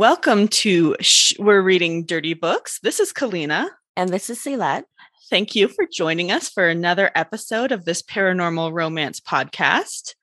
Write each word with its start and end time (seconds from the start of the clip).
Welcome 0.00 0.48
to 0.48 0.96
Sh- 1.02 1.34
We're 1.38 1.60
Reading 1.60 2.06
Dirty 2.06 2.32
Books. 2.32 2.80
This 2.82 3.00
is 3.00 3.12
Kalina. 3.12 3.68
And 3.98 4.08
this 4.08 4.30
is 4.30 4.38
Silat. 4.38 4.84
Thank 5.28 5.54
you 5.54 5.68
for 5.68 5.86
joining 5.92 6.32
us 6.32 6.48
for 6.48 6.66
another 6.66 7.10
episode 7.14 7.70
of 7.70 7.84
this 7.84 8.00
paranormal 8.00 8.72
romance 8.72 9.20
podcast. 9.20 10.14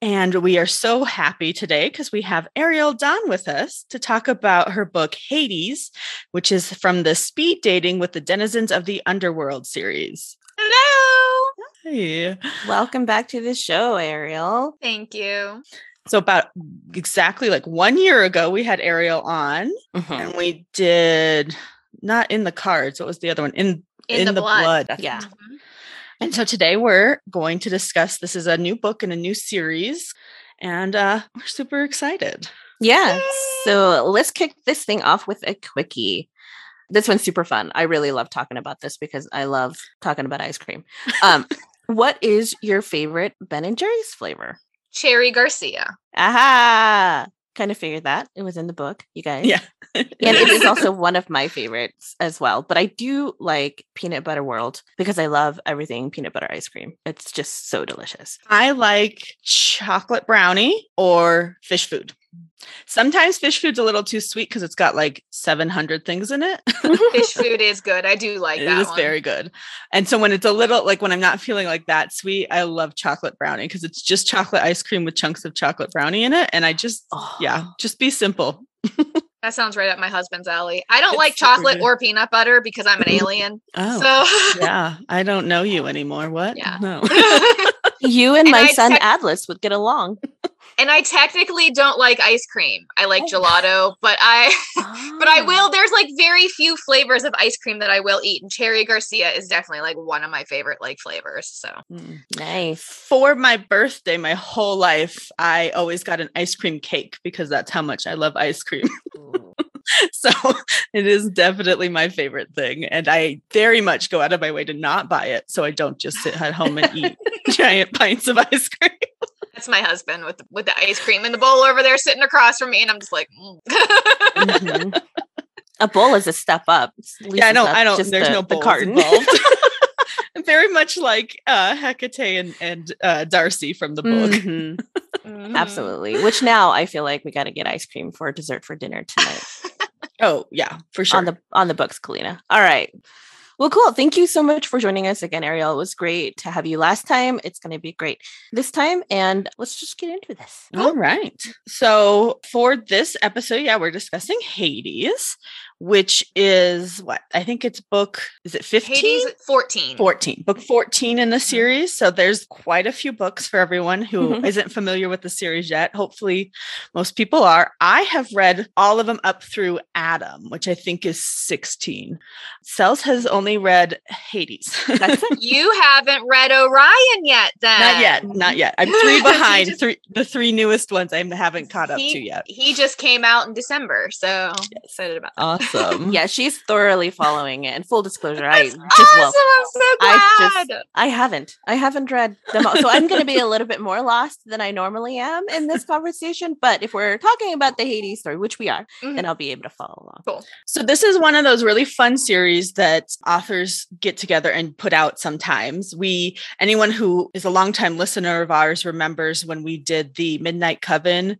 And 0.00 0.36
we 0.36 0.56
are 0.56 0.64
so 0.64 1.04
happy 1.04 1.52
today 1.52 1.90
because 1.90 2.10
we 2.10 2.22
have 2.22 2.48
Ariel 2.56 2.94
Dawn 2.94 3.28
with 3.28 3.46
us 3.46 3.84
to 3.90 3.98
talk 3.98 4.26
about 4.26 4.72
her 4.72 4.86
book 4.86 5.14
Hades, 5.28 5.90
which 6.30 6.50
is 6.50 6.72
from 6.72 7.02
the 7.02 7.14
Speed 7.14 7.58
Dating 7.60 7.98
with 7.98 8.12
the 8.12 8.22
Denizens 8.22 8.72
of 8.72 8.86
the 8.86 9.02
Underworld 9.04 9.66
series. 9.66 10.38
Hello. 10.58 11.50
Hey. 11.84 12.38
Welcome 12.66 13.04
back 13.04 13.28
to 13.28 13.42
the 13.42 13.54
show, 13.54 13.96
Ariel. 13.96 14.78
Thank 14.80 15.14
you. 15.14 15.62
So 16.10 16.18
about 16.18 16.46
exactly 16.94 17.50
like 17.50 17.66
one 17.68 17.96
year 17.96 18.24
ago, 18.24 18.50
we 18.50 18.64
had 18.64 18.80
Ariel 18.80 19.20
on, 19.20 19.70
Mhm. 19.96 20.10
and 20.20 20.34
we 20.34 20.66
did 20.72 21.56
not 22.02 22.30
in 22.32 22.42
the 22.42 22.50
cards. 22.50 22.98
What 22.98 23.06
was 23.06 23.20
the 23.20 23.30
other 23.30 23.42
one? 23.42 23.52
In 23.52 23.84
In, 24.08 24.24
the, 24.26 24.32
blood. 24.32 24.88
That's 24.88 25.00
Yeah. 25.02 25.20
Mhm. 25.20 25.58
And 26.20 26.34
so 26.34 26.44
today 26.44 26.76
we're 26.76 27.20
going 27.30 27.60
to 27.60 27.70
discuss 27.70 28.18
this 28.18 28.34
is 28.34 28.48
a 28.48 28.56
new 28.58 28.74
book 28.74 29.04
and 29.04 29.12
a 29.12 29.16
new 29.16 29.34
series, 29.34 30.12
and 30.60 30.96
uh, 30.96 31.20
we're 31.36 31.46
super 31.46 31.84
excited. 31.84 32.48
Yeah. 32.80 33.20
So 33.64 34.04
let's 34.10 34.32
kick 34.32 34.54
this 34.66 34.84
thing 34.84 35.02
off 35.02 35.28
with 35.28 35.44
a 35.46 35.54
quickie. 35.54 36.28
This 36.88 37.06
one's 37.06 37.22
super 37.22 37.44
fun. 37.44 37.70
I 37.76 37.82
really 37.82 38.10
love 38.10 38.30
talking 38.30 38.56
about 38.56 38.80
this 38.80 38.96
because 38.96 39.28
I 39.32 39.44
love 39.44 39.76
talking 40.00 40.24
about 40.26 40.40
ice 40.40 40.58
cream. 40.58 40.84
Um, 41.22 41.46
what 41.86 42.18
is 42.20 42.56
your 42.62 42.82
favorite 42.82 43.34
Ben 43.40 43.64
and 43.64 43.78
Jerry's 43.78 44.12
flavor? 44.12 44.58
Cherry 44.92 45.30
Garcia. 45.30 45.96
Aha! 46.16 47.26
Kind 47.56 47.70
of 47.70 47.78
figured 47.78 48.04
that. 48.04 48.28
It 48.36 48.42
was 48.42 48.56
in 48.56 48.68
the 48.68 48.72
book, 48.72 49.04
you 49.12 49.22
guys. 49.22 49.44
Yeah. 49.44 49.60
And 49.94 50.06
it 50.20 50.48
is 50.48 50.64
also 50.64 50.92
one 50.92 51.16
of 51.16 51.28
my 51.28 51.48
favorites 51.48 52.14
as 52.20 52.40
well. 52.40 52.62
But 52.62 52.78
I 52.78 52.86
do 52.86 53.32
like 53.40 53.84
peanut 53.94 54.22
butter 54.22 54.44
world 54.44 54.82
because 54.96 55.18
I 55.18 55.26
love 55.26 55.58
everything 55.66 56.10
peanut 56.10 56.32
butter 56.32 56.46
ice 56.48 56.68
cream. 56.68 56.92
It's 57.04 57.32
just 57.32 57.68
so 57.68 57.84
delicious. 57.84 58.38
I 58.48 58.70
like 58.70 59.34
chocolate 59.42 60.26
brownie 60.26 60.88
or 60.96 61.56
fish 61.62 61.86
food. 61.88 62.12
Sometimes 62.86 63.38
fish 63.38 63.60
food's 63.60 63.78
a 63.78 63.82
little 63.82 64.04
too 64.04 64.20
sweet 64.20 64.48
because 64.48 64.62
it's 64.62 64.74
got 64.74 64.94
like 64.94 65.24
700 65.30 66.04
things 66.04 66.30
in 66.30 66.42
it. 66.42 66.60
Fish 67.12 67.32
food 67.34 67.60
is 67.60 67.80
good. 67.80 68.04
I 68.04 68.14
do 68.16 68.38
like 68.38 68.60
It 68.60 68.66
that 68.66 68.80
is 68.80 68.86
one. 68.88 68.96
very 68.96 69.20
good. 69.20 69.50
And 69.92 70.06
so 70.08 70.18
when 70.18 70.30
it's 70.32 70.44
a 70.46 70.52
little 70.52 70.84
like 70.84 71.00
when 71.02 71.12
I'm 71.12 71.20
not 71.20 71.40
feeling 71.40 71.66
like 71.66 71.86
that 71.86 72.12
sweet, 72.12 72.48
I 72.50 72.62
love 72.64 72.94
chocolate 72.94 73.38
brownie 73.38 73.64
because 73.64 73.82
it's 73.84 74.02
just 74.02 74.26
chocolate 74.26 74.62
ice 74.62 74.82
cream 74.82 75.04
with 75.04 75.14
chunks 75.16 75.44
of 75.44 75.54
chocolate 75.54 75.90
brownie 75.92 76.24
in 76.24 76.32
it. 76.32 76.50
And 76.52 76.64
I 76.66 76.72
just, 76.72 77.06
Oh. 77.12 77.36
yeah, 77.40 77.66
just 77.78 77.98
be 77.98 78.10
simple. 78.10 78.62
That 79.42 79.54
sounds 79.54 79.74
right 79.74 79.88
up 79.88 79.98
my 79.98 80.08
husband's 80.08 80.46
alley. 80.46 80.84
I 80.90 81.00
don't 81.00 81.12
It's 81.14 81.18
like 81.18 81.34
chocolate 81.34 81.76
good. 81.78 81.82
or 81.82 81.96
peanut 81.96 82.30
butter 82.30 82.60
because 82.60 82.86
I'm 82.86 83.00
an 83.00 83.08
alien. 83.08 83.62
Oh, 83.74 84.52
So 84.54 84.60
yeah. 84.60 84.96
I 85.08 85.22
don't 85.22 85.48
know 85.48 85.62
you 85.62 85.86
anymore. 85.86 86.28
What? 86.28 86.58
Yeah. 86.58 86.76
No. 86.78 87.00
You 88.02 88.34
and 88.34 88.48
And 88.48 88.50
my 88.50 88.58
I 88.64 88.66
son 88.72 88.90
tec- 88.90 89.02
Atlas 89.02 89.48
would 89.48 89.62
get 89.62 89.72
along. 89.72 90.18
And 90.78 90.90
I 90.90 91.02
technically 91.02 91.70
don't 91.70 91.98
like 91.98 92.20
ice 92.20 92.46
cream. 92.46 92.86
I 92.96 93.04
like 93.06 93.22
Oh. 93.26 93.40
gelato, 93.40 93.94
but 94.00 94.16
I 94.20 94.54
but 95.18 95.28
I 95.28 95.40
Ah. 95.40 95.44
will 95.46 95.70
there's 95.70 95.90
like 95.92 96.08
very 96.16 96.48
few 96.48 96.76
flavors 96.76 97.24
of 97.24 97.32
ice 97.38 97.56
cream 97.56 97.78
that 97.80 97.90
I 97.90 98.00
will 98.00 98.20
eat. 98.22 98.42
And 98.42 98.50
Cherry 98.50 98.84
Garcia 98.84 99.30
is 99.30 99.46
definitely 99.48 99.82
like 99.82 99.96
one 99.96 100.22
of 100.24 100.30
my 100.30 100.44
favorite 100.44 100.78
like 100.80 100.98
flavors. 100.98 101.48
So 101.52 101.70
Mm. 101.90 102.20
Nice. 102.36 102.82
For 102.82 103.34
my 103.34 103.56
birthday, 103.56 104.16
my 104.16 104.34
whole 104.34 104.76
life, 104.76 105.30
I 105.38 105.70
always 105.70 106.04
got 106.04 106.20
an 106.20 106.28
ice 106.36 106.54
cream 106.54 106.78
cake 106.80 107.18
because 107.24 107.48
that's 107.48 107.70
how 107.70 107.82
much 107.82 108.06
I 108.06 108.14
love 108.14 108.36
ice 108.36 108.62
cream. 108.62 108.84
so 110.12 110.30
it 110.94 111.06
is 111.06 111.28
definitely 111.30 111.88
my 111.88 112.08
favorite 112.08 112.54
thing. 112.54 112.84
And 112.84 113.08
I 113.08 113.40
very 113.52 113.80
much 113.80 114.08
go 114.10 114.20
out 114.20 114.32
of 114.32 114.40
my 114.40 114.52
way 114.52 114.64
to 114.64 114.72
not 114.72 115.08
buy 115.08 115.26
it. 115.26 115.44
So 115.50 115.64
I 115.64 115.70
don't 115.72 115.98
just 115.98 116.18
sit 116.18 116.40
at 116.40 116.54
home 116.54 116.78
and 116.78 116.96
eat 116.96 117.16
giant 117.50 117.92
pints 117.92 118.28
of 118.28 118.38
ice 118.38 118.68
cream. 118.68 118.90
That's 119.60 119.68
my 119.68 119.80
husband 119.86 120.24
with 120.24 120.38
the, 120.38 120.44
with 120.50 120.64
the 120.64 120.78
ice 120.78 120.98
cream 120.98 121.24
in 121.26 121.32
the 121.32 121.38
bowl 121.38 121.62
over 121.62 121.82
there 121.82 121.98
sitting 121.98 122.22
across 122.22 122.56
from 122.56 122.70
me 122.70 122.80
and 122.80 122.90
I'm 122.90 122.98
just 122.98 123.12
like 123.12 123.28
mm. 123.38 123.58
Mhm. 124.36 125.02
A 125.80 125.88
bowl 125.88 126.14
is 126.14 126.26
a 126.26 126.32
step 126.32 126.62
up. 126.68 126.92
Yeah, 127.20 127.26
I 127.26 127.30
least 127.30 127.42
I 127.44 127.80
up 127.80 127.96
don't, 127.96 128.10
there's 128.10 128.28
the- 128.28 128.32
no 128.34 128.40
the 128.42 128.48
bowls 128.48 128.64
carton. 128.64 128.90
involved. 128.90 129.28
very 130.46 130.68
much 130.68 130.96
like 130.98 131.40
uh, 131.46 131.74
Hecate 131.74 132.18
and, 132.38 132.54
and 132.60 132.92
uh, 133.02 133.24
Darcy 133.24 133.72
from 133.72 133.94
the 133.94 134.02
book. 134.02 134.30
Mhm. 134.30 134.78
Mhm. 135.26 135.56
Absolutely. 135.56 136.22
Which 136.22 136.42
now 136.42 136.70
I 136.70 136.84
feel 136.86 137.02
like 137.02 137.24
we 137.24 137.30
got 137.30 137.44
to 137.44 137.50
get 137.50 137.66
ice 137.66 137.86
cream 137.86 138.12
for 138.12 138.30
dessert 138.32 138.64
for 138.64 138.76
dinner 138.76 139.04
tonight 139.04 139.42
Oh, 140.22 140.44
yeah, 140.50 140.78
for 140.92 141.04
sure. 141.04 141.18
on 141.18 141.24
the 141.24 141.38
on 141.52 141.68
the 141.68 141.74
books, 141.74 141.98
Kalina. 141.98 142.38
All 142.50 142.60
right. 142.60 142.90
Well, 143.60 143.68
cool. 143.68 143.92
Thank 143.92 144.16
you 144.16 144.26
so 144.26 144.42
much 144.42 144.68
for 144.68 144.78
joining 144.78 145.06
us 145.06 145.22
again, 145.22 145.44
Ariel. 145.44 145.74
It 145.74 145.76
was 145.76 145.94
great 145.94 146.38
to 146.38 146.50
have 146.50 146.64
you 146.64 146.78
last 146.78 147.06
time. 147.06 147.40
It's 147.44 147.58
going 147.58 147.72
to 147.74 147.78
be 147.78 147.92
great 147.92 148.22
this 148.52 148.70
time, 148.70 149.02
and 149.10 149.50
let's 149.58 149.78
just 149.78 149.98
get 149.98 150.08
into 150.08 150.34
this. 150.34 150.66
All 150.74 150.94
right. 150.96 151.38
So 151.68 152.40
for 152.50 152.74
this 152.74 153.18
episode, 153.20 153.56
yeah, 153.56 153.76
we're 153.76 153.90
discussing 153.90 154.38
Hades, 154.40 155.36
which 155.80 156.22
is 156.36 157.02
what 157.02 157.22
I 157.34 157.42
think 157.42 157.64
it's 157.64 157.80
book, 157.80 158.22
is 158.44 158.54
it 158.54 158.64
15? 158.64 159.28
14. 159.46 159.96
14, 159.96 160.42
book 160.46 160.60
14 160.60 161.18
in 161.18 161.30
the 161.30 161.40
series. 161.40 161.96
So 161.96 162.10
there's 162.10 162.44
quite 162.46 162.86
a 162.86 162.92
few 162.92 163.12
books 163.12 163.48
for 163.48 163.58
everyone 163.58 164.02
who 164.02 164.28
Mhm. 164.34 164.56
not 164.56 164.70
familiar 164.70 165.08
with 165.08 165.22
the 165.22 165.30
series 165.30 165.70
yet. 165.70 165.94
Hopefully, 165.96 166.52
most 166.94 167.16
people 167.16 167.42
are. 167.42 167.72
I 167.80 168.02
have 168.02 168.28
read 168.34 168.68
all 168.76 169.00
of 169.00 169.06
them 169.06 169.20
up 169.24 169.42
through 169.42 169.80
Adam, 169.94 170.50
which 170.50 170.68
I 170.68 170.74
think 170.74 171.06
is 171.06 171.24
16. 171.24 172.18
Cells 172.62 173.00
has 173.02 173.26
only 173.26 173.56
read 173.58 173.98
Hades. 174.08 174.76
You 175.40 175.72
haven't 175.80 176.24
read 176.28 176.52
Orion 176.52 177.24
yet, 177.24 177.52
then. 177.60 177.80
not 177.80 178.00
yet, 178.00 178.24
not 178.36 178.56
yet. 178.58 178.74
I'm 178.76 178.88
three 179.00 179.22
behind. 179.22 179.68
just- 179.68 179.80
three, 179.80 179.96
the 180.10 180.24
three 180.24 180.52
newest 180.52 180.92
ones 180.92 181.12
I 181.14 181.24
haven't 181.24 181.68
caught 181.70 181.90
up 181.90 181.98
he, 181.98 182.12
to 182.12 182.18
yet. 182.20 182.42
He 182.46 182.74
just 182.74 182.98
came 182.98 183.24
out 183.24 183.46
in 183.48 183.54
December, 183.54 184.10
so 184.10 184.52
excited 184.84 185.16
about 185.16 185.32
that. 185.36 185.42
Awesome. 185.42 185.69
Yeah, 185.74 186.26
she's 186.26 186.58
thoroughly 186.62 187.10
following 187.10 187.64
it. 187.64 187.74
And 187.74 187.86
full 187.86 188.02
disclosure, 188.02 188.44
I 188.44 188.64
just 188.64 188.76
awesome! 188.78 189.18
well, 189.18 189.32
I'm 189.40 189.64
so 189.64 189.80
I 190.00 190.64
just 190.68 190.84
I 190.94 191.06
haven't. 191.06 191.56
I 191.66 191.74
haven't 191.74 192.10
read 192.10 192.36
them 192.52 192.66
all. 192.66 192.76
So 192.76 192.88
I'm 192.88 193.06
going 193.08 193.20
to 193.20 193.26
be 193.26 193.38
a 193.38 193.46
little 193.46 193.66
bit 193.66 193.80
more 193.80 194.02
lost 194.02 194.40
than 194.46 194.60
I 194.60 194.70
normally 194.70 195.18
am 195.18 195.48
in 195.50 195.66
this 195.66 195.84
conversation. 195.92 196.56
But 196.60 196.82
if 196.82 196.94
we're 196.94 197.18
talking 197.18 197.52
about 197.54 197.76
the 197.76 197.84
Hades 197.84 198.20
story, 198.20 198.36
which 198.36 198.58
we 198.58 198.68
are, 198.68 198.86
Mhm. 199.02 199.16
then 199.16 199.24
I'll 199.26 199.34
be 199.34 199.50
able 199.50 199.62
to 199.62 199.70
follow 199.70 200.02
along. 200.02 200.22
Cool. 200.26 200.44
So 200.66 200.82
this 200.82 201.02
is 201.02 201.18
one 201.18 201.34
of 201.34 201.44
those 201.44 201.62
really 201.64 201.84
fun 201.84 202.18
series 202.18 202.72
that 202.74 203.08
authors 203.26 203.86
get 204.00 204.16
together 204.16 204.50
and 204.50 204.76
put 204.76 204.92
out 204.92 205.18
sometimes. 205.18 205.94
We 205.96 206.36
anyone 206.58 206.90
who 206.90 207.30
is 207.34 207.44
a 207.44 207.50
longtime 207.50 207.96
listener 207.96 208.42
of 208.42 208.50
ours 208.50 208.84
remembers 208.84 209.44
when 209.44 209.62
we 209.62 209.76
did 209.76 210.14
the 210.16 210.38
Midnight 210.38 210.80
Coven 210.80 211.38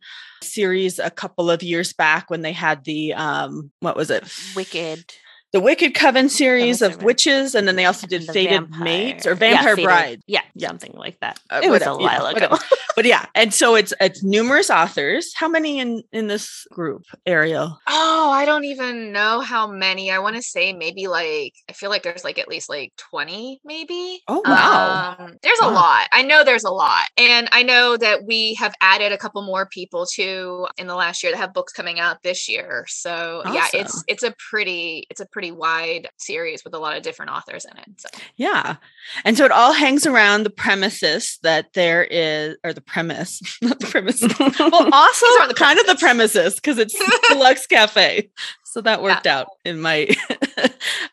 series 0.51 0.99
a 0.99 1.11
couple 1.11 1.51
of 1.51 1.62
years 1.62 1.93
back 1.93 2.31
when 2.31 2.43
they 2.43 2.53
had 2.53 2.84
the 2.84 3.15
um 3.15 3.71
what 3.81 3.97
was 3.97 4.11
it? 4.11 4.25
Wicked. 4.56 5.15
The 5.53 5.61
Wicked 5.61 5.95
Coven 5.95 6.28
series 6.28 6.81
of 6.81 7.03
witches 7.03 7.55
and 7.56 7.67
then 7.67 7.75
they 7.77 7.84
also 7.84 8.06
did 8.06 8.23
the 8.27 8.33
Fated 8.33 8.61
vampire- 8.62 8.84
Maids 8.84 9.27
or 9.27 9.34
Vampire 9.34 9.75
Fated- 9.77 9.84
Bride. 9.84 10.21
Yeah, 10.27 10.43
Yeah. 10.55 10.69
something 10.69 10.93
like 10.95 11.19
that. 11.21 11.41
Uh, 11.51 11.61
it 11.65 11.71
was 11.71 11.83
a 11.83 11.87
yeah, 11.87 11.95
while 11.97 12.27
ago. 12.27 12.56
But 12.97 13.05
yeah, 13.05 13.27
and 13.34 13.53
so 13.55 13.75
it's 13.75 13.93
it's 14.01 14.23
numerous 14.23 14.71
authors. 14.71 15.33
How 15.34 15.49
many 15.49 15.78
in 15.78 16.03
in 16.12 16.27
this 16.27 16.67
group, 16.71 17.05
Ariel? 17.27 17.78
Oh, 17.87 18.31
I 18.31 18.45
don't 18.45 18.65
even 18.65 19.12
know 19.12 19.41
how 19.41 19.67
many. 19.71 20.11
I 20.11 20.19
want 20.19 20.37
to 20.37 20.42
say 20.42 20.72
maybe 20.72 21.07
like 21.07 21.54
I 21.69 21.72
feel 21.72 21.91
like 21.91 22.03
there's 22.03 22.25
like 22.25 22.39
at 22.39 22.48
least 22.48 22.69
like 22.69 22.92
20 23.10 23.60
maybe. 23.65 24.21
Oh, 24.28 24.42
wow. 24.45 25.16
Um, 25.19 25.37
there's 25.42 25.59
a 25.63 25.69
Wow. 25.69 25.75
lot. 25.75 26.09
I 26.13 26.22
know 26.22 26.42
there's 26.45 26.65
a 26.65 26.71
lot. 26.71 27.07
And 27.16 27.48
I 27.53 27.63
know 27.63 27.97
that 27.97 28.25
we 28.25 28.54
have 28.54 28.75
added 28.81 29.13
a 29.13 29.19
couple 29.19 29.42
more 29.42 29.66
people 29.66 30.07
too 30.07 30.66
in 30.78 30.87
the 30.87 30.95
last 30.95 31.22
year 31.22 31.33
that 31.33 31.39
have 31.39 31.53
books 31.54 31.72
coming 31.72 32.01
out 32.01 32.22
this 32.22 32.48
year. 32.48 32.84
So, 32.89 33.42
yeah, 33.53 33.66
it's 33.72 34.03
it's 34.09 34.22
a 34.22 34.34
pretty 34.51 35.07
it's 35.10 35.21
a 35.21 35.27
pretty 35.27 35.53
wide 35.53 36.09
series 36.19 36.65
with 36.65 36.75
a 36.75 36.78
lot 36.78 36.97
of 36.97 37.03
different 37.03 37.31
authors 37.31 37.65
in 37.65 37.77
it. 37.78 37.87
So, 37.98 38.09
Yeah. 38.37 38.77
And 39.25 39.37
so 39.37 39.45
it 39.45 39.53
all 39.53 39.72
hangs 39.72 40.07
around 40.07 40.42
the 40.42 40.51
premises 40.51 41.39
that 41.42 41.72
there 41.75 42.04
is, 42.04 42.57
or 42.65 42.72
the 42.72 42.79
premise, 42.80 43.41
not 43.62 43.78
the 43.80 43.86
premise. 43.86 44.21
well, 44.41 44.88
also 44.92 45.27
the 45.48 45.54
kind 45.54 45.78
of 45.78 45.86
the 45.86 45.97
premises 45.97 46.56
because 46.56 46.78
it's 46.78 46.94
Deluxe 47.28 47.66
Cafe. 47.66 48.30
So 48.65 48.80
that 48.82 48.98
Yeah. 48.98 49.04
worked 49.04 49.27
out 49.27 49.48
in 49.65 49.80
my. 49.80 50.09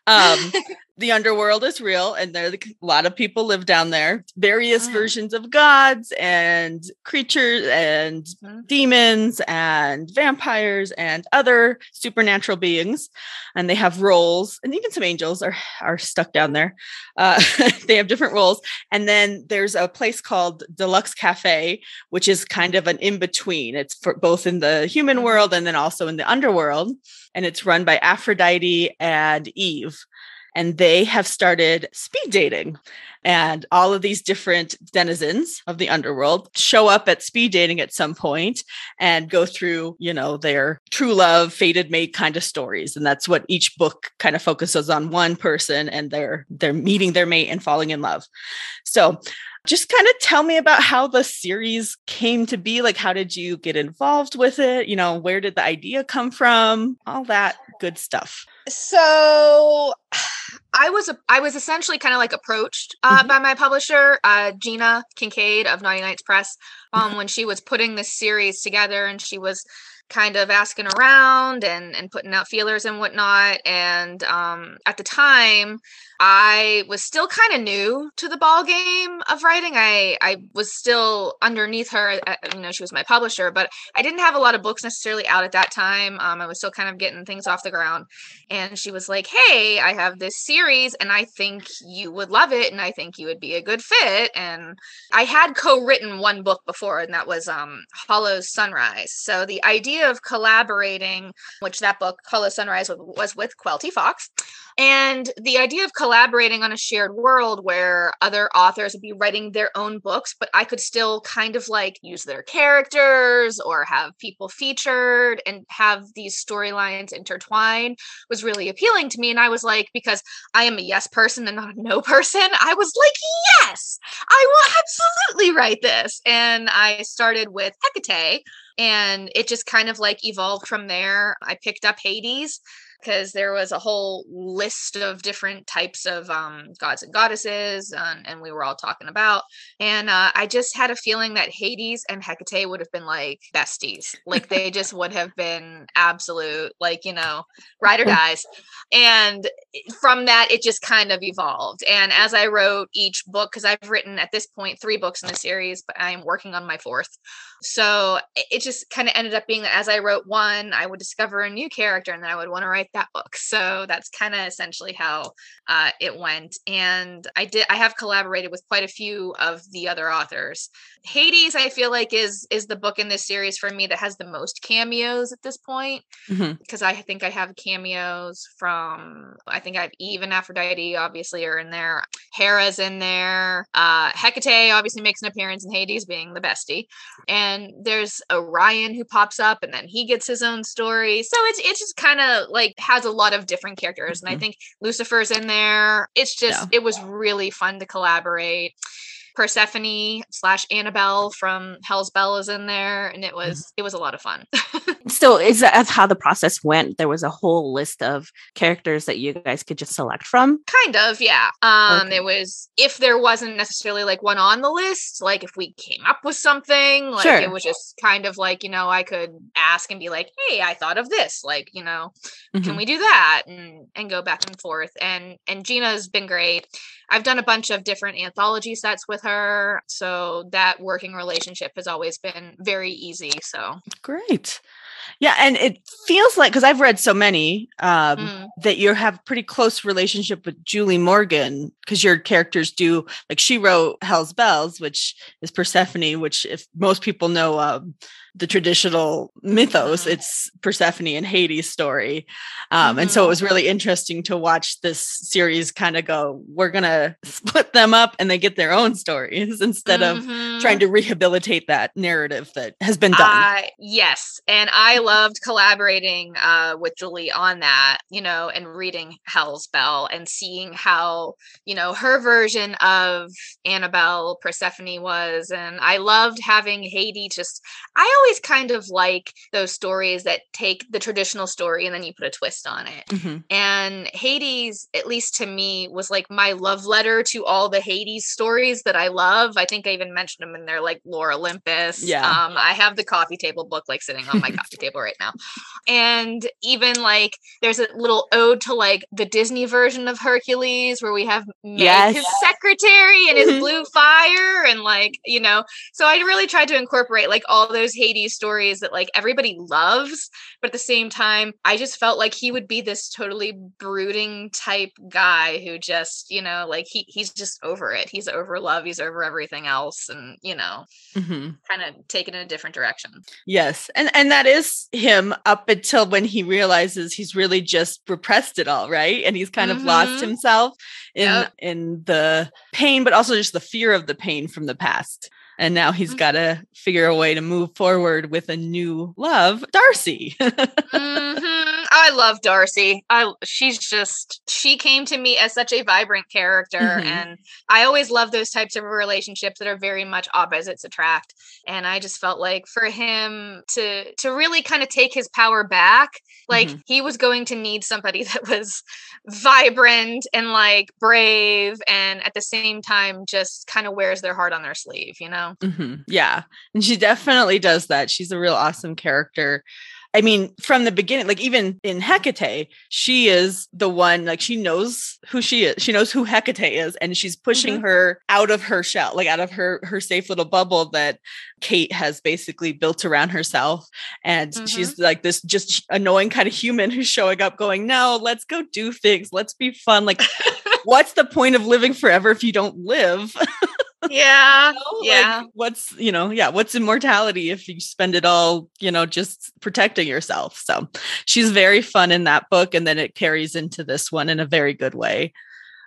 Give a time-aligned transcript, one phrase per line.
[0.06, 0.52] um,
[0.98, 4.92] the underworld is real and there a lot of people live down there various oh.
[4.92, 8.60] versions of gods and creatures and mm-hmm.
[8.66, 13.08] demons and vampires and other supernatural beings
[13.54, 16.74] and they have roles and even some angels are are stuck down there
[17.16, 17.40] uh,
[17.86, 18.60] they have different roles
[18.90, 21.80] and then there's a place called deluxe cafe
[22.10, 25.26] which is kind of an in-between it's for both in the human mm-hmm.
[25.26, 26.92] world and then also in the underworld
[27.34, 30.04] and it's run by aphrodite and eve
[30.54, 32.78] and they have started speed dating.
[33.24, 37.92] And all of these different denizens of the underworld show up at speed dating at
[37.92, 38.62] some point
[39.00, 42.96] and go through, you know, their true love, fated mate kind of stories.
[42.96, 47.12] And that's what each book kind of focuses on one person and they're they're meeting
[47.12, 48.24] their mate and falling in love.
[48.84, 49.20] So
[49.66, 53.36] just kind of tell me about how the series came to be like how did
[53.36, 57.56] you get involved with it you know where did the idea come from all that
[57.80, 59.92] good stuff so
[60.78, 63.28] I was I was essentially kind of like approached uh, mm-hmm.
[63.28, 66.56] by my publisher, uh, Gina Kincaid of Naughty Nights Press,
[66.92, 69.64] um, when she was putting this series together, and she was
[70.08, 73.58] kind of asking around and and putting out feelers and whatnot.
[73.66, 75.78] And um, at the time,
[76.20, 79.72] I was still kind of new to the ball game of writing.
[79.76, 82.20] I I was still underneath her.
[82.26, 84.82] Uh, you know, she was my publisher, but I didn't have a lot of books
[84.82, 86.18] necessarily out at that time.
[86.18, 88.06] Um, I was still kind of getting things off the ground.
[88.50, 92.52] And she was like, "Hey, I have this series, and I think you would love
[92.52, 94.76] it, and I think you would be a good fit." And
[95.12, 99.12] I had co-written one book before, and that was um, Hollow's Sunrise.
[99.12, 104.30] So the idea of collaborating, which that book Hollow Sunrise was with Quelty Fox,
[104.78, 109.70] and the idea of on a shared world where other authors would be writing their
[109.76, 114.48] own books, but I could still kind of like use their characters or have people
[114.48, 117.96] featured and have these storylines intertwine
[118.28, 119.30] was really appealing to me.
[119.30, 120.22] And I was like, because
[120.54, 123.12] I am a yes person and not a no person, I was like,
[123.62, 126.20] yes, I will absolutely write this.
[126.26, 128.42] And I started with Hecate
[128.78, 131.36] and it just kind of like evolved from there.
[131.42, 132.60] I picked up Hades
[133.00, 138.26] because there was a whole list of different types of um, gods and goddesses, and,
[138.26, 139.42] and, we were all talking about.
[139.80, 143.40] And uh, I just had a feeling that Hades and Hecate would have been like
[143.54, 144.14] besties.
[144.26, 147.42] Like they just would have been absolute, like, you know,
[147.82, 148.44] ride or dies.
[148.92, 149.48] And
[150.00, 151.82] from that, it just kind of evolved.
[151.84, 155.28] And as I wrote each book, because I've written at this point three books in
[155.28, 157.08] the series, but I'm working on my fourth.
[157.62, 160.98] So it just kind of ended up being that as I wrote one, I would
[160.98, 163.36] discover a new character and then I would want to write that book.
[163.36, 165.32] So that's kind of essentially how
[165.68, 166.56] uh, it went.
[166.66, 170.70] And I did, I have collaborated with quite a few of the other authors.
[171.04, 174.16] Hades, I feel like is is the book in this series for me that has
[174.16, 176.52] the most cameos at this point mm-hmm.
[176.60, 181.44] because I think I have cameos from I think I have Eve and Aphrodite obviously
[181.46, 182.04] are in there.
[182.34, 183.66] Hera's in there.
[183.74, 186.86] Uh, Hecate obviously makes an appearance in Hades being the bestie,
[187.26, 191.22] and there's Orion who pops up and then he gets his own story.
[191.22, 194.26] So it's it's just kind of like has a lot of different characters, mm-hmm.
[194.26, 194.40] and I mm-hmm.
[194.40, 196.08] think Lucifer's in there.
[196.14, 196.78] It's just yeah.
[196.78, 198.74] it was really fun to collaborate.
[199.34, 203.74] Persephone slash Annabelle from Hell's Bell is in there, and it was mm-hmm.
[203.76, 204.44] it was a lot of fun.
[205.10, 206.98] so is that how the process went?
[206.98, 210.62] There was a whole list of characters that you guys could just select from.
[210.66, 211.50] Kind of, yeah.
[211.62, 212.16] Um, okay.
[212.16, 216.04] it was if there wasn't necessarily like one on the list, like if we came
[216.06, 217.38] up with something, like sure.
[217.38, 220.60] it was just kind of like you know I could ask and be like, hey,
[220.60, 222.12] I thought of this, like you know,
[222.54, 222.64] mm-hmm.
[222.64, 224.92] can we do that, and and go back and forth.
[225.00, 226.66] And and Gina's been great.
[227.10, 229.82] I've done a bunch of different anthology sets with her.
[229.86, 233.32] So that working relationship has always been very easy.
[233.42, 234.60] So great.
[235.20, 238.48] Yeah, and it feels like because I've read so many um, mm.
[238.62, 243.58] that you have pretty close relationship with Julie Morgan because your characters do like she
[243.58, 247.94] wrote Hell's Bells, which is Persephone, which if most people know um,
[248.34, 250.02] the traditional mythos.
[250.02, 250.12] Mm-hmm.
[250.12, 252.26] It's Persephone and Hades story.
[252.70, 252.98] Um, mm-hmm.
[253.00, 256.82] And so it was really interesting to watch this series kind of go, we're going
[256.84, 260.56] to split them up and they get their own stories instead mm-hmm.
[260.56, 263.30] of trying to rehabilitate that narrative that has been done.
[263.30, 264.40] Uh, yes.
[264.46, 270.08] And I loved collaborating uh, with Julie on that, you know, and reading Hell's Bell
[270.12, 273.30] and seeing how, you know, her version of
[273.64, 275.50] Annabelle Persephone was.
[275.50, 277.62] And I loved having Hades just,
[277.96, 282.12] I always kind of like those stories that take the traditional story and then you
[282.16, 283.06] put a twist on it.
[283.08, 283.44] Mhm.
[283.50, 288.26] And Hades, at least to me, was like my love letter to all the Hades
[288.26, 289.56] stories that I love.
[289.56, 292.02] I think I even mentioned them in there, like Lore Olympus.
[292.02, 292.22] Yeah.
[292.28, 295.32] Um, I have the coffee table book like sitting on my coffee table right now.
[295.86, 301.12] And even like there's a little ode to like the Disney version of Hercules where
[301.12, 302.16] we have Meg, Yes.
[302.16, 303.60] his secretary, and his Mhm.
[303.60, 307.94] blue fire, and like, you know, so I really tried to incorporate like all those
[307.94, 312.34] Hades stories that like everybody loves, but at the same time, I just felt like
[312.34, 317.32] he would be this totally brooding type guy who just, you know, like he he's
[317.32, 318.08] just over it.
[318.08, 320.84] He's over love, he's over everything else, and you know,
[321.14, 321.56] Mhm.
[321.68, 323.10] kind of take it in a different direction.
[323.46, 323.90] Yes.
[323.94, 328.68] And and that is him up until when he realizes he's really just repressed it
[328.68, 329.24] all, right?
[329.24, 330.20] And he's kind of lost Mhm.
[330.20, 330.74] himself
[331.14, 331.52] in Yep.
[331.58, 335.30] in the pain but also just the fear of the pain from the past.
[335.58, 336.18] And now he's Mhm.
[336.18, 340.36] got to figure a way to move forward with a new love, Darcy.
[340.94, 341.87] Mhm.
[341.90, 343.04] I love Darcy.
[343.08, 347.04] I she's just she came to me as such a vibrant character Mhm.
[347.04, 351.34] and I always love those types of relationships that are very much opposites attract.
[351.66, 355.64] And I just felt like for him to to really kind of take his power
[355.64, 356.10] back,
[356.48, 356.82] like Mhm.
[356.86, 358.82] he was going to need somebody that was
[359.26, 364.52] vibrant and like brave and at the same time just kind of wears their heart
[364.52, 365.54] on their sleeve, you know?
[365.62, 366.04] Mhm.
[366.08, 366.42] Yeah.
[366.74, 368.10] And she definitely does that.
[368.10, 369.64] She's a real awesome character.
[370.14, 374.56] I mean, from the beginning, like even in Hecate, she is the one, like she
[374.56, 375.82] knows who she is.
[375.82, 377.84] She knows who Hecate is, and she's pushing mm-hmm.
[377.84, 381.18] her out of her shell, like out of her her safe little bubble that
[381.60, 383.86] Kate has basically built around herself.
[384.24, 385.02] And she's mm-hmm.
[385.02, 388.92] like this just annoying kind of human who's showing up, going, No, let's go do
[388.92, 389.28] things.
[389.30, 390.06] Let's be fun.
[390.06, 390.22] Like,
[390.84, 393.36] what's the point of living forever if you don't live?
[394.10, 394.72] yeah.
[394.74, 394.98] know?
[395.00, 395.42] Like, Yeah.
[395.54, 400.08] what's you know yeah what's immortality if you spend it all you know just protecting
[400.08, 400.88] yourself so
[401.26, 404.46] she's very fun in that book and then it carries into this one in a
[404.46, 405.32] very good way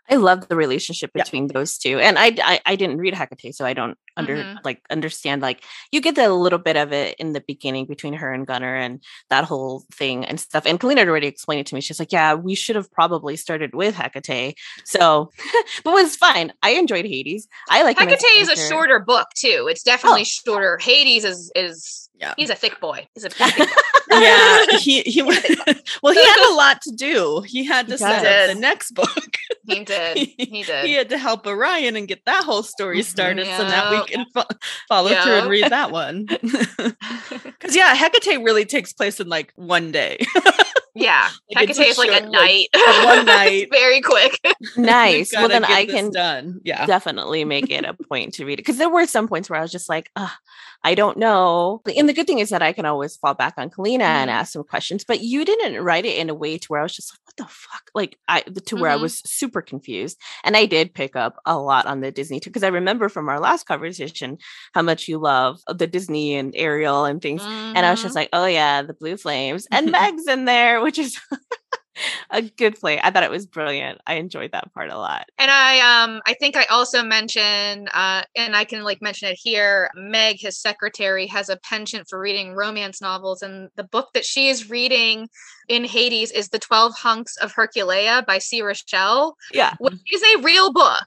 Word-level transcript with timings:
I 0.09 0.15
love 0.15 0.47
the 0.49 0.55
relationship 0.55 1.11
Yeah. 1.15 1.23
between 1.23 1.47
those 1.47 1.77
two, 1.77 1.99
and 1.99 2.17
I, 2.19 2.35
I 2.43 2.59
I 2.65 2.75
didn't 2.75 2.97
read 2.97 3.13
Hecate, 3.13 3.55
so 3.55 3.65
I 3.65 3.73
don't 3.73 3.97
under 4.17 4.35
Mhm. 4.43 4.57
like 4.65 4.81
understand. 4.89 5.41
Like 5.41 5.63
you 5.91 6.01
get 6.01 6.15
the 6.15 6.27
little 6.29 6.59
bit 6.59 6.75
of 6.75 6.91
it 6.91 7.15
in 7.17 7.31
the 7.33 7.41
beginning 7.47 7.85
between 7.85 8.13
her 8.15 8.33
and 8.33 8.45
Gunnar 8.45 8.75
and 8.75 9.01
that 9.29 9.45
whole 9.45 9.85
thing 9.93 10.25
and 10.25 10.37
stuff. 10.39 10.65
And 10.65 10.79
Kalina 10.79 10.97
had 10.99 11.07
already 11.07 11.27
explained 11.27 11.61
it 11.61 11.67
to 11.67 11.75
me. 11.75 11.81
She's 11.81 11.99
like, 11.99 12.11
"Yeah, 12.11 12.33
we 12.33 12.55
should 12.55 12.75
have 12.75 12.91
probably 12.91 13.37
started 13.37 13.73
with 13.73 13.95
Hecate." 13.95 14.57
So, 14.83 15.31
but 15.83 15.91
it 15.91 16.03
was 16.03 16.15
fine. 16.17 16.51
I 16.61 16.71
enjoyed 16.71 17.05
Hades. 17.05 17.47
I 17.69 17.83
like 17.83 17.97
Hecate 17.97 18.37
is 18.37 18.49
a 18.49 18.57
shorter 18.69 18.99
book 18.99 19.27
too. 19.35 19.67
It's 19.69 19.83
definitely 19.83 20.25
shorter. 20.25 20.77
Hades 20.81 21.23
is 21.23 21.51
is 21.55 22.09
Yeah. 22.21 22.33
he's 22.37 22.51
a 22.51 22.55
thick 22.55 22.79
boy. 22.79 23.07
He's 23.15 23.23
a 23.25 23.29
big, 23.29 23.37
big 23.57 23.67
boy. 23.67 24.19
yeah 24.19 24.65
he 24.79 25.01
he 25.01 25.21
wa- 25.23 25.33
well 26.03 26.13
he 26.13 26.23
had 26.23 26.51
a 26.51 26.53
lot 26.55 26.81
to 26.83 26.91
do 26.95 27.41
he 27.47 27.65
had 27.65 27.87
to 27.87 27.93
He 27.93 27.97
set 27.97 28.25
up 28.49 28.53
the 28.55 28.59
next 28.61 28.91
book 28.91 29.37
he 29.67 29.83
did. 29.83 30.17
He 30.17 30.63
did. 30.63 30.85
he 30.85 30.93
had 30.93 31.09
to 31.09 31.17
help 31.17 31.47
orion 31.47 31.95
and 31.95 32.07
get 32.07 32.23
that 32.25 32.43
whole 32.43 32.61
story 32.63 32.99
Mhm. 32.99 33.05
started 33.05 33.45
so 33.47 33.63
that 33.63 33.89
we 33.89 33.97
Yep. 33.97 34.07
can 34.07 34.25
fo- 34.33 34.55
follow 34.87 35.09
through 35.09 35.33
and 35.39 35.49
read 35.49 35.71
that 35.71 35.91
one 35.91 36.25
because 36.25 37.75
yeah 37.75 37.95
hecate 37.95 38.43
really 38.43 38.65
takes 38.65 38.93
place 38.93 39.19
in 39.19 39.27
like 39.29 39.51
one 39.55 39.91
day 39.91 40.17
yeah. 40.95 41.29
Like, 41.53 41.69
it's 41.69 41.77
Hecate 41.79 41.91
is 41.91 41.97
like 41.97 42.09
a 42.11 42.13
short, 42.13 42.31
like, 42.31 42.31
night. 42.31 42.67
one 43.05 43.25
night. 43.25 43.67
Very 43.71 43.99
quick. 44.01 44.39
Nice. 44.77 45.33
Well, 45.33 45.49
then 45.49 45.65
I 45.65 45.85
can 45.85 46.11
done 46.11 46.61
yeah 46.63 46.85
definitely 46.85 47.43
make 47.43 47.69
it 47.69 47.83
a 47.83 47.93
point 47.93 48.33
to 48.35 48.45
read 48.45 48.53
it 48.53 48.57
because 48.57 48.77
there 48.77 48.89
were 48.89 49.05
some 49.05 49.27
points 49.27 49.49
where 49.49 49.59
I 49.59 49.61
was 49.61 49.71
just 49.71 49.89
like, 49.89 50.09
"Ugh, 50.15 50.29
I 50.83 50.95
don't 50.95 51.17
know. 51.17 51.81
And 51.97 52.07
the 52.07 52.13
good 52.13 52.25
thing 52.25 52.39
is 52.39 52.49
that 52.51 52.61
I 52.61 52.71
can 52.71 52.85
always 52.85 53.17
fall 53.17 53.33
back 53.33 53.55
on 53.57 53.69
Kalina 53.69 54.01
and 54.01 54.29
Mhm. 54.29 54.33
ask 54.33 54.53
some 54.53 54.63
questions. 54.63 55.03
But 55.03 55.19
you 55.21 55.43
didn't 55.45 55.83
write 55.83 56.05
it 56.05 56.17
in 56.17 56.29
a 56.29 56.33
way 56.33 56.57
to 56.57 56.67
where 56.69 56.79
I 56.79 56.83
was 56.83 56.95
just 56.95 57.11
like, 57.13 57.19
what 57.25 57.35
the 57.47 57.53
fuck? 57.53 57.83
Like 57.93 58.17
I 58.29 58.41
to 58.41 58.75
where 58.77 58.91
I 58.91 58.95
Mhm. 58.97 59.01
was 59.01 59.21
super 59.25 59.61
confused. 59.61 60.17
And 60.45 60.55
I 60.57 60.65
did 60.65 60.93
pick 60.93 61.15
up 61.17 61.35
a 61.45 61.57
lot 61.59 61.85
on 61.85 61.99
the 62.01 62.11
Disney 62.11 62.39
too, 62.39 62.49
because 62.49 62.63
I 62.63 62.69
remember 62.69 63.09
from 63.09 63.27
our 63.29 63.39
last 63.41 63.65
conversation 63.65 64.37
how 64.73 64.81
much 64.83 65.07
you 65.09 65.17
love 65.19 65.59
the 65.67 65.87
Disney 65.87 66.35
and 66.35 66.53
Ariel 66.55 67.05
and 67.05 67.21
things. 67.21 67.41
And 67.43 67.85
I 67.85 67.91
was 67.91 68.01
just 68.01 68.13
Mhm. 68.13 68.15
like, 68.15 68.29
oh 68.33 68.45
yeah, 68.45 68.81
the 68.81 68.93
blue 68.93 69.17
flames. 69.17 69.67
And 69.71 69.91
Meg's 69.91 70.27
in 70.27 70.45
there, 70.45 70.80
which 70.83 70.99
is 70.99 71.19
a 72.29 72.41
good 72.41 72.79
play. 72.79 72.99
I 73.01 73.11
thought 73.11 73.23
it 73.23 73.31
was 73.31 73.45
brilliant. 73.45 73.99
I 74.07 74.15
enjoyed 74.15 74.51
that 74.53 74.73
part 74.73 74.89
a 74.89 74.97
lot. 74.97 75.27
And 75.37 75.51
I 75.51 76.03
um 76.03 76.21
I 76.25 76.33
think 76.33 76.55
I 76.55 76.65
also 76.65 77.03
mentioned 77.03 77.89
uh 77.93 78.23
and 78.35 78.55
I 78.55 78.63
can 78.65 78.83
like 78.83 79.01
mention 79.01 79.29
it 79.29 79.37
here, 79.41 79.89
Meg, 79.95 80.37
his 80.39 80.59
secretary, 80.59 81.27
has 81.27 81.49
a 81.49 81.57
penchant 81.57 82.07
for 82.09 82.19
reading 82.19 82.53
romance 82.53 83.01
novels. 83.01 83.41
And 83.41 83.69
the 83.75 83.83
book 83.83 84.09
that 84.13 84.25
she 84.25 84.49
is 84.49 84.69
reading 84.69 85.27
in 85.67 85.83
Hades 85.85 86.31
is 86.31 86.49
The 86.49 86.59
Twelve 86.59 86.93
Hunks 86.95 87.37
of 87.37 87.53
Herculea 87.53 88.25
by 88.25 88.37
C. 88.39 88.61
Rochelle, 88.61 89.35
Yeah. 89.53 89.75
which 89.79 89.95
is 90.11 90.23
a 90.35 90.41
real 90.41 90.71
book. 90.71 91.05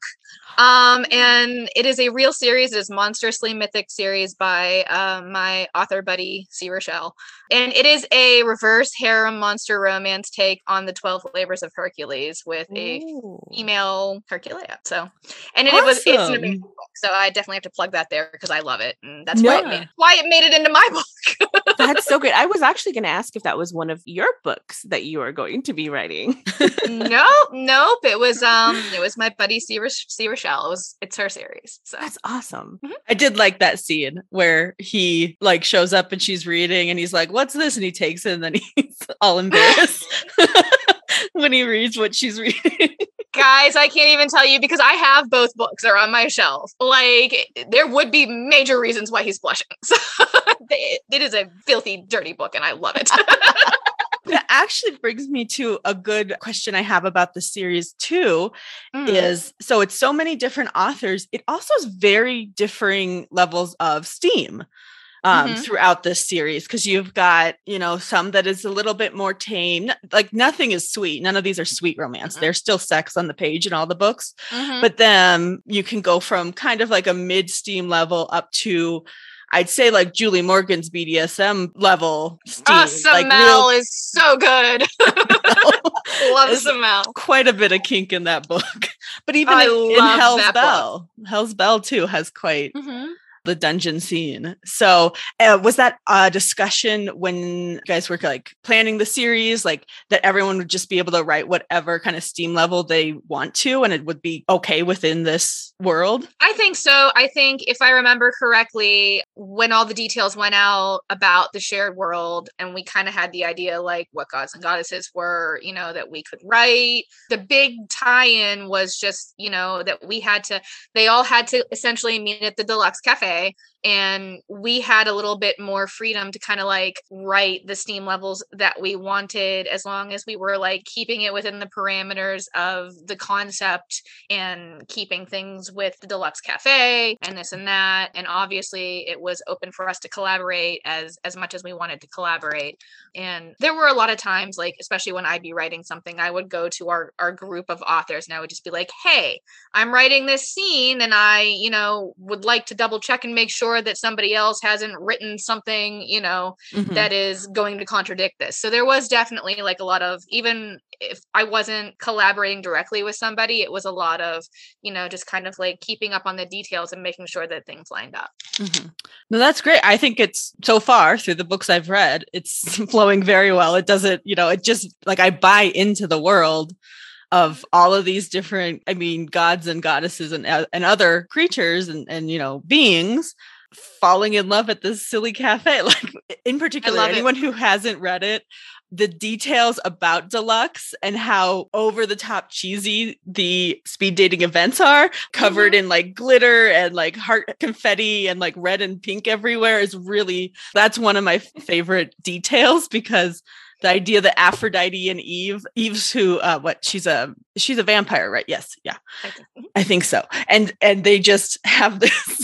Um, 0.56 1.04
and 1.10 1.68
it 1.74 1.84
is 1.84 1.98
a 1.98 2.10
real 2.10 2.32
series. 2.32 2.72
It 2.72 2.78
is 2.78 2.90
Monstrously 2.90 3.54
Mythic 3.54 3.90
series 3.90 4.34
by 4.34 4.84
uh, 4.84 5.22
my 5.26 5.66
author 5.74 6.00
buddy 6.00 6.46
C. 6.50 6.70
Rochelle. 6.70 7.14
And 7.50 7.72
it 7.72 7.84
is 7.84 8.06
a 8.12 8.42
reverse 8.44 8.92
harem 8.96 9.38
monster 9.38 9.80
romance 9.80 10.30
take 10.30 10.62
on 10.68 10.86
the 10.86 10.92
12 10.92 11.26
labors 11.34 11.62
of 11.62 11.72
Hercules 11.74 12.42
with 12.46 12.68
a 12.74 13.00
Ooh. 13.00 13.40
female 13.52 14.22
Herculea. 14.30 14.76
So, 14.84 15.10
and 15.56 15.66
it, 15.66 15.84
was 15.84 15.98
it's 15.98 16.06
an 16.06 16.34
amazing 16.36 16.60
book. 16.60 16.70
So 16.96 17.08
I 17.10 17.30
definitely 17.30 17.56
have 17.56 17.62
to 17.64 17.70
plug 17.70 17.92
that 17.92 18.08
there 18.10 18.28
because 18.32 18.50
I 18.50 18.60
love 18.60 18.80
it, 18.80 18.96
and 19.02 19.26
that's 19.26 19.42
why 19.42 19.58
it 19.58 19.66
made, 19.66 19.88
why 19.96 20.14
it 20.18 20.26
made 20.28 20.44
it 20.46 20.54
into 20.54 20.70
my 20.70 20.88
book. 20.92 21.76
That's 21.76 22.06
so 22.06 22.18
great. 22.20 22.32
I 22.32 22.46
was 22.46 22.62
actually 22.62 22.92
going 22.92 23.04
to 23.04 23.10
ask 23.10 23.34
if 23.34 23.42
that 23.42 23.58
was 23.58 23.74
one 23.74 23.90
of 23.90 24.00
your 24.04 24.28
books 24.44 24.82
that 24.88 25.04
you 25.04 25.20
are 25.22 25.32
going 25.32 25.62
to 25.62 25.72
be 25.72 25.88
writing. 25.88 26.40
nope, 26.86 27.48
nope. 27.52 27.98
It 28.04 28.18
was 28.20 28.42
um, 28.42 28.76
it 28.94 29.00
was 29.00 29.16
my 29.16 29.34
buddy 29.36 29.58
C. 29.58 29.80
Roch- 29.80 29.90
C. 29.90 30.28
Rochelle. 30.28 30.66
It 30.66 30.70
was 30.70 30.96
it's 31.00 31.16
her 31.16 31.28
series. 31.28 31.80
So 31.82 31.96
That's 32.00 32.18
awesome. 32.22 32.78
I 33.08 33.14
did 33.14 33.36
like 33.36 33.58
that 33.58 33.80
scene 33.80 34.22
where 34.28 34.76
he 34.78 35.36
like 35.40 35.64
shows 35.64 35.92
up 35.92 36.12
and 36.12 36.22
she's 36.22 36.46
reading 36.46 36.90
and 36.90 36.98
he's 36.98 37.12
like, 37.12 37.32
"What's 37.32 37.54
this?" 37.54 37.76
and 37.76 37.84
he 37.84 37.90
takes 37.90 38.24
it 38.24 38.34
and 38.34 38.44
then 38.44 38.54
he's 38.76 38.98
all 39.20 39.38
embarrassed 39.40 40.04
when 41.32 41.52
he 41.52 41.64
reads 41.64 41.96
what 41.96 42.14
she's 42.14 42.38
reading. 42.38 42.90
guys, 43.32 43.74
I 43.74 43.88
can't 43.88 44.10
even 44.10 44.28
tell 44.28 44.46
you 44.46 44.60
because 44.60 44.80
I 44.80 44.92
have 44.92 45.28
both 45.30 45.54
books. 45.56 45.82
They're 45.82 45.96
on 45.96 46.12
my 46.12 46.28
shelf. 46.28 46.70
Like 46.78 47.48
there 47.70 47.86
would 47.86 48.10
be 48.12 48.26
major 48.26 48.78
reasons 48.78 49.10
why 49.10 49.22
he's 49.22 49.38
blushing. 49.38 49.66
So 49.84 49.96
it, 50.70 51.02
it 51.10 51.22
is 51.22 51.34
a 51.34 51.50
filthy, 51.66 52.04
dirty 52.08 52.32
book, 52.32 52.54
and 52.54 52.64
I 52.64 52.72
love 52.72 52.96
it. 52.96 53.10
That 54.26 54.46
actually 54.48 54.96
brings 54.96 55.28
me 55.28 55.44
to 55.46 55.78
a 55.84 55.94
good 55.94 56.36
question 56.40 56.74
I 56.74 56.82
have 56.82 57.04
about 57.04 57.34
the 57.34 57.40
series 57.40 57.92
too. 57.94 58.52
Mm. 58.94 59.08
Is 59.08 59.52
so 59.60 59.80
it's 59.80 59.94
so 59.98 60.12
many 60.12 60.36
different 60.36 60.70
authors. 60.74 61.28
It 61.32 61.42
also 61.48 61.72
has 61.74 61.84
very 61.86 62.46
differing 62.46 63.26
levels 63.30 63.74
of 63.80 64.06
steam. 64.06 64.64
Um, 65.26 65.54
Mhm. 65.54 65.58
throughout 65.64 66.02
this 66.02 66.20
series 66.20 66.64
because 66.64 66.84
you've 66.86 67.14
got 67.14 67.54
you 67.64 67.78
know 67.78 67.96
some 67.96 68.32
that 68.32 68.46
is 68.46 68.62
a 68.66 68.68
little 68.68 68.92
bit 68.92 69.14
more 69.14 69.32
tame 69.32 69.90
like 70.12 70.34
nothing 70.34 70.72
is 70.72 70.90
sweet 70.90 71.22
none 71.22 71.34
of 71.34 71.42
these 71.44 71.58
are 71.58 71.64
sweet 71.64 71.96
romance 71.96 72.36
Mhm. 72.36 72.40
there's 72.40 72.58
still 72.58 72.76
sex 72.78 73.16
on 73.16 73.26
the 73.26 73.32
page 73.32 73.66
in 73.66 73.72
all 73.72 73.86
the 73.86 73.94
books 73.94 74.34
Mhm. 74.50 74.82
but 74.82 74.98
then 74.98 75.62
you 75.64 75.82
can 75.82 76.02
go 76.02 76.20
from 76.20 76.52
kind 76.52 76.82
of 76.82 76.90
like 76.90 77.06
a 77.06 77.14
mid 77.14 77.48
steam 77.48 77.88
level 77.88 78.28
up 78.32 78.52
to 78.52 79.02
I'd 79.50 79.70
say 79.70 79.90
like 79.90 80.12
Julie 80.12 80.42
Morgan's 80.42 80.90
BDSM 80.90 81.70
level. 81.76 82.40
Steam, 82.44 82.64
Oh, 82.76 83.00
like 83.12 83.32
real- 83.32 83.68
is 83.70 84.03
so 84.14 84.36
good. 84.36 84.82
Love 86.32 86.50
Is- 86.50 86.62
Samel. 86.62 87.04
quite 87.14 87.48
a 87.48 87.52
bit 87.52 87.72
of 87.72 87.82
kink 87.82 88.12
in 88.12 88.24
that 88.24 88.48
book. 88.48 88.62
But 89.26 89.36
even 89.36 89.54
I 89.54 89.64
in, 89.64 89.92
in 89.92 90.18
Hell's 90.18 90.40
that 90.40 90.54
book. 90.54 90.62
Bell, 90.62 91.08
Hell's 91.26 91.54
Bell 91.54 91.80
too 91.80 92.06
has 92.06 92.30
quite 92.30 92.72
Mhm. 92.74 93.12
The 93.44 93.54
dungeon 93.54 94.00
scene. 94.00 94.56
So, 94.64 95.12
uh, 95.40 95.58
was 95.62 95.76
that 95.76 95.98
a 96.08 96.30
discussion 96.30 97.08
when 97.08 97.80
guys 97.86 98.08
were 98.08 98.18
like 98.22 98.54
planning 98.62 98.98
the 98.98 99.06
series, 99.06 99.64
like 99.64 99.86
that 100.10 100.24
everyone 100.24 100.58
would 100.58 100.70
just 100.70 100.88
be 100.88 100.98
able 100.98 101.12
to 101.12 101.22
write 101.22 101.48
whatever 101.48 101.98
kind 101.98 102.16
of 102.16 102.22
steam 102.22 102.54
level 102.54 102.82
they 102.82 103.14
want 103.28 103.54
to, 103.56 103.84
and 103.84 103.92
it 103.92 104.04
would 104.04 104.22
be 104.22 104.44
okay 104.48 104.82
within 104.82 105.22
this 105.22 105.72
world? 105.80 106.28
I 106.40 106.52
think 106.54 106.76
so. 106.76 107.10
I 107.14 107.28
think 107.34 107.62
if 107.66 107.78
I 107.80 107.90
remember 107.90 108.32
correctly, 108.38 109.22
when 109.34 109.72
all 109.72 109.84
the 109.84 109.94
details 109.94 110.36
went 110.36 110.54
out 110.54 111.00
about 111.10 111.52
the 111.52 111.60
shared 111.60 111.96
world, 111.96 112.48
and 112.58 112.74
we 112.74 112.82
kind 112.84 113.08
of 113.08 113.14
had 113.14 113.32
the 113.32 113.44
idea 113.44 113.80
like 113.80 114.08
what 114.12 114.28
gods 114.28 114.54
and 114.54 114.62
goddesses 114.62 115.10
were, 115.14 115.60
you 115.62 115.72
know, 115.72 115.92
that 115.92 116.10
we 116.10 116.22
could 116.22 116.40
write. 116.44 117.04
The 117.30 117.38
big 117.38 117.88
tie 117.88 118.26
in 118.26 118.68
was 118.68 118.96
just, 118.96 119.34
you 119.36 119.50
know, 119.50 119.82
that 119.82 120.06
we 120.06 120.20
had 120.20 120.44
to, 120.44 120.60
they 120.94 121.08
all 121.08 121.24
had 121.24 121.46
to 121.48 121.66
essentially 121.70 122.18
meet 122.18 122.42
at 122.42 122.56
the 122.56 122.64
Deluxe 122.64 123.00
Cafe 123.00 123.33
okay 123.34 123.54
and 123.84 124.40
we 124.48 124.80
had 124.80 125.06
a 125.06 125.14
little 125.14 125.38
bit 125.38 125.56
more 125.60 125.86
freedom 125.86 126.32
to 126.32 126.38
kind 126.38 126.60
of 126.60 126.66
like 126.66 127.00
write 127.10 127.60
the 127.66 127.76
steam 127.76 128.06
levels 128.06 128.44
that 128.52 128.80
we 128.80 128.96
wanted 128.96 129.66
as 129.66 129.84
long 129.84 130.12
as 130.12 130.24
we 130.26 130.36
were 130.36 130.56
like 130.56 130.84
keeping 130.84 131.22
it 131.22 131.32
within 131.32 131.58
the 131.58 131.68
parameters 131.76 132.44
of 132.54 132.92
the 133.06 133.16
concept 133.16 134.02
and 134.30 134.86
keeping 134.88 135.26
things 135.26 135.70
with 135.72 135.94
the 136.00 136.06
deluxe 136.06 136.40
cafe 136.40 137.16
and 137.22 137.36
this 137.36 137.52
and 137.52 137.66
that 137.66 138.10
and 138.14 138.26
obviously 138.28 139.06
it 139.08 139.20
was 139.20 139.42
open 139.46 139.70
for 139.72 139.88
us 139.88 139.98
to 139.98 140.08
collaborate 140.08 140.80
as 140.84 141.16
as 141.24 141.36
much 141.36 141.54
as 141.54 141.62
we 141.62 141.72
wanted 141.72 142.00
to 142.00 142.08
collaborate 142.08 142.76
and 143.14 143.54
there 143.60 143.74
were 143.74 143.86
a 143.86 143.94
lot 143.94 144.10
of 144.10 144.16
times 144.16 144.56
like 144.58 144.74
especially 144.80 145.12
when 145.12 145.26
i'd 145.26 145.42
be 145.42 145.52
writing 145.52 145.82
something 145.82 146.18
i 146.18 146.30
would 146.30 146.48
go 146.48 146.68
to 146.68 146.88
our 146.88 147.12
our 147.18 147.32
group 147.32 147.66
of 147.68 147.82
authors 147.82 148.26
and 148.26 148.34
i 148.34 148.40
would 148.40 148.50
just 148.50 148.64
be 148.64 148.70
like 148.70 148.90
hey 149.04 149.38
i'm 149.74 149.92
writing 149.92 150.26
this 150.26 150.42
scene 150.42 151.00
and 151.00 151.14
i 151.14 151.42
you 151.42 151.70
know 151.70 152.12
would 152.18 152.44
like 152.44 152.66
to 152.66 152.74
double 152.74 153.00
check 153.00 153.24
and 153.24 153.34
make 153.34 153.50
sure 153.50 153.73
that 153.82 153.96
somebody 153.98 154.34
else 154.34 154.60
hasn't 154.62 154.94
written 155.00 155.38
something 155.38 156.02
you 156.02 156.20
know 156.20 156.56
Mhm. 156.72 156.94
that 156.94 157.12
is 157.12 157.46
going 157.48 157.78
to 157.78 157.84
contradict 157.84 158.38
this. 158.38 158.56
So 158.58 158.70
there 158.70 158.84
was 158.84 159.08
definitely 159.08 159.56
like 159.62 159.80
a 159.80 159.84
lot 159.84 160.02
of 160.02 160.22
even 160.28 160.78
if 161.00 161.18
I 161.34 161.42
wasn't 161.44 161.98
collaborating 161.98 162.62
directly 162.62 163.02
with 163.02 163.16
somebody, 163.16 163.62
it 163.62 163.72
was 163.72 163.84
a 163.84 163.90
lot 163.90 164.20
of, 164.20 164.44
you 164.80 164.92
know, 164.92 165.08
just 165.08 165.26
kind 165.26 165.46
of 165.48 165.58
like 165.58 165.80
keeping 165.80 166.12
up 166.12 166.22
on 166.24 166.36
the 166.36 166.46
details 166.46 166.92
and 166.92 167.02
making 167.02 167.26
sure 167.26 167.46
that 167.48 167.66
things 167.66 167.88
lined 167.90 168.14
up. 168.14 168.30
Mhm. 168.54 168.92
No, 169.28 169.38
that's 169.38 169.60
great. 169.60 169.80
I 169.82 169.96
think 169.96 170.20
it's 170.20 170.52
so 170.64 170.78
far 170.78 171.18
through 171.18 171.34
the 171.34 171.44
books 171.44 171.68
I've 171.68 171.90
read, 171.90 172.24
it's 172.32 172.76
flowing 172.90 173.22
very 173.24 173.52
well. 173.52 173.74
It 173.74 173.86
doesn't, 173.86 174.22
you 174.24 174.36
know, 174.36 174.48
it 174.50 174.62
just 174.62 174.94
like 175.04 175.18
I 175.18 175.30
buy 175.30 175.62
into 175.74 176.06
the 176.06 176.20
world 176.20 176.72
of 177.32 177.64
all 177.72 177.92
of 177.92 178.04
these 178.04 178.28
different, 178.28 178.82
I 178.86 178.94
mean, 178.94 179.26
gods 179.26 179.66
and 179.66 179.82
goddesses 179.82 180.30
and 180.30 180.46
uh, 180.46 180.66
and 180.72 180.84
other 180.84 181.26
creatures 181.30 181.88
and 181.88 182.06
and 182.08 182.30
you 182.30 182.38
know 182.38 182.60
beings 182.68 183.34
falling 183.74 184.34
in 184.34 184.48
love 184.48 184.70
at 184.70 184.82
this 184.82 185.06
silly 185.06 185.32
cafe. 185.32 185.82
Like 185.84 186.38
in 186.44 186.58
particular, 186.58 186.96
love 186.96 187.10
it. 187.10 187.14
anyone 187.14 187.34
who 187.34 187.52
hasn't 187.52 188.00
read 188.00 188.22
it. 188.22 188.44
The 188.90 189.08
details 189.08 189.80
about 189.84 190.30
Deluxe 190.30 190.94
and 191.02 191.16
how 191.16 191.68
over 191.74 192.06
the 192.06 192.16
top 192.16 192.50
cheesy 192.50 193.20
the 193.26 193.80
speed 193.84 194.14
dating 194.14 194.42
events 194.42 194.80
are, 194.80 195.10
covered 195.32 195.74
in 195.74 195.88
like 195.88 196.14
glitter 196.14 196.68
and 196.70 196.94
like 196.94 197.16
heart 197.16 197.56
confetti 197.60 198.28
and 198.28 198.40
like 198.40 198.54
red 198.56 198.80
and 198.80 199.02
pink 199.02 199.26
everywhere 199.26 199.80
is 199.80 199.96
really 199.96 200.54
that's 200.74 200.98
one 200.98 201.16
of 201.16 201.24
my 201.24 201.38
favorite 201.38 202.14
details 202.22 202.88
because 202.88 203.42
the 203.84 203.90
idea 203.90 204.20
that 204.20 204.38
Aphrodite 204.38 205.10
and 205.10 205.20
Eve, 205.20 205.64
Eve's 205.74 206.10
who 206.10 206.38
uh 206.38 206.58
what 206.58 206.84
she's 206.84 207.06
a 207.06 207.34
she's 207.56 207.78
a 207.78 207.82
vampire, 207.82 208.30
right? 208.30 208.44
Yes, 208.48 208.76
yeah. 208.82 208.96
I 209.22 209.30
think. 209.30 209.46
I 209.76 209.82
think 209.82 210.04
so. 210.04 210.24
And 210.48 210.72
and 210.80 211.04
they 211.04 211.18
just 211.18 211.58
have 211.64 212.00
this 212.00 212.43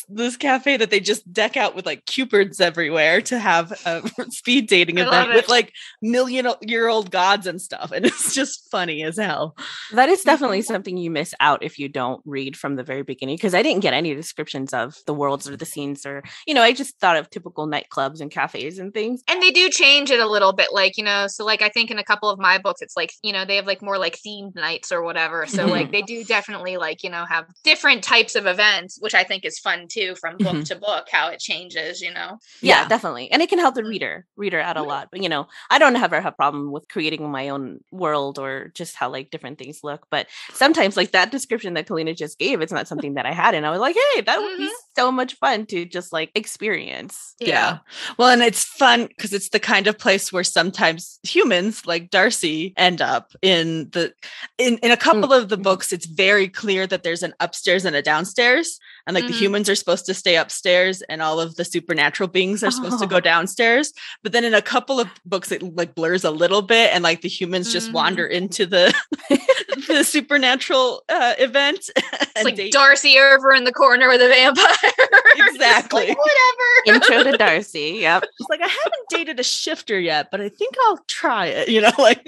this 0.15 0.37
cafe 0.37 0.77
that 0.77 0.89
they 0.89 0.99
just 0.99 1.31
deck 1.31 1.57
out 1.57 1.75
with 1.75 1.85
like 1.85 2.05
cupids 2.05 2.59
everywhere 2.59 3.21
to 3.21 3.39
have 3.39 3.71
a 3.85 4.01
speed 4.29 4.67
dating 4.67 4.99
I 4.99 5.07
event 5.07 5.29
with 5.33 5.49
like 5.49 5.73
million 6.01 6.47
year 6.61 6.87
old 6.87 7.11
gods 7.11 7.47
and 7.47 7.61
stuff 7.61 7.91
and 7.91 8.05
it's 8.11 8.33
just 8.33 8.69
funny 8.71 9.03
as 9.03 9.17
hell 9.17 9.55
That 9.93 10.09
is 10.09 10.21
definitely 10.31 10.61
something 10.61 10.97
you 10.97 11.11
miss 11.11 11.33
out 11.39 11.63
if 11.63 11.79
you 11.79 11.89
don't 11.89 12.21
read 12.25 12.57
from 12.57 12.75
the 12.75 12.83
very 12.83 13.03
beginning. 13.03 13.35
Because 13.35 13.53
I 13.53 13.63
didn't 13.63 13.81
get 13.81 13.93
any 13.93 14.13
descriptions 14.13 14.73
of 14.73 14.95
the 15.05 15.13
worlds 15.13 15.49
or 15.49 15.57
the 15.57 15.65
scenes, 15.65 16.05
or 16.05 16.23
you 16.47 16.53
know, 16.53 16.61
I 16.61 16.73
just 16.73 16.99
thought 16.99 17.17
of 17.17 17.29
typical 17.29 17.67
nightclubs 17.67 18.21
and 18.21 18.31
cafes 18.31 18.79
and 18.79 18.93
things. 18.93 19.23
And 19.27 19.41
they 19.41 19.51
do 19.51 19.69
change 19.69 20.11
it 20.11 20.19
a 20.19 20.27
little 20.27 20.53
bit, 20.53 20.69
like, 20.71 20.97
you 20.97 21.03
know, 21.03 21.27
so 21.27 21.45
like 21.45 21.61
I 21.61 21.69
think 21.69 21.91
in 21.91 21.97
a 21.97 22.03
couple 22.03 22.29
of 22.29 22.39
my 22.39 22.57
books, 22.57 22.81
it's 22.81 22.95
like, 22.95 23.13
you 23.23 23.33
know, 23.33 23.45
they 23.45 23.55
have 23.55 23.67
like 23.67 23.81
more 23.81 23.97
like 23.97 24.17
themed 24.25 24.55
nights 24.55 24.91
or 24.91 25.03
whatever. 25.03 25.45
So 25.45 25.65
like 25.65 25.91
they 25.91 26.01
do 26.01 26.23
definitely 26.23 26.77
like, 26.77 27.03
you 27.03 27.09
know, 27.09 27.25
have 27.25 27.45
different 27.63 28.03
types 28.03 28.35
of 28.35 28.45
events, 28.45 28.97
which 28.99 29.13
I 29.13 29.23
think 29.23 29.45
is 29.45 29.59
fun 29.59 29.87
too 29.89 30.00
from 30.15 30.37
book 30.37 30.55
Mhm. 30.55 30.65
to 30.69 30.75
book, 30.75 31.07
how 31.11 31.27
it 31.29 31.39
changes, 31.39 32.01
you 32.01 32.11
know. 32.13 32.39
Yeah, 32.61 32.81
Yeah. 32.81 32.87
definitely, 32.87 33.29
and 33.31 33.41
it 33.41 33.49
can 33.49 33.59
help 33.59 33.75
the 33.75 33.83
reader 33.83 34.25
reader 34.35 34.59
out 34.59 34.77
a 34.77 34.81
Mhm. 34.81 34.87
lot. 34.87 35.09
But 35.11 35.21
you 35.23 35.29
know, 35.29 35.47
I 35.69 35.77
don't 35.79 35.95
ever 35.95 36.19
have 36.21 36.33
a 36.33 36.35
problem 36.35 36.71
with 36.71 36.87
creating 36.89 37.29
my 37.31 37.49
own 37.49 37.79
world 37.91 38.39
or 38.39 38.71
just 38.75 38.95
how 38.95 39.09
like 39.09 39.29
different 39.31 39.57
things 39.59 39.79
look. 39.83 40.07
But 40.09 40.27
sometimes, 40.53 40.97
like 40.97 41.11
that 41.11 41.31
description 41.31 41.73
that 41.75 41.87
Kalina 41.87 42.15
just 42.15 42.37
gave, 42.39 42.61
it's 42.61 42.71
not 42.73 42.87
something 42.87 43.13
that 43.15 43.25
I 43.25 43.33
had, 43.33 43.53
and 43.55 43.65
I 43.65 43.69
was 43.71 43.79
like, 43.79 43.95
hey, 44.15 44.21
that 44.21 44.39
would 44.41 44.57
be 44.57 44.69
so 44.95 45.11
much 45.11 45.35
fun 45.35 45.65
to 45.67 45.85
just 45.85 46.11
like 46.13 46.31
experience. 46.35 47.35
Yeah. 47.39 47.79
Well, 48.17 48.29
and 48.29 48.41
it's 48.41 48.63
fun 48.63 49.07
because 49.07 49.33
it's 49.33 49.49
the 49.49 49.59
kind 49.59 49.87
of 49.87 49.97
place 49.97 50.31
where 50.31 50.43
sometimes 50.43 51.19
humans 51.23 51.85
like 51.85 52.09
Darcy 52.09 52.73
end 52.77 53.01
up 53.01 53.31
in 53.41 53.89
the 53.91 54.13
in 54.57 54.77
in 54.79 54.91
a 54.91 54.97
couple 54.97 55.31
of 55.33 55.49
the 55.49 55.57
books 55.57 55.91
it's 55.91 56.05
very 56.05 56.47
clear 56.47 56.85
that 56.87 57.03
there's 57.03 57.23
an 57.23 57.33
upstairs 57.39 57.85
and 57.85 57.95
a 57.95 58.01
downstairs 58.01 58.79
and 59.07 59.15
like 59.15 59.27
the 59.27 59.33
Mhm. 59.33 59.39
humans 59.39 59.69
are 59.69 59.75
supposed 59.75 60.05
to 60.05 60.13
stay 60.13 60.35
upstairs 60.37 61.01
and 61.03 61.21
all 61.21 61.39
of 61.39 61.55
the 61.55 61.65
supernatural 61.65 62.27
beings 62.29 62.63
are 62.63 62.71
supposed 62.71 62.99
to 62.99 63.07
go 63.07 63.17
Oh. 63.17 63.19
downstairs 63.19 63.93
but 64.23 64.31
then 64.31 64.43
in 64.43 64.53
a 64.53 64.61
couple 64.61 64.99
of 64.99 65.07
books 65.25 65.51
it 65.51 65.61
like 65.75 65.95
blurs 65.95 66.23
a 66.23 66.31
little 66.31 66.61
bit 66.61 66.91
and 66.93 67.03
like 67.03 67.21
the 67.21 67.29
humans 67.29 67.71
just 67.71 67.89
Mhm. 67.89 67.93
wander 67.93 68.25
into 68.25 68.65
the 68.65 68.93
the 69.87 70.03
supernatural 70.03 71.03
uh 71.09 71.33
event 71.37 71.89
It's 72.35 72.43
like 72.43 72.55
they- 72.55 72.69
Darcy 72.69 73.17
over 73.19 73.53
in 73.53 73.63
the 73.65 73.73
corner 73.73 74.07
with 74.07 74.21
a 74.21 74.27
vampire. 74.27 74.91
Exactly. 75.53 76.07
like, 76.07 76.17
whatever. 76.17 76.69
Intro 76.87 77.31
to 77.31 77.37
Darcy. 77.37 77.97
Yep. 78.01 78.23
She's 78.37 78.47
like, 78.49 78.61
I 78.61 78.67
haven't 78.67 79.09
dated 79.09 79.39
a 79.39 79.43
shifter 79.43 79.99
yet, 79.99 80.27
but 80.31 80.39
I 80.41 80.49
think 80.49 80.75
I'll 80.85 80.99
try 81.07 81.47
it. 81.47 81.67
You 81.69 81.81
know, 81.81 81.91
like 81.97 82.23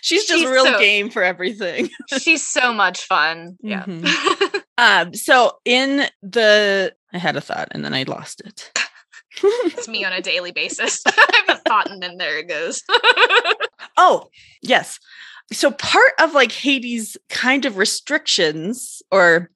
she's 0.00 0.24
just 0.24 0.40
She's 0.40 0.48
real 0.50 0.64
so- 0.64 0.78
game 0.78 1.10
for 1.10 1.22
everything. 1.22 1.90
She's 2.18 2.46
so 2.46 2.72
much 2.72 3.04
fun. 3.04 3.56
Yeah. 3.60 3.84
Um, 4.78 5.14
so 5.14 5.58
in 5.64 6.06
the 6.22 6.94
I 7.12 7.18
had 7.18 7.36
a 7.36 7.40
thought 7.40 7.68
and 7.72 7.84
then 7.84 7.94
I 7.94 8.02
lost 8.04 8.40
it. 8.40 8.72
it's 9.42 9.88
me 9.88 10.04
on 10.04 10.12
a 10.12 10.20
daily 10.20 10.52
basis. 10.52 11.02
I 11.06 11.42
have 11.46 11.58
a 11.58 11.60
thought 11.68 11.90
and 11.90 12.02
then 12.02 12.16
there 12.18 12.38
it 12.38 12.48
goes. 12.48 12.82
oh, 13.96 14.28
yes. 14.62 14.98
So 15.52 15.70
part 15.70 16.12
of 16.20 16.32
like 16.32 16.52
Hades' 16.52 17.16
kind 17.28 17.64
of 17.66 17.76
restrictions 17.76 19.02
or 19.10 19.50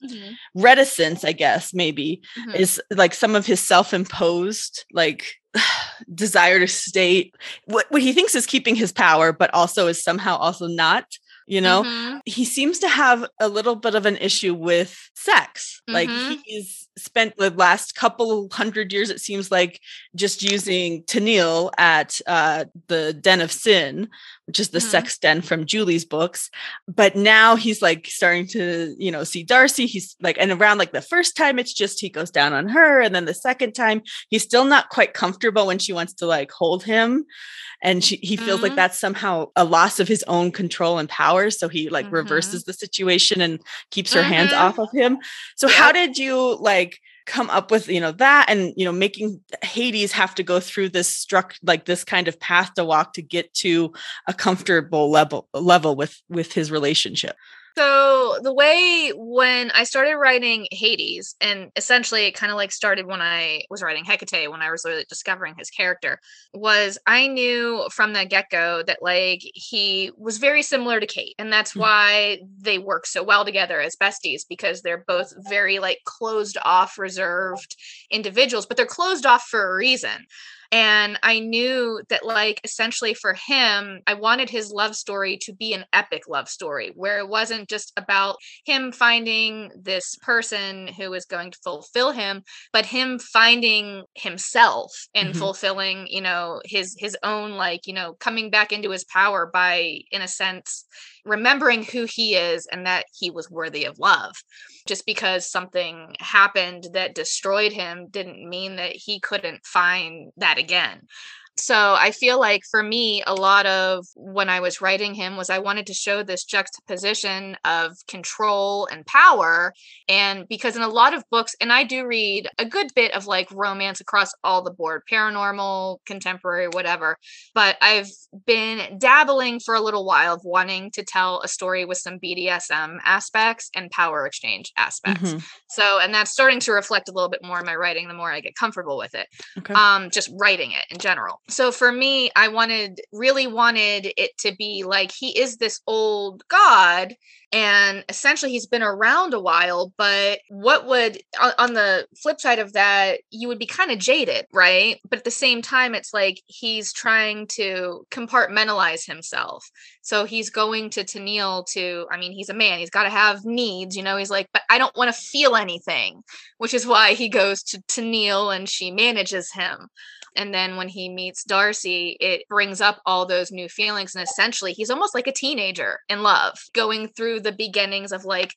reticence, 0.54 1.24
I 1.24 1.32
guess, 1.32 1.72
maybe, 1.72 2.20
Mhm. 2.38 2.54
is 2.56 2.80
like 2.90 3.14
some 3.14 3.34
of 3.34 3.46
his 3.46 3.60
self-imposed 3.60 4.84
like 4.92 5.34
desire 6.14 6.60
to 6.60 6.68
state 6.68 7.34
what, 7.64 7.86
what 7.90 8.02
he 8.02 8.12
thinks 8.12 8.34
is 8.34 8.46
keeping 8.46 8.74
his 8.76 8.92
power, 8.92 9.32
but 9.32 9.52
also 9.54 9.86
is 9.88 10.02
somehow 10.02 10.36
also 10.36 10.66
not, 10.66 11.06
you 11.46 11.60
know. 11.60 11.82
Mhm. 11.84 12.20
he 12.26 12.44
seems 12.44 12.78
to 12.80 12.88
have 12.88 13.24
a 13.40 13.48
little 13.48 13.74
bit 13.74 13.94
of 13.94 14.04
an 14.04 14.18
issue 14.18 14.52
with 14.54 15.10
sex. 15.16 15.80
Like 15.88 16.10
Mhm. 16.10 16.42
he's 16.44 16.86
spent 16.98 17.36
the 17.38 17.48
last 17.50 17.94
couple 17.94 18.48
hundred 18.52 18.92
years, 18.92 19.08
it 19.08 19.20
seems 19.20 19.50
like, 19.50 19.80
just 20.14 20.42
using 20.42 21.04
Tennille 21.04 21.70
at 21.78 22.20
uh, 22.26 22.66
the 22.88 23.14
Den 23.14 23.40
of 23.40 23.50
Sin, 23.52 24.08
which 24.48 24.58
is 24.58 24.70
the 24.70 24.78
Mhm. 24.78 24.90
sex 24.90 25.18
den 25.18 25.42
from 25.42 25.66
Julie's 25.66 26.06
books. 26.06 26.50
But 26.88 27.14
now 27.14 27.54
he's 27.54 27.82
like 27.82 28.06
starting 28.08 28.46
to, 28.48 28.94
you 28.98 29.10
know, 29.12 29.22
see 29.22 29.42
Darcy. 29.44 29.84
He's 29.84 30.16
like, 30.22 30.38
and 30.40 30.50
around 30.50 30.78
like 30.78 30.92
the 30.92 31.02
first 31.02 31.36
time, 31.36 31.58
it's 31.58 31.74
just 31.74 32.00
he 32.00 32.08
goes 32.08 32.30
down 32.30 32.54
on 32.54 32.66
her. 32.70 33.00
And 33.02 33.14
then 33.14 33.26
the 33.26 33.34
second 33.34 33.74
time, 33.74 34.00
he's 34.30 34.42
still 34.42 34.64
not 34.64 34.88
quite 34.88 35.12
comfortable 35.12 35.66
when 35.66 35.78
she 35.78 35.92
wants 35.92 36.14
to 36.14 36.26
like 36.26 36.50
hold 36.50 36.82
him 36.82 37.26
and 37.82 38.02
she, 38.02 38.16
he 38.16 38.36
feels 38.36 38.62
like 38.62 38.72
Mhm. 38.72 38.76
that's 38.76 38.98
somehow 38.98 39.50
a 39.54 39.64
loss 39.64 40.00
of 40.00 40.08
his 40.08 40.24
own 40.26 40.50
control 40.50 40.98
and 40.98 41.08
power 41.10 41.50
so 41.50 41.68
he 41.68 41.90
like 41.90 42.06
Mhm. 42.06 42.12
reverses 42.12 42.64
the 42.64 42.72
situation 42.72 43.40
and 43.42 43.60
keeps 43.90 44.14
her 44.14 44.22
hands 44.22 44.50
Mhm. 44.50 44.58
off 44.60 44.78
of 44.78 44.88
him 44.92 45.18
so 45.56 45.68
how 45.68 45.92
did 45.92 46.16
you 46.18 46.56
like 46.58 46.98
come 47.28 47.50
up 47.50 47.70
with 47.70 47.88
you 47.88 48.00
know 48.00 48.10
that 48.10 48.46
and 48.48 48.72
you 48.76 48.84
know 48.84 48.92
making 48.92 49.38
hades 49.62 50.12
have 50.12 50.34
to 50.34 50.42
go 50.42 50.58
through 50.58 50.88
this 50.88 51.08
struck 51.08 51.54
like 51.62 51.84
this 51.84 52.02
kind 52.02 52.26
of 52.26 52.40
path 52.40 52.72
to 52.74 52.84
walk 52.84 53.12
to 53.12 53.22
get 53.22 53.52
to 53.52 53.92
a 54.26 54.32
comfortable 54.32 55.10
level 55.10 55.46
level 55.52 55.94
with 55.94 56.20
with 56.30 56.52
his 56.54 56.70
relationship 56.70 57.36
So 57.78 58.40
the 58.42 58.52
way 58.52 59.12
when 59.14 59.70
I 59.70 59.84
started 59.84 60.16
writing 60.16 60.66
Hades, 60.72 61.36
and 61.40 61.70
essentially 61.76 62.24
it 62.24 62.34
kind 62.34 62.50
of 62.50 62.56
like 62.56 62.72
started 62.72 63.06
when 63.06 63.20
I 63.20 63.62
was 63.70 63.84
writing 63.84 64.04
Hecate, 64.04 64.50
when 64.50 64.62
I 64.62 64.72
was 64.72 64.84
really 64.84 65.04
discovering 65.08 65.54
his 65.56 65.70
character, 65.70 66.18
was 66.52 66.98
I 67.06 67.28
knew 67.28 67.86
from 67.92 68.14
the 68.14 68.26
get-go 68.26 68.82
that 68.88 68.98
like 69.00 69.42
he 69.54 70.10
was 70.16 70.38
very 70.38 70.62
similar 70.62 70.98
to 70.98 71.06
Kate. 71.06 71.36
And 71.38 71.52
that's 71.52 71.74
Mm. 71.74 71.80
why 71.80 72.38
they 72.58 72.78
work 72.78 73.06
so 73.06 73.22
well 73.22 73.44
together 73.44 73.80
as 73.80 73.94
besties, 73.94 74.42
because 74.48 74.82
they're 74.82 75.04
both 75.06 75.32
very 75.48 75.78
like 75.78 76.00
closed 76.04 76.58
off, 76.64 76.98
reserved 76.98 77.76
individuals, 78.10 78.66
but 78.66 78.76
they're 78.76 78.86
closed 78.86 79.24
off 79.24 79.44
for 79.44 79.70
a 79.70 79.76
reason. 79.76 80.26
And 80.70 81.18
I 81.22 81.38
knew 81.40 82.02
that, 82.10 82.26
like, 82.26 82.60
essentially 82.62 83.14
for 83.14 83.34
him, 83.34 84.00
I 84.06 84.14
wanted 84.14 84.50
his 84.50 84.70
love 84.70 84.94
story 84.96 85.38
to 85.42 85.54
be 85.54 85.72
an 85.72 85.86
epic 85.94 86.24
love 86.28 86.48
story 86.48 86.92
where 86.94 87.18
it 87.18 87.28
wasn't 87.28 87.70
just 87.70 87.90
about 87.96 88.36
him 88.66 88.92
finding 88.92 89.70
this 89.74 90.14
person 90.16 90.88
who 90.88 91.14
is 91.14 91.24
going 91.24 91.52
to 91.52 91.58
fulfill 91.64 92.12
him, 92.12 92.42
but 92.72 92.84
him 92.86 93.18
finding 93.18 94.04
himself 94.14 94.92
and 95.14 95.34
Mhm. 95.34 95.34
fulfilling, 95.34 96.06
you 96.06 96.20
know, 96.20 96.60
his 96.66 96.94
his 96.98 97.16
own 97.22 97.52
like, 97.52 97.86
you 97.86 97.94
know, 97.94 98.14
coming 98.20 98.50
back 98.50 98.70
into 98.70 98.90
his 98.90 99.04
power 99.04 99.50
by 99.52 100.00
in 100.10 100.20
a 100.20 100.28
sense 100.28 100.84
remembering 101.24 101.84
who 101.84 102.04
he 102.04 102.34
is 102.34 102.66
and 102.70 102.86
that 102.86 103.06
he 103.18 103.30
was 103.30 103.50
worthy 103.50 103.84
of 103.84 103.98
love. 103.98 104.36
Just 104.86 105.06
because 105.06 105.50
something 105.50 106.14
happened 106.20 106.88
that 106.92 107.14
destroyed 107.14 107.72
him 107.72 108.08
didn't 108.10 108.48
mean 108.48 108.76
that 108.76 108.92
he 108.94 109.20
couldn't 109.20 109.66
find 109.66 110.32
that 110.36 110.58
again. 110.58 111.02
So 111.58 111.94
I 111.98 112.12
feel 112.12 112.38
like 112.38 112.62
for 112.70 112.82
me, 112.82 113.22
a 113.26 113.34
lot 113.34 113.66
of 113.66 114.06
when 114.14 114.48
I 114.48 114.60
was 114.60 114.80
writing 114.80 115.14
him 115.14 115.36
was 115.36 115.50
I 115.50 115.58
wanted 115.58 115.86
to 115.86 115.94
show 115.94 116.22
this 116.22 116.44
juxtaposition 116.44 117.56
of 117.64 117.96
control 118.08 118.86
and 118.90 119.04
power. 119.06 119.72
And 120.08 120.46
because 120.48 120.76
in 120.76 120.82
a 120.82 120.88
lot 120.88 121.14
of 121.14 121.24
books, 121.30 121.54
and 121.60 121.72
I 121.72 121.84
do 121.84 122.06
read 122.06 122.48
a 122.58 122.64
good 122.64 122.88
bit 122.94 123.12
of 123.12 123.26
like 123.26 123.50
romance 123.52 124.00
across 124.00 124.30
all 124.44 124.62
the 124.62 124.70
board, 124.72 125.02
paranormal, 125.10 125.98
contemporary, 126.06 126.68
whatever, 126.68 127.16
but 127.54 127.76
I've 127.82 128.08
been 128.46 128.98
dabbling 128.98 129.60
for 129.60 129.74
a 129.74 129.80
little 129.80 130.04
while 130.06 130.34
of 130.34 130.42
wanting 130.44 130.90
to 130.92 131.04
tell 131.04 131.40
a 131.42 131.48
story 131.48 131.84
with 131.84 131.98
some 131.98 132.18
BDSM 132.18 132.98
aspects 133.04 133.70
and 133.74 133.90
power 133.90 134.26
exchange 134.26 134.72
aspects. 134.76 135.34
Mhm. 135.34 135.42
So, 135.68 135.98
and 135.98 136.14
that's 136.14 136.30
starting 136.30 136.60
to 136.60 136.72
reflect 136.72 137.08
a 137.08 137.12
little 137.12 137.28
bit 137.28 137.44
more 137.44 137.58
in 137.60 137.66
my 137.66 137.74
writing 137.74 138.08
the 138.08 138.14
more 138.14 138.30
I 138.32 138.40
get 138.40 138.54
comfortable 138.54 138.96
with 138.96 139.14
it 139.14 139.26
Okay. 139.58 139.74
um 139.74 140.10
just 140.10 140.30
writing 140.38 140.72
it 140.72 140.84
in 140.90 140.98
general 140.98 141.40
so 141.48 141.72
for 141.72 141.90
me 141.90 142.30
i 142.36 142.48
wanted 142.48 143.00
really 143.12 143.46
wanted 143.46 144.12
it 144.16 144.36
to 144.38 144.54
be 144.56 144.84
like 144.84 145.10
he 145.12 145.38
is 145.38 145.56
this 145.56 145.80
old 145.86 146.46
god 146.48 147.14
and 147.50 148.04
essentially 148.10 148.52
he's 148.52 148.66
been 148.66 148.82
around 148.82 149.32
a 149.32 149.40
while 149.40 149.92
but 149.96 150.40
what 150.50 150.86
would 150.86 151.18
on, 151.40 151.72
the 151.72 152.06
flip 152.20 152.40
side 152.40 152.58
of 152.58 152.74
that 152.74 153.20
you 153.30 153.48
would 153.48 153.58
be 153.58 153.66
kind 153.66 153.90
of 153.90 153.98
jaded 153.98 154.44
right? 154.52 155.00
But 155.08 155.20
at 155.20 155.24
the 155.24 155.30
same 155.30 155.62
time 155.62 155.94
it's 155.94 156.12
like 156.12 156.40
he's 156.46 156.92
trying 156.92 157.46
to 157.48 158.06
compartmentalize 158.10 159.06
himself. 159.06 159.64
So 160.02 160.24
he's 160.24 160.50
going 160.50 160.90
to 160.90 161.04
Tennille 161.04 161.64
to 161.72 162.06
i 162.10 162.18
mean 162.18 162.32
he's 162.32 162.50
a 162.50 162.54
man 162.54 162.78
he's 162.78 162.90
got 162.90 163.04
to 163.04 163.10
have 163.10 163.44
needs 163.44 163.96
you 163.96 164.02
know 164.02 164.16
he's 164.16 164.30
like 164.30 164.48
but 164.52 164.62
i 164.70 164.78
don't 164.78 164.96
want 164.96 165.12
to 165.12 165.20
feel 165.20 165.56
anything 165.56 166.22
which 166.58 166.74
is 166.74 166.86
why 166.86 167.14
he 167.14 167.28
goes 167.28 167.62
to 167.62 167.80
Tennille 167.82 168.54
and 168.54 168.68
she 168.68 168.90
manages 168.90 169.52
him 169.52 169.88
and 170.38 170.54
then 170.54 170.76
when 170.76 170.88
he 170.88 171.08
meets 171.08 171.42
Darcy, 171.42 172.16
it 172.20 172.44
brings 172.48 172.80
up 172.80 173.02
all 173.04 173.26
those 173.26 173.50
new 173.50 173.68
feelings. 173.68 174.14
And 174.14 174.22
essentially, 174.22 174.72
he's 174.72 174.88
almost 174.88 175.12
like 175.14 175.26
a 175.26 175.32
teenager 175.32 175.98
in 176.08 176.22
love, 176.22 176.56
going 176.72 177.08
through 177.08 177.40
the 177.40 177.50
beginnings 177.50 178.12
of 178.12 178.24
like, 178.24 178.54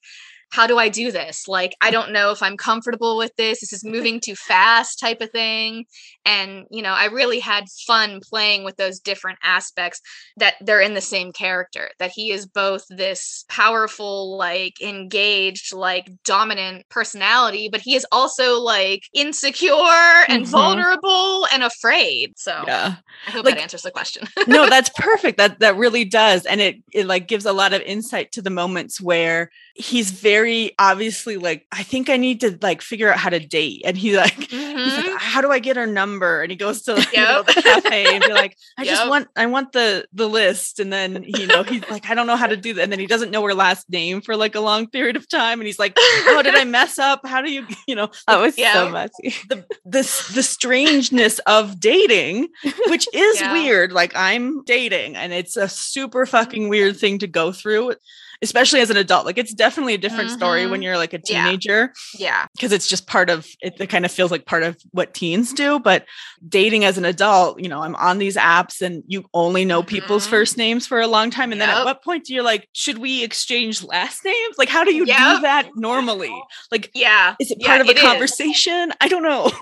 how 0.52 0.68
do 0.68 0.78
I 0.78 0.90
do 0.90 1.12
this? 1.12 1.48
Like, 1.48 1.74
I 1.82 1.92
don't 1.92 2.12
know 2.12 2.32
if 2.32 2.44
I'm 2.44 2.58
comfortable 2.58 3.18
with 3.18 3.32
this. 3.38 3.62
This 3.62 3.72
is 3.74 3.84
moving 3.86 4.20
too 4.20 4.36
fast, 4.36 5.00
type 5.00 5.22
of 5.22 5.32
thing. 5.32 5.86
And, 6.26 6.66
you 6.70 6.82
know, 6.82 6.92
I 6.94 7.06
really 7.06 7.40
had 7.40 7.66
fun 7.88 8.20
playing 8.30 8.64
with 8.64 8.76
those 8.76 9.00
different 9.00 9.40
aspects 9.44 10.02
that 10.38 10.56
they're 10.62 10.82
in 10.82 10.94
the 10.94 11.02
same 11.02 11.32
character, 11.32 11.90
that 12.00 12.12
he 12.14 12.32
is 12.32 12.46
both 12.46 12.84
this 12.90 13.46
powerful, 13.50 14.38
like 14.38 14.80
engaged, 14.82 15.74
like 15.74 16.10
dominant 16.26 16.88
personality, 16.90 17.70
but 17.72 17.82
he 17.82 17.96
is 17.96 18.06
also 18.12 18.60
like 18.60 19.04
insecure 19.14 20.26
and 20.28 20.44
Mhm. 20.46 20.48
vulnerable 20.48 21.48
and 21.54 21.64
afraid. 21.64 22.34
So 22.38 22.64
yeah. 22.68 22.96
I 23.28 23.32
hope 23.32 23.46
Like- 23.46 23.56
that 23.56 23.62
answers 23.62 23.82
the 23.84 23.92
question. 23.92 24.28
no 24.48 24.68
that's 24.70 24.90
perfect 24.98 25.38
that 25.38 25.60
that 25.60 25.76
really 25.78 26.04
does 26.06 26.46
and 26.46 26.60
it 26.62 26.76
it 26.92 27.06
like 27.06 27.28
gives 27.28 27.46
a 27.46 27.54
lot 27.54 27.74
of 27.74 27.82
insight 27.82 28.32
to 28.34 28.42
the 28.42 28.50
moments 28.50 29.00
where 29.00 29.50
he's 29.82 30.12
very 30.12 30.72
obviously 30.78 31.38
like 31.38 31.66
i 31.72 31.82
think 31.82 32.10
i 32.10 32.16
need 32.18 32.42
to 32.42 32.58
like 32.62 32.82
figure 32.82 33.12
out 33.12 33.18
how 33.18 33.30
to 33.30 33.40
date. 33.40 33.82
And 33.84 33.98
he 33.98 34.16
like 34.16 34.34
he's 34.50 34.62
Mhm. 34.62 34.98
like 35.08 35.20
how 35.22 35.42
do 35.42 35.52
i 35.52 35.60
get 35.60 35.76
her 35.76 35.88
number? 35.88 36.42
And 36.44 36.52
he 36.52 36.56
goes 36.56 36.84
to 36.84 36.94
you 37.14 37.18
know, 37.22 37.42
the 37.44 37.54
cafe 37.62 38.06
and 38.16 38.24
be 38.24 38.32
like 38.32 38.56
i 38.78 38.86
just 38.86 39.08
want 39.10 39.28
i 39.36 39.46
want 39.48 39.72
the 39.72 40.06
the 40.14 40.30
list. 40.30 40.80
And 40.80 40.94
then 40.94 41.24
you 41.26 41.48
know 41.48 41.64
he's 41.64 41.84
like 41.90 42.10
i 42.10 42.14
don't 42.16 42.28
know 42.28 42.36
how 42.36 42.48
to 42.48 42.58
do 42.58 42.74
that. 42.76 42.84
And 42.84 42.92
then 42.92 43.00
he 43.00 43.08
doesn't 43.08 43.32
know 43.32 43.44
her 43.44 43.54
last 43.56 43.90
name 43.90 44.22
for 44.22 44.36
like 44.36 44.56
a 44.56 44.60
long 44.62 44.88
period 44.88 45.16
of 45.18 45.28
time. 45.28 45.60
And 45.60 45.66
he's 45.68 45.80
like 45.80 45.94
oh 45.98 46.42
did 46.44 46.56
i 46.56 46.64
mess 46.64 47.00
up? 47.00 47.26
How 47.26 47.42
do 47.42 47.52
you 47.52 47.66
you 47.88 47.96
know 47.96 48.10
That 48.28 48.40
was 48.40 48.58
Yeah. 48.58 48.74
so 48.74 48.90
messy. 48.90 49.36
the 49.50 49.66
this 49.86 50.28
the 50.30 50.44
strangeness 50.44 51.40
of 51.48 51.80
dating 51.80 52.50
which 52.88 53.08
is 53.14 53.42
Yeah. 53.42 53.54
weird 53.54 53.92
like 53.92 54.14
i'm 54.16 54.64
dating 54.66 55.16
and 55.16 55.34
it's 55.34 55.58
a 55.58 55.68
super 55.68 56.26
fucking 56.26 56.70
weird 56.70 56.98
thing 56.98 57.18
to 57.20 57.28
go 57.28 57.52
through 57.52 57.96
especially 58.42 58.80
as 58.82 58.90
an 58.90 58.98
adult 58.98 59.26
like 59.26 59.38
it's 59.38 59.54
definitely 59.54 59.94
a 59.94 59.98
different 59.98 60.30
story 60.32 60.66
when 60.68 60.80
Mhm. 60.82 60.84
you're 60.84 60.98
like 60.98 61.14
a 61.14 61.20
teenager 61.20 61.94
yeah. 62.18 62.48
because 62.54 62.72
it's 62.72 62.88
just 62.88 63.08
part 63.08 63.30
of 63.30 63.48
it, 63.62 63.76
it 63.80 63.88
kind 63.88 64.06
of 64.06 64.12
feels 64.12 64.32
like 64.32 64.46
part 64.46 64.64
of 64.64 64.78
what 64.92 65.14
teens 65.14 65.54
do 65.54 65.80
but 65.80 66.06
dating 66.48 66.84
as 66.86 66.98
an 66.98 67.06
adult 67.06 67.60
you 67.62 67.70
know 67.70 67.82
i'm 67.82 67.96
on 67.96 68.18
these 68.18 68.36
apps 68.36 68.82
and 68.82 69.04
you 69.08 69.26
only 69.34 69.64
know 69.66 69.84
people's 69.84 70.26
Mhm. 70.26 70.30
first 70.32 70.58
names 70.58 70.88
for 70.88 71.00
a 71.00 71.08
long 71.08 71.30
time 71.30 71.52
and 71.52 71.62
then 71.62 71.70
at 71.70 71.86
what 71.86 72.04
point 72.04 72.26
do 72.26 72.34
you 72.34 72.42
like 72.44 72.68
should 72.74 72.98
we 72.98 73.24
exchange 73.24 73.84
last 73.84 74.24
names 74.26 74.56
like 74.58 74.70
how 74.70 74.84
do 74.84 74.94
you 74.94 75.06
do 75.06 75.12
that 75.42 75.70
normally 75.76 76.34
like 76.72 76.90
Yeah. 76.94 77.36
is 77.40 77.52
it 77.52 77.58
Yeah, 77.62 77.68
part 77.68 77.82
of 77.82 77.88
a 77.88 77.92
it 77.92 77.98
is. 77.98 78.04
conversation 78.04 78.92
i 79.02 79.08
don't 79.08 79.24
know 79.24 79.52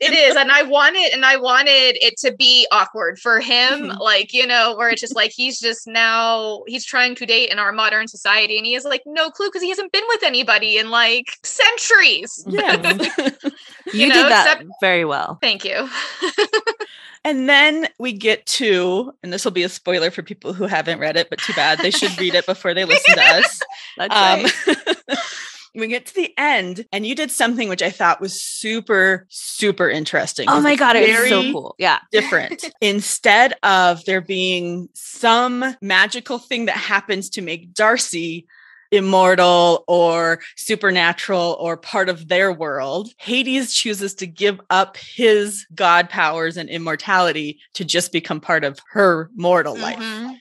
It 0.00 0.12
is. 0.14 0.34
And 0.36 0.50
I 0.50 0.62
wanted 0.64 1.12
and 1.12 1.24
I 1.24 1.36
wanted 1.36 1.96
it 2.00 2.16
to 2.18 2.32
be 2.34 2.66
awkward 2.72 3.18
for 3.20 3.38
him. 3.40 3.82
Mhm. 3.90 3.98
Like, 4.00 4.32
you 4.32 4.46
know, 4.46 4.74
where 4.76 4.90
it's 4.90 5.00
just 5.00 5.14
like 5.14 5.30
he's 5.34 5.60
just 5.60 5.86
now 5.86 6.62
he's 6.66 6.84
trying 6.84 7.14
to 7.16 7.26
date 7.26 7.50
in 7.50 7.58
our 7.60 7.70
modern 7.72 8.01
society 8.08 8.56
and 8.56 8.66
he 8.66 8.72
has 8.74 8.84
like 8.84 9.02
no 9.06 9.30
clue 9.30 9.48
because 9.48 9.62
he 9.62 9.68
hasn't 9.68 9.92
been 9.92 10.04
with 10.08 10.22
anybody 10.22 10.76
in 10.78 10.90
like 10.90 11.26
centuries. 11.42 12.44
yeah 12.48 12.76
You, 13.92 14.08
know, 14.08 14.14
did 14.14 14.30
that 14.30 14.60
except- 14.60 14.70
very 14.80 15.04
well. 15.04 15.38
Thank 15.40 15.64
you. 15.64 15.88
And 17.24 17.48
then 17.48 17.86
we 18.00 18.12
get 18.12 18.44
to, 18.46 19.14
and 19.22 19.32
this 19.32 19.44
will 19.44 19.52
be 19.52 19.62
a 19.62 19.68
spoiler 19.68 20.10
for 20.10 20.24
people 20.24 20.52
who 20.52 20.64
haven't 20.66 20.98
read 20.98 21.16
it, 21.16 21.30
but 21.30 21.38
too 21.38 21.52
bad. 21.52 21.78
They 21.78 21.92
should 21.92 22.18
read 22.18 22.34
it 22.34 22.46
before 22.46 22.74
they 22.74 22.84
listen 22.84 23.14
to 23.14 23.22
us. 23.22 23.60
That's 23.96 24.12
Um, 24.12 24.42
right. 24.76 25.18
We 25.74 25.88
get 25.88 26.06
to 26.06 26.14
the 26.14 26.32
end, 26.36 26.86
and 26.92 27.06
you 27.06 27.14
did 27.14 27.30
something 27.30 27.68
which 27.68 27.82
I 27.82 27.90
thought 27.90 28.20
was 28.20 28.40
super, 28.40 29.26
super 29.28 29.88
interesting. 29.88 30.46
Oh 30.48 30.60
my 30.60 30.76
god, 30.76 30.96
it 30.96 31.08
was 31.08 31.28
so 31.28 31.52
cool. 31.52 31.74
Yeah. 31.78 31.98
Different. 32.12 32.70
Instead 32.80 33.54
of 33.62 34.04
there 34.04 34.20
being 34.20 34.88
some 34.94 35.76
magical 35.80 36.38
thing 36.38 36.66
that 36.66 36.76
happens 36.76 37.30
to 37.30 37.42
make 37.42 37.72
Darcy 37.72 38.46
immortal 38.90 39.84
or 39.88 40.40
supernatural 40.56 41.56
or 41.58 41.78
part 41.78 42.08
of 42.10 42.28
their 42.28 42.52
world, 42.52 43.08
Hades 43.16 43.72
chooses 43.72 44.14
to 44.16 44.26
give 44.26 44.60
up 44.68 44.98
his 44.98 45.66
god 45.74 46.10
powers 46.10 46.58
and 46.58 46.68
immortality 46.68 47.58
to 47.72 47.84
just 47.84 48.12
become 48.12 48.40
part 48.40 48.64
of 48.64 48.78
her 48.90 49.30
mortal 49.34 49.76
life. 49.76 49.98
Mm-hmm. 49.98 50.34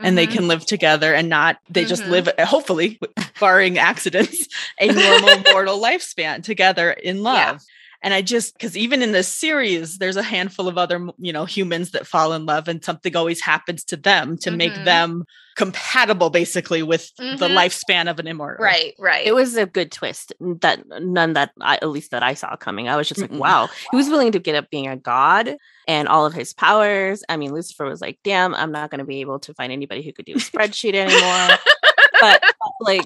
And 0.00 0.16
they 0.16 0.26
Mhm. 0.26 0.32
can 0.32 0.48
live 0.48 0.64
together 0.66 1.12
and 1.14 1.28
not, 1.28 1.58
they 1.68 1.84
just 1.84 2.04
Mhm. 2.04 2.10
live, 2.10 2.28
hopefully, 2.40 2.98
barring 3.40 3.78
accidents, 3.78 4.46
a 4.80 4.86
normal 4.88 5.42
mortal 5.52 5.80
lifespan 5.80 6.42
together 6.42 6.90
in 6.90 7.22
love. 7.22 7.60
Yeah. 8.02 8.06
And 8.06 8.14
I 8.14 8.22
just, 8.22 8.54
because 8.54 8.76
even 8.76 9.02
in 9.02 9.12
this 9.12 9.28
series, 9.28 9.98
there's 9.98 10.16
a 10.16 10.22
handful 10.22 10.68
of 10.68 10.78
other, 10.78 11.08
you 11.18 11.32
know, 11.32 11.44
humans 11.44 11.90
that 11.92 12.06
fall 12.06 12.32
in 12.32 12.46
love 12.46 12.68
and 12.68 12.84
something 12.84 13.16
always 13.16 13.40
happens 13.40 13.84
to 13.84 13.96
them 13.96 14.36
to 14.38 14.50
make 14.50 14.72
Mhm. 14.72 14.84
them 14.84 15.24
compatible 15.56 16.30
basically 16.30 16.84
with 16.84 17.10
the 17.16 17.24
Mhm. 17.48 17.56
lifespan 17.56 18.08
of 18.08 18.20
an 18.20 18.28
immortal. 18.28 18.62
Right, 18.64 18.94
right. 18.98 19.26
It 19.26 19.34
was 19.34 19.56
a 19.56 19.66
good 19.66 19.90
twist 19.90 20.32
that 20.60 20.80
none 21.00 21.32
that 21.32 21.50
I, 21.60 21.76
at 21.82 21.88
least 21.88 22.12
that 22.12 22.22
I 22.22 22.34
saw 22.34 22.54
coming. 22.54 22.88
I 22.88 22.94
was 22.96 23.08
just 23.08 23.20
like, 23.20 23.32
wow, 23.32 23.68
he 23.90 23.96
was 23.96 24.08
willing 24.08 24.30
to 24.32 24.38
get 24.38 24.54
up 24.54 24.70
being 24.70 24.86
a 24.86 24.96
god 24.96 25.56
and 25.88 26.06
all 26.06 26.24
of 26.24 26.32
his 26.34 26.54
powers. 26.54 27.24
I 27.28 27.36
mean, 27.36 27.52
Lucifer 27.52 27.86
was 27.86 28.00
like, 28.00 28.20
damn, 28.22 28.54
I'm 28.54 28.70
not 28.70 28.90
going 28.90 29.00
to 29.00 29.04
be 29.04 29.20
able 29.20 29.40
to 29.40 29.54
find 29.54 29.72
anybody 29.72 30.02
who 30.02 30.12
could 30.12 30.26
do 30.26 30.34
a 30.34 30.36
spreadsheet 30.36 30.94
anymore. 30.94 31.58
but 32.20 32.42
like 32.80 33.04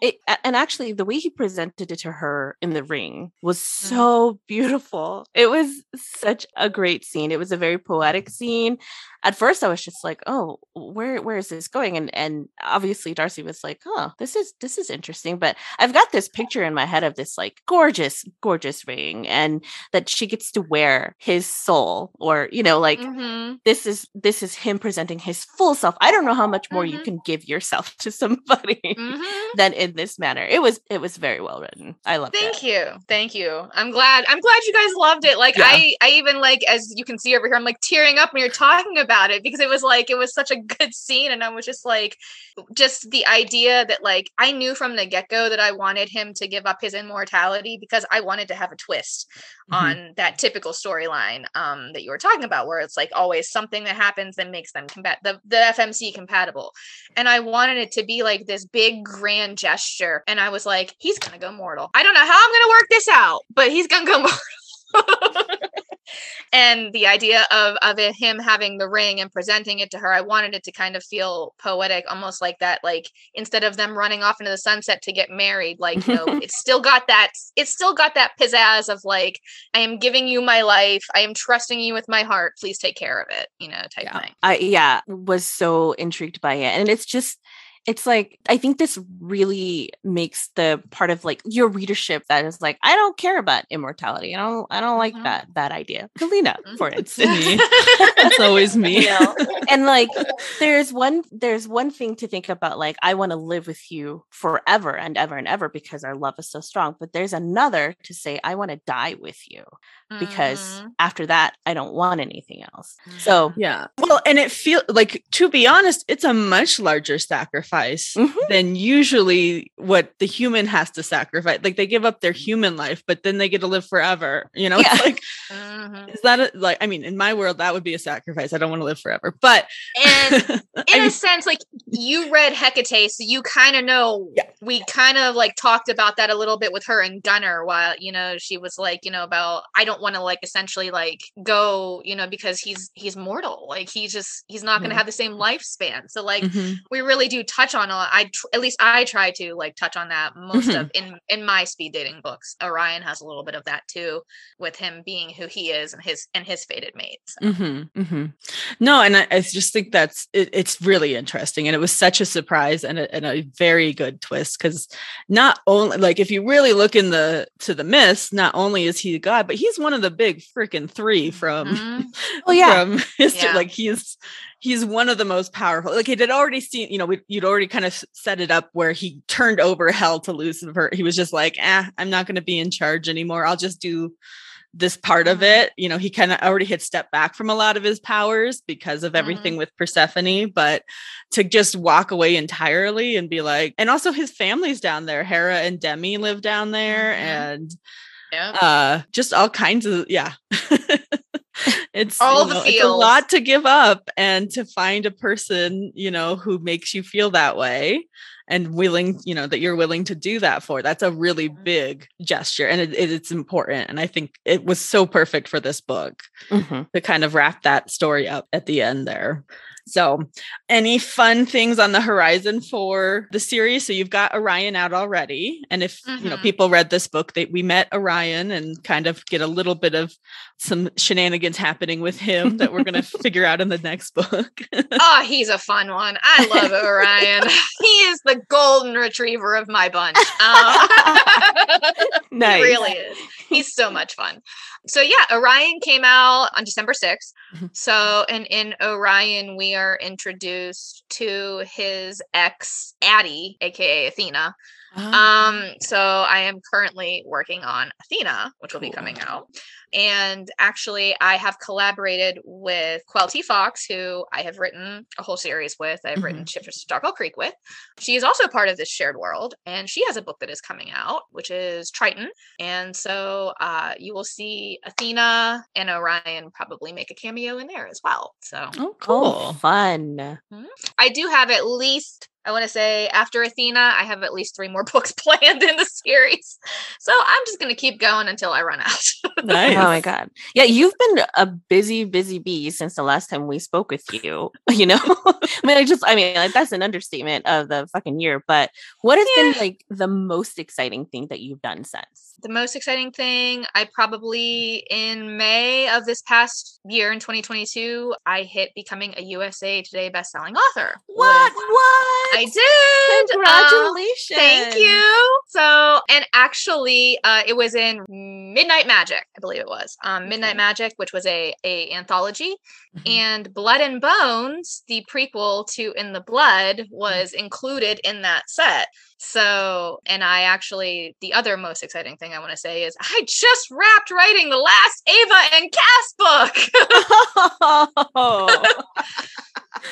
it, 0.00 0.16
and 0.44 0.56
actually, 0.56 0.92
the 0.92 1.04
way 1.04 1.18
he 1.18 1.30
presented 1.30 1.90
it 1.90 2.00
to 2.00 2.12
her 2.12 2.56
in 2.60 2.70
the 2.70 2.84
ring 2.84 3.32
was 3.42 3.58
mm-hmm. 3.58 3.94
so 3.94 4.40
beautiful. 4.46 5.26
It 5.34 5.50
was 5.50 5.82
such 5.96 6.46
a 6.56 6.68
great 6.68 7.04
scene. 7.04 7.32
It 7.32 7.38
was 7.38 7.52
a 7.52 7.56
very 7.56 7.78
poetic 7.78 8.30
scene 8.30 8.78
at 9.26 9.34
first 9.34 9.64
I 9.64 9.68
was 9.68 9.84
just 9.84 10.04
like, 10.04 10.22
oh, 10.28 10.60
where 10.74 11.20
where 11.20 11.36
is 11.36 11.48
this 11.48 11.66
going? 11.66 11.96
And 11.96 12.14
and 12.14 12.48
obviously 12.62 13.12
Darcy 13.12 13.42
was 13.42 13.64
like, 13.64 13.80
oh, 13.84 14.12
this 14.20 14.36
is 14.36 14.54
this 14.60 14.78
is 14.78 14.88
interesting. 14.88 15.36
But 15.36 15.56
I've 15.80 15.92
got 15.92 16.12
this 16.12 16.28
picture 16.28 16.62
in 16.62 16.74
my 16.74 16.84
head 16.84 17.02
of 17.02 17.16
this 17.16 17.36
like 17.36 17.60
gorgeous, 17.66 18.24
gorgeous 18.40 18.86
ring, 18.86 19.26
and 19.26 19.64
that 19.92 20.08
she 20.08 20.28
gets 20.28 20.52
to 20.52 20.62
wear 20.62 21.16
his 21.18 21.44
soul, 21.44 22.12
or 22.20 22.48
you 22.52 22.62
know, 22.62 22.78
like 22.78 23.00
mm-hmm. 23.00 23.56
this 23.64 23.84
is 23.84 24.06
this 24.14 24.44
is 24.44 24.54
him 24.54 24.78
presenting 24.78 25.18
his 25.18 25.44
full 25.44 25.74
self. 25.74 25.96
I 26.00 26.12
don't 26.12 26.24
know 26.24 26.34
how 26.34 26.46
much 26.46 26.70
more 26.70 26.84
mm-hmm. 26.84 26.98
you 26.98 27.02
can 27.02 27.18
give 27.24 27.48
yourself 27.48 27.96
to 28.02 28.12
somebody 28.12 28.80
mm-hmm. 28.84 29.22
than 29.56 29.72
in 29.72 29.94
this 29.96 30.20
manner. 30.20 30.46
It 30.48 30.62
was 30.62 30.78
it 30.88 31.00
was 31.00 31.16
very 31.16 31.40
well 31.40 31.60
written. 31.60 31.96
I 32.06 32.18
love. 32.18 32.32
Thank 32.32 32.60
that. 32.60 32.62
you, 32.62 33.00
thank 33.08 33.34
you. 33.34 33.68
I'm 33.72 33.90
glad. 33.90 34.24
I'm 34.28 34.38
glad 34.38 34.60
you 34.66 34.72
guys 34.72 34.94
loved 34.94 35.24
it. 35.24 35.36
Like 35.36 35.56
yeah. 35.56 35.64
I 35.66 35.96
I 36.00 36.10
even 36.10 36.40
like 36.40 36.62
as 36.68 36.94
you 36.94 37.04
can 37.04 37.18
see 37.18 37.36
over 37.36 37.48
here, 37.48 37.56
I'm 37.56 37.64
like 37.64 37.80
tearing 37.80 38.18
up 38.18 38.32
when 38.32 38.40
you're 38.40 38.50
talking 38.52 38.98
about 38.98 39.15
about 39.16 39.30
it 39.30 39.42
because 39.42 39.60
it 39.60 39.68
was 39.68 39.82
like 39.82 40.10
it 40.10 40.18
was 40.18 40.32
such 40.32 40.50
a 40.50 40.56
good 40.56 40.94
scene 40.94 41.32
and 41.32 41.42
I 41.42 41.48
was 41.48 41.64
just 41.64 41.84
like 41.84 42.16
just 42.74 43.10
the 43.10 43.26
idea 43.26 43.84
that 43.86 44.02
like 44.02 44.30
I 44.38 44.52
knew 44.52 44.74
from 44.74 44.96
the 44.96 45.06
get-go 45.06 45.48
that 45.48 45.60
I 45.60 45.72
wanted 45.72 46.08
him 46.08 46.34
to 46.34 46.48
give 46.48 46.66
up 46.66 46.78
his 46.80 46.94
immortality 46.94 47.78
because 47.80 48.04
I 48.10 48.20
wanted 48.20 48.48
to 48.48 48.54
have 48.54 48.72
a 48.72 48.76
twist 48.76 49.28
mm-hmm. 49.70 49.74
on 49.74 50.12
that 50.16 50.38
typical 50.38 50.72
storyline 50.72 51.44
um 51.54 51.92
that 51.92 52.02
you 52.02 52.10
were 52.10 52.18
talking 52.18 52.44
about 52.44 52.66
where 52.66 52.80
it's 52.80 52.96
like 52.96 53.10
always 53.14 53.50
something 53.50 53.84
that 53.84 53.96
happens 53.96 54.36
that 54.36 54.50
makes 54.50 54.72
them 54.72 54.86
combat 54.86 55.18
the, 55.22 55.40
the 55.46 55.56
FMC 55.56 56.14
compatible. 56.14 56.72
And 57.16 57.28
I 57.28 57.40
wanted 57.40 57.78
it 57.78 57.92
to 57.92 58.04
be 58.04 58.22
like 58.22 58.46
this 58.46 58.64
big 58.64 59.04
grand 59.04 59.58
gesture 59.58 60.22
and 60.26 60.40
I 60.40 60.50
was 60.50 60.66
like 60.66 60.94
he's 60.98 61.18
to 61.18 61.38
go 61.38 61.52
mortal. 61.52 61.90
I 61.94 62.02
don't 62.02 62.14
know 62.14 62.20
how 62.20 62.26
I'm 62.26 62.52
to 62.52 62.68
work 62.70 62.86
this 62.90 63.08
out, 63.08 63.40
but 63.54 63.70
he's 63.70 63.86
to 63.86 64.04
go 64.04 64.18
mortal. 64.94 65.58
And 66.52 66.92
the 66.92 67.06
idea 67.06 67.44
of 67.50 67.76
of 67.82 67.98
it, 67.98 68.14
him 68.14 68.38
having 68.38 68.78
the 68.78 68.88
ring 68.88 69.20
and 69.20 69.32
presenting 69.32 69.78
it 69.78 69.90
to 69.90 69.98
her 69.98 70.12
i 70.12 70.20
wanted 70.20 70.54
it 70.54 70.62
to 70.62 70.72
kind 70.72 70.96
of 70.96 71.04
feel 71.04 71.54
poetic 71.58 72.04
almost 72.08 72.40
like 72.40 72.58
that 72.58 72.80
like 72.82 73.10
instead 73.34 73.64
of 73.64 73.76
them 73.76 73.96
running 73.96 74.22
off 74.22 74.40
into 74.40 74.50
the 74.50 74.58
sunset 74.58 75.02
to 75.02 75.12
get 75.12 75.30
married 75.30 75.78
like 75.80 76.06
you 76.06 76.14
know 76.14 76.24
it's 76.42 76.58
still 76.58 76.80
got 76.80 77.06
that 77.06 77.30
it's 77.56 77.70
still 77.70 77.94
got 77.94 78.14
that 78.14 78.32
pizzazz 78.40 78.88
of 78.88 79.00
like 79.04 79.40
i 79.74 79.80
am 79.80 79.98
giving 79.98 80.26
you 80.28 80.40
my 80.40 80.62
life 80.62 81.04
i 81.14 81.20
am 81.20 81.34
trusting 81.34 81.80
you 81.80 81.94
with 81.94 82.08
my 82.08 82.22
heart 82.22 82.54
please 82.58 82.78
take 82.78 82.96
care 82.96 83.20
of 83.20 83.26
it 83.30 83.48
you 83.58 83.68
know 83.68 83.82
type 83.94 84.04
yeah. 84.04 84.20
thing 84.20 84.32
i 84.42 84.56
yeah 84.56 85.00
was 85.06 85.44
so 85.44 85.92
intrigued 85.92 86.40
by 86.40 86.54
it 86.54 86.78
and 86.78 86.88
it's 86.88 87.06
just 87.06 87.38
it's 87.86 88.04
like 88.04 88.40
I 88.48 88.56
think 88.56 88.78
this 88.78 88.98
really 89.20 89.92
makes 90.02 90.48
the 90.56 90.82
part 90.90 91.10
of 91.10 91.24
like 91.24 91.40
your 91.44 91.68
readership 91.68 92.24
that 92.28 92.44
is 92.44 92.60
like 92.60 92.78
I 92.82 92.96
don't 92.96 93.16
care 93.16 93.38
about 93.38 93.64
immortality. 93.70 94.34
I 94.34 94.40
don't 94.40 94.66
I 94.70 94.80
don't 94.80 94.98
like 94.98 95.14
mm-hmm. 95.14 95.22
that 95.22 95.46
that 95.54 95.70
idea. 95.70 96.10
Kalina, 96.18 96.56
mm-hmm. 96.56 96.76
for 96.76 96.88
instance. 96.96 97.62
That's 98.16 98.40
always 98.40 98.76
me. 98.76 99.04
You 99.04 99.10
know? 99.10 99.36
And 99.70 99.86
like 99.86 100.08
there's 100.58 100.92
one 100.92 101.22
there's 101.30 101.68
one 101.68 101.92
thing 101.92 102.16
to 102.16 102.26
think 102.26 102.48
about 102.48 102.76
like 102.78 102.96
I 103.02 103.14
want 103.14 103.30
to 103.30 103.36
live 103.36 103.68
with 103.68 103.92
you 103.92 104.24
forever 104.30 104.96
and 104.96 105.16
ever 105.16 105.36
and 105.36 105.46
ever 105.46 105.68
because 105.68 106.02
our 106.02 106.16
love 106.16 106.34
is 106.38 106.50
so 106.50 106.60
strong. 106.60 106.96
But 106.98 107.12
there's 107.12 107.32
another 107.32 107.94
to 108.02 108.14
say 108.14 108.40
I 108.42 108.56
want 108.56 108.72
to 108.72 108.80
die 108.84 109.14
with 109.20 109.38
you 109.48 109.62
because 110.18 110.60
mm-hmm. 110.60 110.88
after 110.98 111.26
that 111.26 111.54
I 111.64 111.74
don't 111.74 111.94
want 111.94 112.20
anything 112.20 112.64
else. 112.74 112.96
So 113.18 113.52
yeah. 113.56 113.86
Well, 113.98 114.20
and 114.26 114.38
it 114.38 114.50
feel 114.50 114.82
like 114.88 115.24
to 115.32 115.48
be 115.48 115.68
honest, 115.68 116.04
it's 116.08 116.24
a 116.24 116.34
much 116.34 116.80
larger 116.80 117.20
sacrifice 117.20 117.75
sacrifice 117.76 118.14
mm-hmm. 118.14 118.38
than 118.48 118.76
usually 118.76 119.72
what 119.76 120.12
the 120.18 120.26
human 120.26 120.66
has 120.66 120.90
to 120.92 121.02
sacrifice. 121.02 121.60
Like 121.62 121.76
they 121.76 121.86
give 121.86 122.04
up 122.04 122.20
their 122.20 122.32
human 122.32 122.76
life, 122.76 123.02
but 123.06 123.22
then 123.22 123.38
they 123.38 123.48
get 123.48 123.60
to 123.60 123.66
live 123.66 123.86
forever. 123.86 124.50
You 124.54 124.68
know, 124.68 124.78
yeah. 124.80 124.88
it's 124.92 125.04
like, 125.04 125.20
mm-hmm. 125.50 126.08
is 126.10 126.20
that 126.22 126.40
a, 126.40 126.50
like, 126.54 126.78
I 126.80 126.86
mean, 126.86 127.04
in 127.04 127.16
my 127.16 127.34
world, 127.34 127.58
that 127.58 127.74
would 127.74 127.84
be 127.84 127.94
a 127.94 127.98
sacrifice. 127.98 128.52
I 128.52 128.58
don't 128.58 128.70
want 128.70 128.80
to 128.80 128.86
live 128.86 129.00
forever. 129.00 129.34
But, 129.40 129.66
and 130.04 130.34
in 130.50 130.60
I 130.76 130.98
mean, 130.98 131.02
a 131.02 131.10
sense, 131.10 131.46
like 131.46 131.58
you 131.86 132.32
read 132.32 132.52
Hecate, 132.52 133.10
so 133.10 133.24
you 133.26 133.42
kind 133.42 133.76
of 133.76 133.84
know, 133.84 134.28
yeah. 134.36 134.44
we 134.60 134.82
kind 134.88 135.18
of 135.18 135.34
like 135.34 135.54
talked 135.56 135.88
about 135.88 136.16
that 136.16 136.30
a 136.30 136.34
little 136.34 136.58
bit 136.58 136.72
with 136.72 136.84
her 136.86 137.02
and 137.02 137.22
Gunnar 137.22 137.64
while, 137.64 137.94
you 137.98 138.12
know, 138.12 138.36
she 138.38 138.58
was 138.58 138.78
like, 138.78 139.04
you 139.04 139.10
know, 139.10 139.24
about, 139.24 139.64
I 139.74 139.84
don't 139.84 140.00
want 140.00 140.14
to 140.14 140.22
like 140.22 140.40
essentially 140.42 140.90
like 140.90 141.20
go, 141.42 142.02
you 142.04 142.16
know, 142.16 142.26
because 142.26 142.60
he's, 142.60 142.90
he's 142.94 143.16
mortal. 143.16 143.66
Like 143.68 143.90
he's 143.90 144.12
just, 144.12 144.44
he's 144.46 144.62
not 144.62 144.80
going 144.80 144.90
to 144.90 144.94
mm-hmm. 144.94 144.98
have 144.98 145.06
the 145.06 145.12
same 145.12 145.32
lifespan. 145.32 146.10
So 146.10 146.24
like, 146.24 146.44
mm-hmm. 146.44 146.74
we 146.90 147.00
really 147.00 147.28
do 147.28 147.42
touch 147.42 147.65
on 147.74 147.90
a 147.90 147.94
lot. 147.94 148.08
I 148.12 148.24
tr- 148.24 148.46
at 148.52 148.60
least 148.60 148.76
I 148.80 149.04
try 149.04 149.30
to 149.32 149.54
like 149.54 149.76
touch 149.76 149.96
on 149.96 150.08
that 150.08 150.36
most 150.36 150.68
mm-hmm. 150.68 150.80
of 150.80 150.90
in 150.94 151.18
in 151.28 151.44
my 151.44 151.64
speed 151.64 151.92
dating 151.92 152.20
books. 152.22 152.56
Orion 152.62 153.02
has 153.02 153.20
a 153.20 153.26
little 153.26 153.44
bit 153.44 153.54
of 153.54 153.64
that 153.64 153.82
too, 153.88 154.22
with 154.58 154.76
him 154.76 155.02
being 155.04 155.30
who 155.30 155.46
he 155.46 155.70
is 155.70 155.92
and 155.92 156.02
his 156.02 156.28
and 156.34 156.46
his 156.46 156.64
fated 156.64 156.94
mates. 156.94 157.36
So. 157.40 157.48
Mm-hmm, 157.48 158.00
mm-hmm. 158.00 158.24
No, 158.80 159.02
and 159.02 159.16
I, 159.16 159.26
I, 159.30 159.40
just 159.40 159.72
think 159.72 159.92
that's 159.92 160.28
it, 160.32 160.50
it's 160.52 160.80
really 160.80 161.14
interesting, 161.14 161.68
and 161.68 161.74
it 161.74 161.80
was 161.80 161.92
such 161.92 162.20
a 162.20 162.26
surprise 162.26 162.84
and 162.84 162.98
a, 162.98 163.14
and 163.14 163.24
a 163.24 163.42
very 163.58 163.92
good 163.92 164.20
twist 164.20 164.58
because 164.58 164.88
not 165.28 165.60
only 165.66 165.96
like 165.98 166.18
if 166.20 166.30
you 166.30 166.46
really 166.48 166.72
look 166.72 166.96
in 166.96 167.10
the 167.10 167.46
to 167.60 167.74
the 167.74 167.84
myths, 167.84 168.32
not 168.32 168.54
only 168.54 168.84
is 168.84 169.00
he 169.00 169.14
a 169.14 169.18
god, 169.18 169.46
but 169.46 169.56
he's 169.56 169.78
one 169.78 169.94
of 169.94 170.02
the 170.02 170.10
big 170.10 170.42
freaking 170.56 170.90
three 170.90 171.30
from. 171.30 171.68
Mm-hmm. 171.68 172.00
Oh 172.48 172.52
yeah, 172.52 172.84
from 172.84 172.98
history. 173.16 173.48
Yeah. 173.48 173.54
Like 173.54 173.70
he's 173.70 174.18
he's 174.58 174.84
one 174.84 175.08
of 175.08 175.18
the 175.18 175.24
most 175.24 175.52
powerful. 175.52 175.94
Like 175.94 176.08
it 176.08 176.20
had 176.20 176.30
already 176.30 176.60
seen, 176.60 176.90
you 176.90 176.98
know, 176.98 177.06
we, 177.06 177.20
you'd 177.28 177.44
already 177.44 177.66
kind 177.66 177.84
of 177.84 178.04
set 178.12 178.40
it 178.40 178.50
up 178.50 178.70
where 178.72 178.92
he 178.92 179.20
turned 179.28 179.60
over 179.60 179.90
hell 179.92 180.20
to 180.20 180.32
Lucifer. 180.32 180.90
He 180.92 181.02
was 181.02 181.16
just 181.16 181.32
like, 181.32 181.56
"Ah, 181.60 181.90
I'm 181.98 182.10
not 182.10 182.26
going 182.26 182.36
to 182.36 182.42
be 182.42 182.58
in 182.58 182.70
charge 182.70 183.08
anymore. 183.08 183.46
I'll 183.46 183.56
just 183.56 183.80
do 183.80 184.14
this 184.72 184.96
part 184.96 185.28
of 185.28 185.38
mm-hmm. 185.38 185.44
it." 185.44 185.72
You 185.76 185.88
know, 185.88 185.98
he 185.98 186.10
kind 186.10 186.32
of 186.32 186.40
already 186.40 186.64
had 186.64 186.82
stepped 186.82 187.12
back 187.12 187.34
from 187.34 187.50
a 187.50 187.54
lot 187.54 187.76
of 187.76 187.84
his 187.84 188.00
powers 188.00 188.62
because 188.66 189.04
of 189.04 189.14
everything 189.14 189.52
mm-hmm. 189.52 189.58
with 189.58 189.76
Persephone, 189.76 190.50
but 190.50 190.82
to 191.32 191.44
just 191.44 191.76
walk 191.76 192.10
away 192.10 192.36
entirely 192.36 193.16
and 193.16 193.30
be 193.30 193.42
like, 193.42 193.74
and 193.78 193.90
also 193.90 194.12
his 194.12 194.30
family's 194.30 194.80
down 194.80 195.06
there. 195.06 195.24
Hera 195.24 195.58
and 195.58 195.80
Demi 195.80 196.16
live 196.16 196.40
down 196.40 196.70
there, 196.70 197.12
mm-hmm. 197.12 197.24
and 197.24 197.70
yeah. 198.32 198.50
uh, 198.60 199.02
just 199.12 199.34
all 199.34 199.50
kinds 199.50 199.86
of 199.86 200.06
yeah. 200.08 200.32
it's 201.92 202.20
all 202.20 202.44
the 202.44 202.54
know, 202.54 202.62
it's 202.64 202.84
a 202.84 202.88
lot 202.88 203.28
to 203.30 203.40
give 203.40 203.66
up 203.66 204.10
and 204.16 204.50
to 204.50 204.64
find 204.64 205.06
a 205.06 205.10
person 205.10 205.92
you 205.94 206.10
know 206.10 206.36
who 206.36 206.58
makes 206.58 206.94
you 206.94 207.02
feel 207.02 207.30
that 207.30 207.56
way 207.56 208.06
and 208.48 208.74
willing 208.74 209.20
you 209.24 209.34
know 209.34 209.46
that 209.46 209.60
you're 209.60 209.76
willing 209.76 210.04
to 210.04 210.14
do 210.14 210.38
that 210.40 210.62
for. 210.62 210.82
That's 210.82 211.02
a 211.02 211.10
really 211.10 211.48
big 211.48 212.06
gesture 212.22 212.66
and 212.66 212.80
it, 212.80 212.94
it's 212.94 213.30
important. 213.30 213.88
And 213.88 213.98
i 214.00 214.06
think 214.06 214.38
it 214.44 214.64
was 214.64 214.80
so 214.80 215.06
perfect 215.06 215.48
for 215.48 215.60
this 215.60 215.80
book 215.80 216.22
mm-hmm. 216.50 216.82
to 216.94 217.00
kind 217.00 217.24
of 217.24 217.34
wrap 217.34 217.62
that 217.62 217.90
story 217.90 218.28
up 218.28 218.46
at 218.52 218.66
the 218.66 218.82
end 218.82 219.06
there 219.06 219.44
so, 219.86 220.28
any 220.68 220.98
fun 220.98 221.46
things 221.46 221.78
on 221.78 221.92
the 221.92 222.00
horizon 222.00 222.60
for 222.60 223.28
the 223.30 223.38
series? 223.38 223.86
So, 223.86 223.92
you've 223.92 224.10
got 224.10 224.34
Orion 224.34 224.74
out 224.74 224.92
already. 224.92 225.64
And 225.70 225.82
if, 225.82 226.02
mm-hmm. 226.02 226.24
you 226.24 226.30
know, 226.30 226.36
mm-hmm. 226.36 226.42
people 226.42 226.70
read 226.70 226.90
this 226.90 227.06
book, 227.06 227.34
that 227.34 227.52
we 227.52 227.62
met 227.62 227.88
Orion 227.92 228.50
and 228.50 228.82
kind 228.82 229.06
of 229.06 229.24
get 229.26 229.40
a 229.40 229.46
little 229.46 229.76
bit 229.76 229.94
of 229.94 230.12
some 230.58 230.90
shenanigans 230.96 231.56
happening 231.56 232.00
with 232.00 232.18
him 232.18 232.56
that 232.56 232.72
we're 232.72 232.82
going 232.82 232.94
to 233.00 233.02
figure 233.02 233.44
out 233.44 233.60
in 233.60 233.68
the 233.68 233.78
next 233.78 234.14
book. 234.14 234.60
oh, 234.72 235.22
he's 235.24 235.48
a 235.48 235.58
fun 235.58 235.88
one. 235.88 236.18
I 236.22 236.46
love 236.46 236.72
Orion. 236.72 237.44
he 237.80 237.86
is 237.86 238.20
the 238.24 238.42
golden 238.48 238.94
retriever 238.94 239.54
of 239.54 239.68
my 239.68 239.88
bunch. 239.88 240.16
Um, 240.16 240.88
nice. 242.32 242.56
He 242.56 242.62
really 242.62 242.92
is. 242.92 243.18
He's 243.48 243.72
so 243.72 243.90
much 243.90 244.14
fun 244.14 244.42
so 244.86 245.00
yeah, 245.00 245.24
Orion 245.32 245.78
came 245.80 246.02
out 246.04 246.48
on 246.56 246.64
December 246.64 246.92
6th. 246.92 247.32
Mm-hmm. 247.54 247.66
So 247.72 248.24
and 248.28 248.46
in 248.50 248.74
Orion, 248.82 249.56
we 249.56 249.74
are 249.74 249.98
introduced 250.00 251.04
to 251.10 251.64
his 251.70 252.22
ex 252.34 252.94
Addie, 253.02 253.56
aka 253.60 254.06
Athena. 254.06 254.54
Oh. 254.96 255.12
Um, 255.12 255.74
so 255.80 255.98
I 255.98 256.40
am 256.40 256.60
currently 256.72 257.22
working 257.26 257.62
on 257.62 257.90
Athena, 258.02 258.52
which 258.60 258.72
will 258.72 258.80
be 258.80 258.90
coming 258.90 259.18
out. 259.20 259.48
And 259.92 260.48
actually, 260.58 261.14
I 261.20 261.36
have 261.36 261.60
collaborated 261.60 262.40
with 262.44 263.02
Quelty 263.08 263.42
Fox, 263.42 263.86
who 263.86 264.24
I 264.32 264.42
have 264.42 264.58
written 264.58 265.06
a 265.18 265.22
whole 265.22 265.36
series 265.36 265.76
with. 265.78 266.00
I've 266.04 266.16
mm-hmm. 266.16 266.24
written 266.24 266.46
Shifters 266.46 266.84
to 266.84 266.94
Darkle 266.94 267.14
Creek 267.14 267.36
with. 267.36 267.54
She 267.98 268.16
is 268.16 268.24
also 268.24 268.48
part 268.48 268.68
of 268.68 268.76
this 268.76 268.88
shared 268.88 269.16
world, 269.16 269.54
and 269.64 269.88
she 269.88 270.04
has 270.06 270.16
a 270.16 270.22
book 270.22 270.38
that 270.40 270.50
is 270.50 270.60
coming 270.60 270.90
out, 270.92 271.22
which 271.30 271.50
is 271.50 271.90
Triton. 271.90 272.30
And 272.58 272.94
so 272.96 273.52
uh, 273.60 273.94
you 273.98 274.12
will 274.12 274.24
see 274.24 274.80
Athena 274.84 275.64
and 275.74 275.90
Orion 275.90 276.50
probably 276.52 276.92
make 276.92 277.10
a 277.10 277.14
cameo 277.14 277.58
in 277.58 277.68
there 277.68 277.86
as 277.86 278.00
well. 278.02 278.34
So, 278.40 278.68
oh, 278.78 278.96
cool, 279.00 279.36
oh, 279.36 279.52
fun. 279.52 280.16
Mm-hmm. 280.16 280.64
I 280.98 281.08
do 281.10 281.28
have 281.28 281.50
at 281.50 281.66
least 281.66 282.28
I 282.46 282.52
want 282.52 282.62
to 282.62 282.68
say 282.68 283.08
after 283.08 283.42
Athena, 283.42 283.80
I 283.80 284.04
have 284.04 284.22
at 284.22 284.32
least 284.32 284.54
three 284.54 284.68
more 284.68 284.84
books 284.92 285.12
planned 285.12 285.62
in 285.62 285.76
the 285.76 285.84
series. 285.84 286.58
So 287.00 287.12
I'm 287.12 287.42
just 287.44 287.58
going 287.58 287.74
to 287.74 287.78
keep 287.78 287.98
going 287.98 288.28
until 288.28 288.52
I 288.52 288.62
run 288.62 288.80
out. 288.80 289.04
nice. 289.44 289.76
Oh 289.76 289.82
my 289.82 290.00
God. 290.00 290.30
Yeah, 290.54 290.64
you've 290.64 290.94
been 290.98 291.24
a 291.34 291.46
busy, 291.46 292.04
busy 292.04 292.38
bee 292.38 292.70
since 292.70 292.94
the 292.94 293.02
last 293.02 293.28
time 293.28 293.46
we 293.46 293.58
spoke 293.58 293.90
with 293.90 294.04
you. 294.12 294.50
You 294.76 294.84
know, 294.84 295.00
I 295.00 295.60
mean, 295.64 295.78
I 295.78 295.84
just, 295.86 296.04
I 296.06 296.14
mean, 296.14 296.34
like, 296.36 296.52
that's 296.52 296.70
an 296.70 296.82
understatement 296.82 297.46
of 297.46 297.68
the 297.68 297.88
fucking 297.94 298.20
year. 298.20 298.44
But 298.46 298.70
what 299.00 299.16
has 299.16 299.26
yeah. 299.34 299.42
been 299.42 299.60
like 299.60 299.84
the 299.88 300.06
most 300.06 300.58
exciting 300.58 301.06
thing 301.06 301.28
that 301.28 301.40
you've 301.40 301.62
done 301.62 301.82
since? 301.82 302.34
The 302.42 302.50
most 302.50 302.76
exciting 302.76 303.10
thing, 303.10 303.64
I 303.74 303.88
probably 303.94 304.86
in 304.90 305.38
May 305.38 305.88
of 305.88 306.04
this 306.04 306.20
past 306.20 306.80
year 306.86 307.10
in 307.10 307.20
2022, 307.20 308.14
I 308.26 308.42
hit 308.42 308.72
becoming 308.74 309.14
a 309.16 309.22
USA 309.22 309.80
Today 309.80 310.10
bestselling 310.10 310.54
author. 310.54 311.00
What? 311.06 311.52
What? 311.54 312.35
I 312.36 312.44
did. 312.44 313.30
Congratulations. 313.30 314.30
Um, 314.30 314.36
thank 314.36 314.76
you. 314.76 315.40
So, 315.48 316.00
and 316.10 316.26
actually, 316.32 317.18
uh, 317.24 317.42
it 317.46 317.56
was 317.56 317.74
in 317.74 318.04
Midnight 318.08 318.86
Magic, 318.86 319.26
I 319.36 319.40
believe 319.40 319.60
it 319.60 319.66
was. 319.66 319.96
Um, 320.04 320.28
Midnight 320.28 320.50
okay. 320.50 320.56
Magic, 320.56 320.92
which 320.96 321.12
was 321.12 321.26
a, 321.26 321.54
a 321.64 321.90
anthology, 321.92 322.54
mm-hmm. 322.96 323.08
and 323.08 323.54
Blood 323.54 323.80
and 323.80 324.00
Bones, 324.00 324.82
the 324.88 325.04
prequel 325.10 325.66
to 325.72 325.92
In 325.96 326.12
the 326.12 326.20
Blood, 326.20 326.78
mm. 326.78 326.86
was 326.90 327.32
included 327.32 328.00
in 328.04 328.22
that 328.22 328.48
set. 328.48 328.88
So, 329.18 330.00
and 330.06 330.22
I 330.22 330.42
actually, 330.42 331.16
the 331.20 331.32
other 331.32 331.56
most 331.56 331.82
exciting 331.82 332.16
thing 332.16 332.34
I 332.34 332.38
want 332.38 332.50
to 332.50 332.56
say 332.56 332.84
is 332.84 332.96
I 333.00 333.24
just 333.26 333.70
wrapped 333.70 334.10
writing 334.10 334.50
the 334.50 334.58
last 334.58 335.08
Ava 335.08 335.40
and 335.54 335.72
Cass 335.72 336.14
book. 336.18 336.54
oh. 338.14 338.74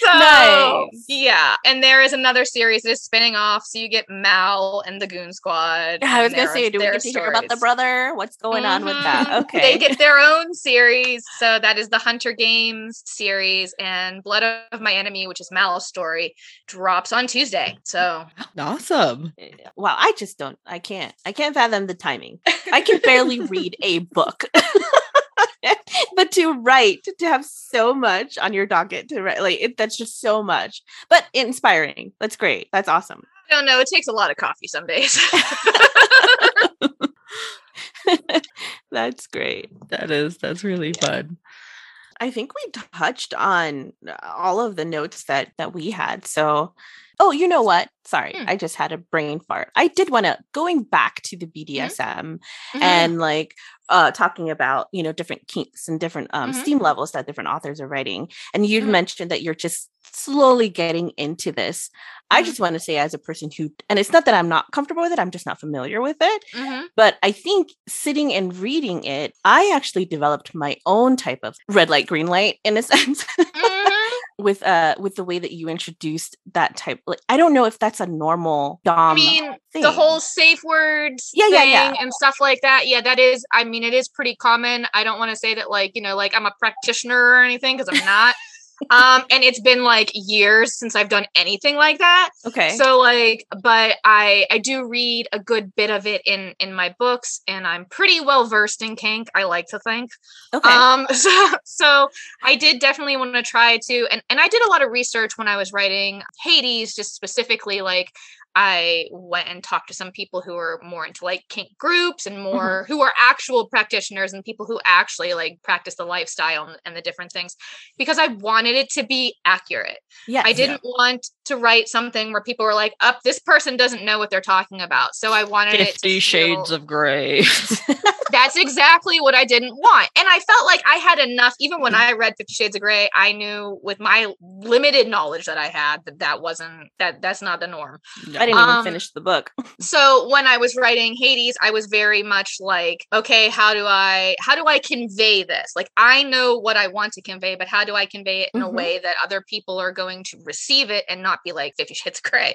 So 0.00 0.12
nice. 0.12 1.04
yeah, 1.08 1.56
and 1.64 1.82
there 1.82 2.00
is 2.02 2.12
another 2.12 2.44
series 2.44 2.82
that 2.82 2.90
is 2.92 3.02
spinning 3.02 3.34
off. 3.34 3.64
So 3.64 3.80
you 3.80 3.88
get 3.88 4.06
Mal 4.08 4.80
and 4.86 5.02
the 5.02 5.08
Goon 5.08 5.32
Squad. 5.32 6.04
I 6.04 6.22
was 6.22 6.32
gonna 6.32 6.52
say, 6.52 6.70
do 6.70 6.78
we 6.78 6.84
get 6.84 7.00
to 7.00 7.10
hear 7.10 7.26
about 7.26 7.48
the 7.48 7.56
brother? 7.56 8.14
What's 8.14 8.36
going 8.36 8.62
mm-hmm. 8.62 8.72
on 8.72 8.84
with 8.84 9.02
that? 9.02 9.26
Mm-hmm. 9.26 9.40
Okay, 9.40 9.60
they 9.60 9.78
get 9.78 9.98
their 9.98 10.18
own 10.18 10.54
series. 10.54 11.24
So 11.38 11.58
that 11.58 11.78
is 11.78 11.88
the 11.88 11.98
Hunter 11.98 12.32
Games 12.32 13.02
series, 13.06 13.74
and 13.80 14.22
Blood 14.22 14.44
of 14.70 14.80
My 14.80 14.92
Enemy, 14.92 15.26
which 15.26 15.40
is 15.40 15.50
Mal's 15.50 15.86
story, 15.86 16.34
drops 16.68 17.12
on 17.12 17.26
Tuesday. 17.26 17.76
So 17.82 18.24
awesome! 18.58 19.32
Eh, 19.36 19.50
wow, 19.76 19.96
I 19.98 20.12
just 20.16 20.38
don't. 20.38 20.58
I 20.64 20.78
can't. 20.78 21.12
I 21.26 21.32
can't 21.32 21.54
fathom 21.54 21.88
the 21.88 21.94
timing. 21.94 22.38
I 22.72 22.82
can 22.82 23.00
barely 23.00 23.40
read 23.48 23.76
a 23.82 23.98
book. 23.98 24.44
but 26.16 26.30
to 26.32 26.60
write 26.60 27.04
to 27.18 27.26
have 27.26 27.44
so 27.44 27.94
much 27.94 28.38
on 28.38 28.52
your 28.52 28.66
docket 28.66 29.08
to 29.08 29.22
write 29.22 29.42
like 29.42 29.60
it, 29.60 29.76
that's 29.76 29.96
just 29.96 30.20
so 30.20 30.42
much. 30.42 30.82
But 31.08 31.26
inspiring 31.32 32.12
that's 32.20 32.36
great 32.36 32.68
that's 32.72 32.88
awesome. 32.88 33.22
I 33.50 33.54
don't 33.54 33.66
know 33.66 33.80
it 33.80 33.88
takes 33.92 34.08
a 34.08 34.12
lot 34.12 34.30
of 34.30 34.36
coffee 34.36 34.68
some 34.68 34.86
days. 34.86 35.18
That's 38.90 39.26
great. 39.26 39.70
That 39.90 40.10
is 40.10 40.38
that's 40.38 40.64
really 40.64 40.92
fun. 40.92 41.36
I 42.20 42.30
think 42.30 42.52
we 42.54 42.72
touched 42.94 43.34
on 43.34 43.92
uh, 44.06 44.16
all 44.22 44.60
of 44.60 44.76
the 44.76 44.84
notes 44.84 45.24
that 45.24 45.52
that 45.58 45.72
we 45.72 45.90
had 45.90 46.26
so 46.26 46.74
Oh, 47.20 47.32
you 47.32 47.48
know 47.48 47.62
what? 47.62 47.88
Sorry, 48.04 48.34
hmm. 48.36 48.44
I 48.46 48.56
just 48.56 48.76
had 48.76 48.92
a 48.92 48.98
brain 48.98 49.40
fart. 49.40 49.70
I 49.76 49.88
did 49.88 50.10
want 50.10 50.26
to 50.26 50.38
going 50.52 50.82
back 50.82 51.20
to 51.22 51.36
the 51.36 51.46
BDSM 51.46 51.96
mm-hmm. 51.96 52.32
mm-hmm. 52.32 52.82
and 52.82 53.18
like 53.18 53.54
uh 53.88 54.10
talking 54.10 54.50
about, 54.50 54.88
you 54.92 55.02
know, 55.02 55.12
different 55.12 55.46
kinks 55.48 55.88
and 55.88 55.98
different 55.98 56.28
um 56.32 56.52
mm-hmm. 56.52 56.60
steam 56.60 56.78
levels 56.78 57.12
that 57.12 57.26
different 57.26 57.50
authors 57.50 57.80
are 57.80 57.88
writing. 57.88 58.28
And 58.54 58.64
you 58.64 58.80
mm-hmm. 58.80 58.92
mentioned 58.92 59.30
that 59.30 59.42
you're 59.42 59.54
just 59.54 59.90
slowly 60.12 60.68
getting 60.68 61.10
into 61.10 61.52
this. 61.52 61.90
I 62.30 62.40
mm-hmm. 62.40 62.46
just 62.46 62.60
want 62.60 62.74
to 62.74 62.80
say 62.80 62.98
as 62.98 63.14
a 63.14 63.18
person 63.18 63.50
who 63.56 63.70
and 63.88 63.98
it's 63.98 64.12
not 64.12 64.24
that 64.26 64.34
I'm 64.34 64.48
not 64.48 64.70
comfortable 64.72 65.02
with 65.02 65.12
it, 65.12 65.18
I'm 65.18 65.30
just 65.30 65.46
not 65.46 65.60
familiar 65.60 66.00
with 66.00 66.16
it. 66.20 66.44
Mm-hmm. 66.54 66.86
But 66.96 67.16
I 67.22 67.32
think 67.32 67.72
sitting 67.88 68.32
and 68.32 68.56
reading 68.56 69.04
it, 69.04 69.34
I 69.44 69.72
actually 69.74 70.04
developed 70.04 70.54
my 70.54 70.76
own 70.86 71.16
type 71.16 71.40
of 71.42 71.56
red 71.68 71.90
light 71.90 72.06
green 72.06 72.26
light 72.26 72.58
in 72.64 72.76
a 72.76 72.82
sense 72.94 73.24
with 74.38 74.62
uh 74.62 74.94
with 74.98 75.16
the 75.16 75.24
way 75.24 75.38
that 75.38 75.52
you 75.52 75.68
introduced 75.68 76.36
that 76.52 76.76
type 76.76 77.00
like 77.06 77.20
i 77.28 77.36
don't 77.36 77.52
know 77.52 77.64
if 77.64 77.78
that's 77.78 78.00
a 78.00 78.06
normal 78.06 78.80
dom 78.84 78.96
i 78.98 79.14
mean 79.14 79.56
thing. 79.72 79.82
the 79.82 79.90
whole 79.90 80.20
safe 80.20 80.62
words 80.62 81.30
yeah 81.34 81.48
yeah 81.48 81.64
yeah 81.64 81.94
and 82.00 82.12
stuff 82.14 82.36
like 82.40 82.60
that 82.62 82.86
yeah 82.86 83.00
that 83.00 83.18
is 83.18 83.44
i 83.52 83.64
mean 83.64 83.82
it 83.82 83.92
is 83.92 84.08
pretty 84.08 84.36
common 84.36 84.86
i 84.94 85.02
don't 85.02 85.18
want 85.18 85.30
to 85.30 85.36
say 85.36 85.54
that 85.54 85.70
like 85.70 85.90
you 85.94 86.02
know 86.02 86.14
like 86.14 86.34
i'm 86.36 86.46
a 86.46 86.52
practitioner 86.60 87.20
or 87.20 87.42
anything 87.42 87.76
because 87.76 87.88
i'm 87.92 88.04
not 88.06 88.34
um 88.90 89.24
and 89.30 89.44
it's 89.44 89.60
been 89.60 89.82
like 89.82 90.10
years 90.14 90.74
since 90.74 90.94
i've 90.94 91.08
done 91.08 91.26
anything 91.34 91.76
like 91.76 91.98
that. 91.98 92.30
Okay. 92.46 92.70
So 92.76 92.98
like 92.98 93.46
but 93.62 93.96
i 94.04 94.46
i 94.50 94.58
do 94.58 94.86
read 94.86 95.28
a 95.32 95.38
good 95.38 95.74
bit 95.74 95.90
of 95.90 96.06
it 96.06 96.22
in 96.26 96.54
in 96.58 96.72
my 96.72 96.94
books 96.98 97.40
and 97.46 97.66
i'm 97.66 97.84
pretty 97.86 98.20
well 98.20 98.46
versed 98.46 98.82
in 98.82 98.96
kink 98.96 99.28
i 99.34 99.44
like 99.44 99.66
to 99.66 99.78
think. 99.78 100.10
Okay. 100.54 100.68
Um 100.68 101.06
so 101.12 101.48
so 101.64 102.08
i 102.42 102.56
did 102.56 102.80
definitely 102.80 103.16
want 103.16 103.34
to 103.34 103.42
try 103.42 103.78
to 103.78 104.06
and 104.10 104.22
and 104.28 104.40
i 104.40 104.48
did 104.48 104.62
a 104.66 104.70
lot 104.70 104.82
of 104.82 104.90
research 104.90 105.36
when 105.36 105.48
i 105.48 105.56
was 105.56 105.72
writing 105.72 106.22
hades 106.42 106.94
just 106.94 107.14
specifically 107.14 107.80
like 107.80 108.12
I 108.54 109.06
went 109.12 109.48
and 109.48 109.62
talked 109.62 109.88
to 109.88 109.94
some 109.94 110.10
people 110.10 110.40
who 110.40 110.56
are 110.56 110.80
more 110.82 111.06
into 111.06 111.24
like 111.24 111.44
kink 111.48 111.76
groups 111.78 112.26
and 112.26 112.36
mm-hmm. 112.36 112.44
more 112.44 112.82
mm-hmm. 112.82 112.92
who 112.92 113.02
are 113.02 113.12
actual 113.18 113.68
practitioners 113.68 114.32
and 114.32 114.44
people 114.44 114.66
who 114.66 114.80
actually 114.84 115.34
like 115.34 115.60
practice 115.62 115.96
the 115.96 116.04
lifestyle 116.04 116.66
and, 116.66 116.78
and, 116.84 116.96
the 116.96 117.00
different 117.00 117.30
things 117.30 117.54
because 117.98 118.18
I 118.18 118.28
wanted 118.28 118.74
it 118.74 118.88
to 118.90 119.04
be 119.04 119.36
accurate. 119.44 119.98
Yeah. 120.26 120.42
I 120.44 120.52
didn't 120.52 120.80
yeah. 120.82 120.90
want 120.90 121.28
to 121.44 121.56
write 121.56 121.88
something 121.88 122.32
where 122.32 122.42
people 122.42 122.64
were 122.66 122.74
like, 122.74 122.94
up, 123.00 123.16
oh, 123.16 123.20
this 123.24 123.38
person 123.38 123.76
doesn't 123.76 124.04
know 124.04 124.18
what 124.18 124.30
they're 124.30 124.40
talking 124.40 124.80
about. 124.80 125.14
So 125.14 125.32
I 125.32 125.44
wanted 125.44 125.76
50 125.76 126.08
it 126.08 126.14
to 126.14 126.20
shades 126.20 126.68
feel... 126.68 126.76
of 126.76 126.86
gray. 126.86 127.44
That's 128.30 128.56
exactly 128.56 129.20
what 129.20 129.34
I 129.34 129.44
didn't 129.44 129.74
want. 129.74 130.08
And 130.16 130.26
I 130.28 130.38
felt 130.40 130.66
like 130.66 130.82
I 130.86 130.96
had 130.96 131.18
enough, 131.18 131.54
even 131.60 131.80
when 131.80 131.94
I 131.94 132.12
read 132.12 132.34
Fifty 132.36 132.52
Shades 132.52 132.76
of 132.76 132.82
Grey, 132.82 133.08
I 133.14 133.32
knew 133.32 133.78
with 133.82 134.00
my 134.00 134.32
limited 134.40 135.08
knowledge 135.08 135.46
that 135.46 135.58
I 135.58 135.68
had 135.68 136.04
that 136.04 136.18
that 136.18 136.42
wasn't, 136.42 136.90
that 136.98 137.22
that's 137.22 137.42
not 137.42 137.60
the 137.60 137.66
norm. 137.66 138.00
I 138.38 138.46
didn't 138.46 138.60
even 138.60 138.76
um, 138.76 138.84
finish 138.84 139.10
the 139.12 139.20
book. 139.20 139.50
so 139.80 140.28
when 140.30 140.46
I 140.46 140.56
was 140.58 140.76
writing 140.76 141.16
Hades, 141.16 141.56
I 141.60 141.70
was 141.70 141.86
very 141.86 142.22
much 142.22 142.56
like, 142.60 143.06
okay, 143.12 143.48
how 143.48 143.74
do 143.74 143.84
I, 143.86 144.36
how 144.40 144.54
do 144.54 144.66
I 144.66 144.78
convey 144.78 145.42
this? 145.44 145.72
Like, 145.76 145.90
I 145.96 146.22
know 146.22 146.58
what 146.58 146.76
I 146.76 146.88
want 146.88 147.12
to 147.14 147.22
convey, 147.22 147.56
but 147.56 147.68
how 147.68 147.84
do 147.84 147.94
I 147.94 148.06
convey 148.06 148.42
it 148.42 148.50
in 148.54 148.60
mm-hmm. 148.60 148.70
a 148.70 148.72
way 148.72 148.98
that 148.98 149.16
other 149.22 149.42
people 149.42 149.78
are 149.78 149.92
going 149.92 150.24
to 150.24 150.38
receive 150.44 150.90
it 150.90 151.04
and 151.08 151.22
not 151.22 151.40
be 151.44 151.52
like 151.52 151.74
Fifty 151.76 151.94
Shades 151.94 152.20
of 152.24 152.30
Grey? 152.30 152.54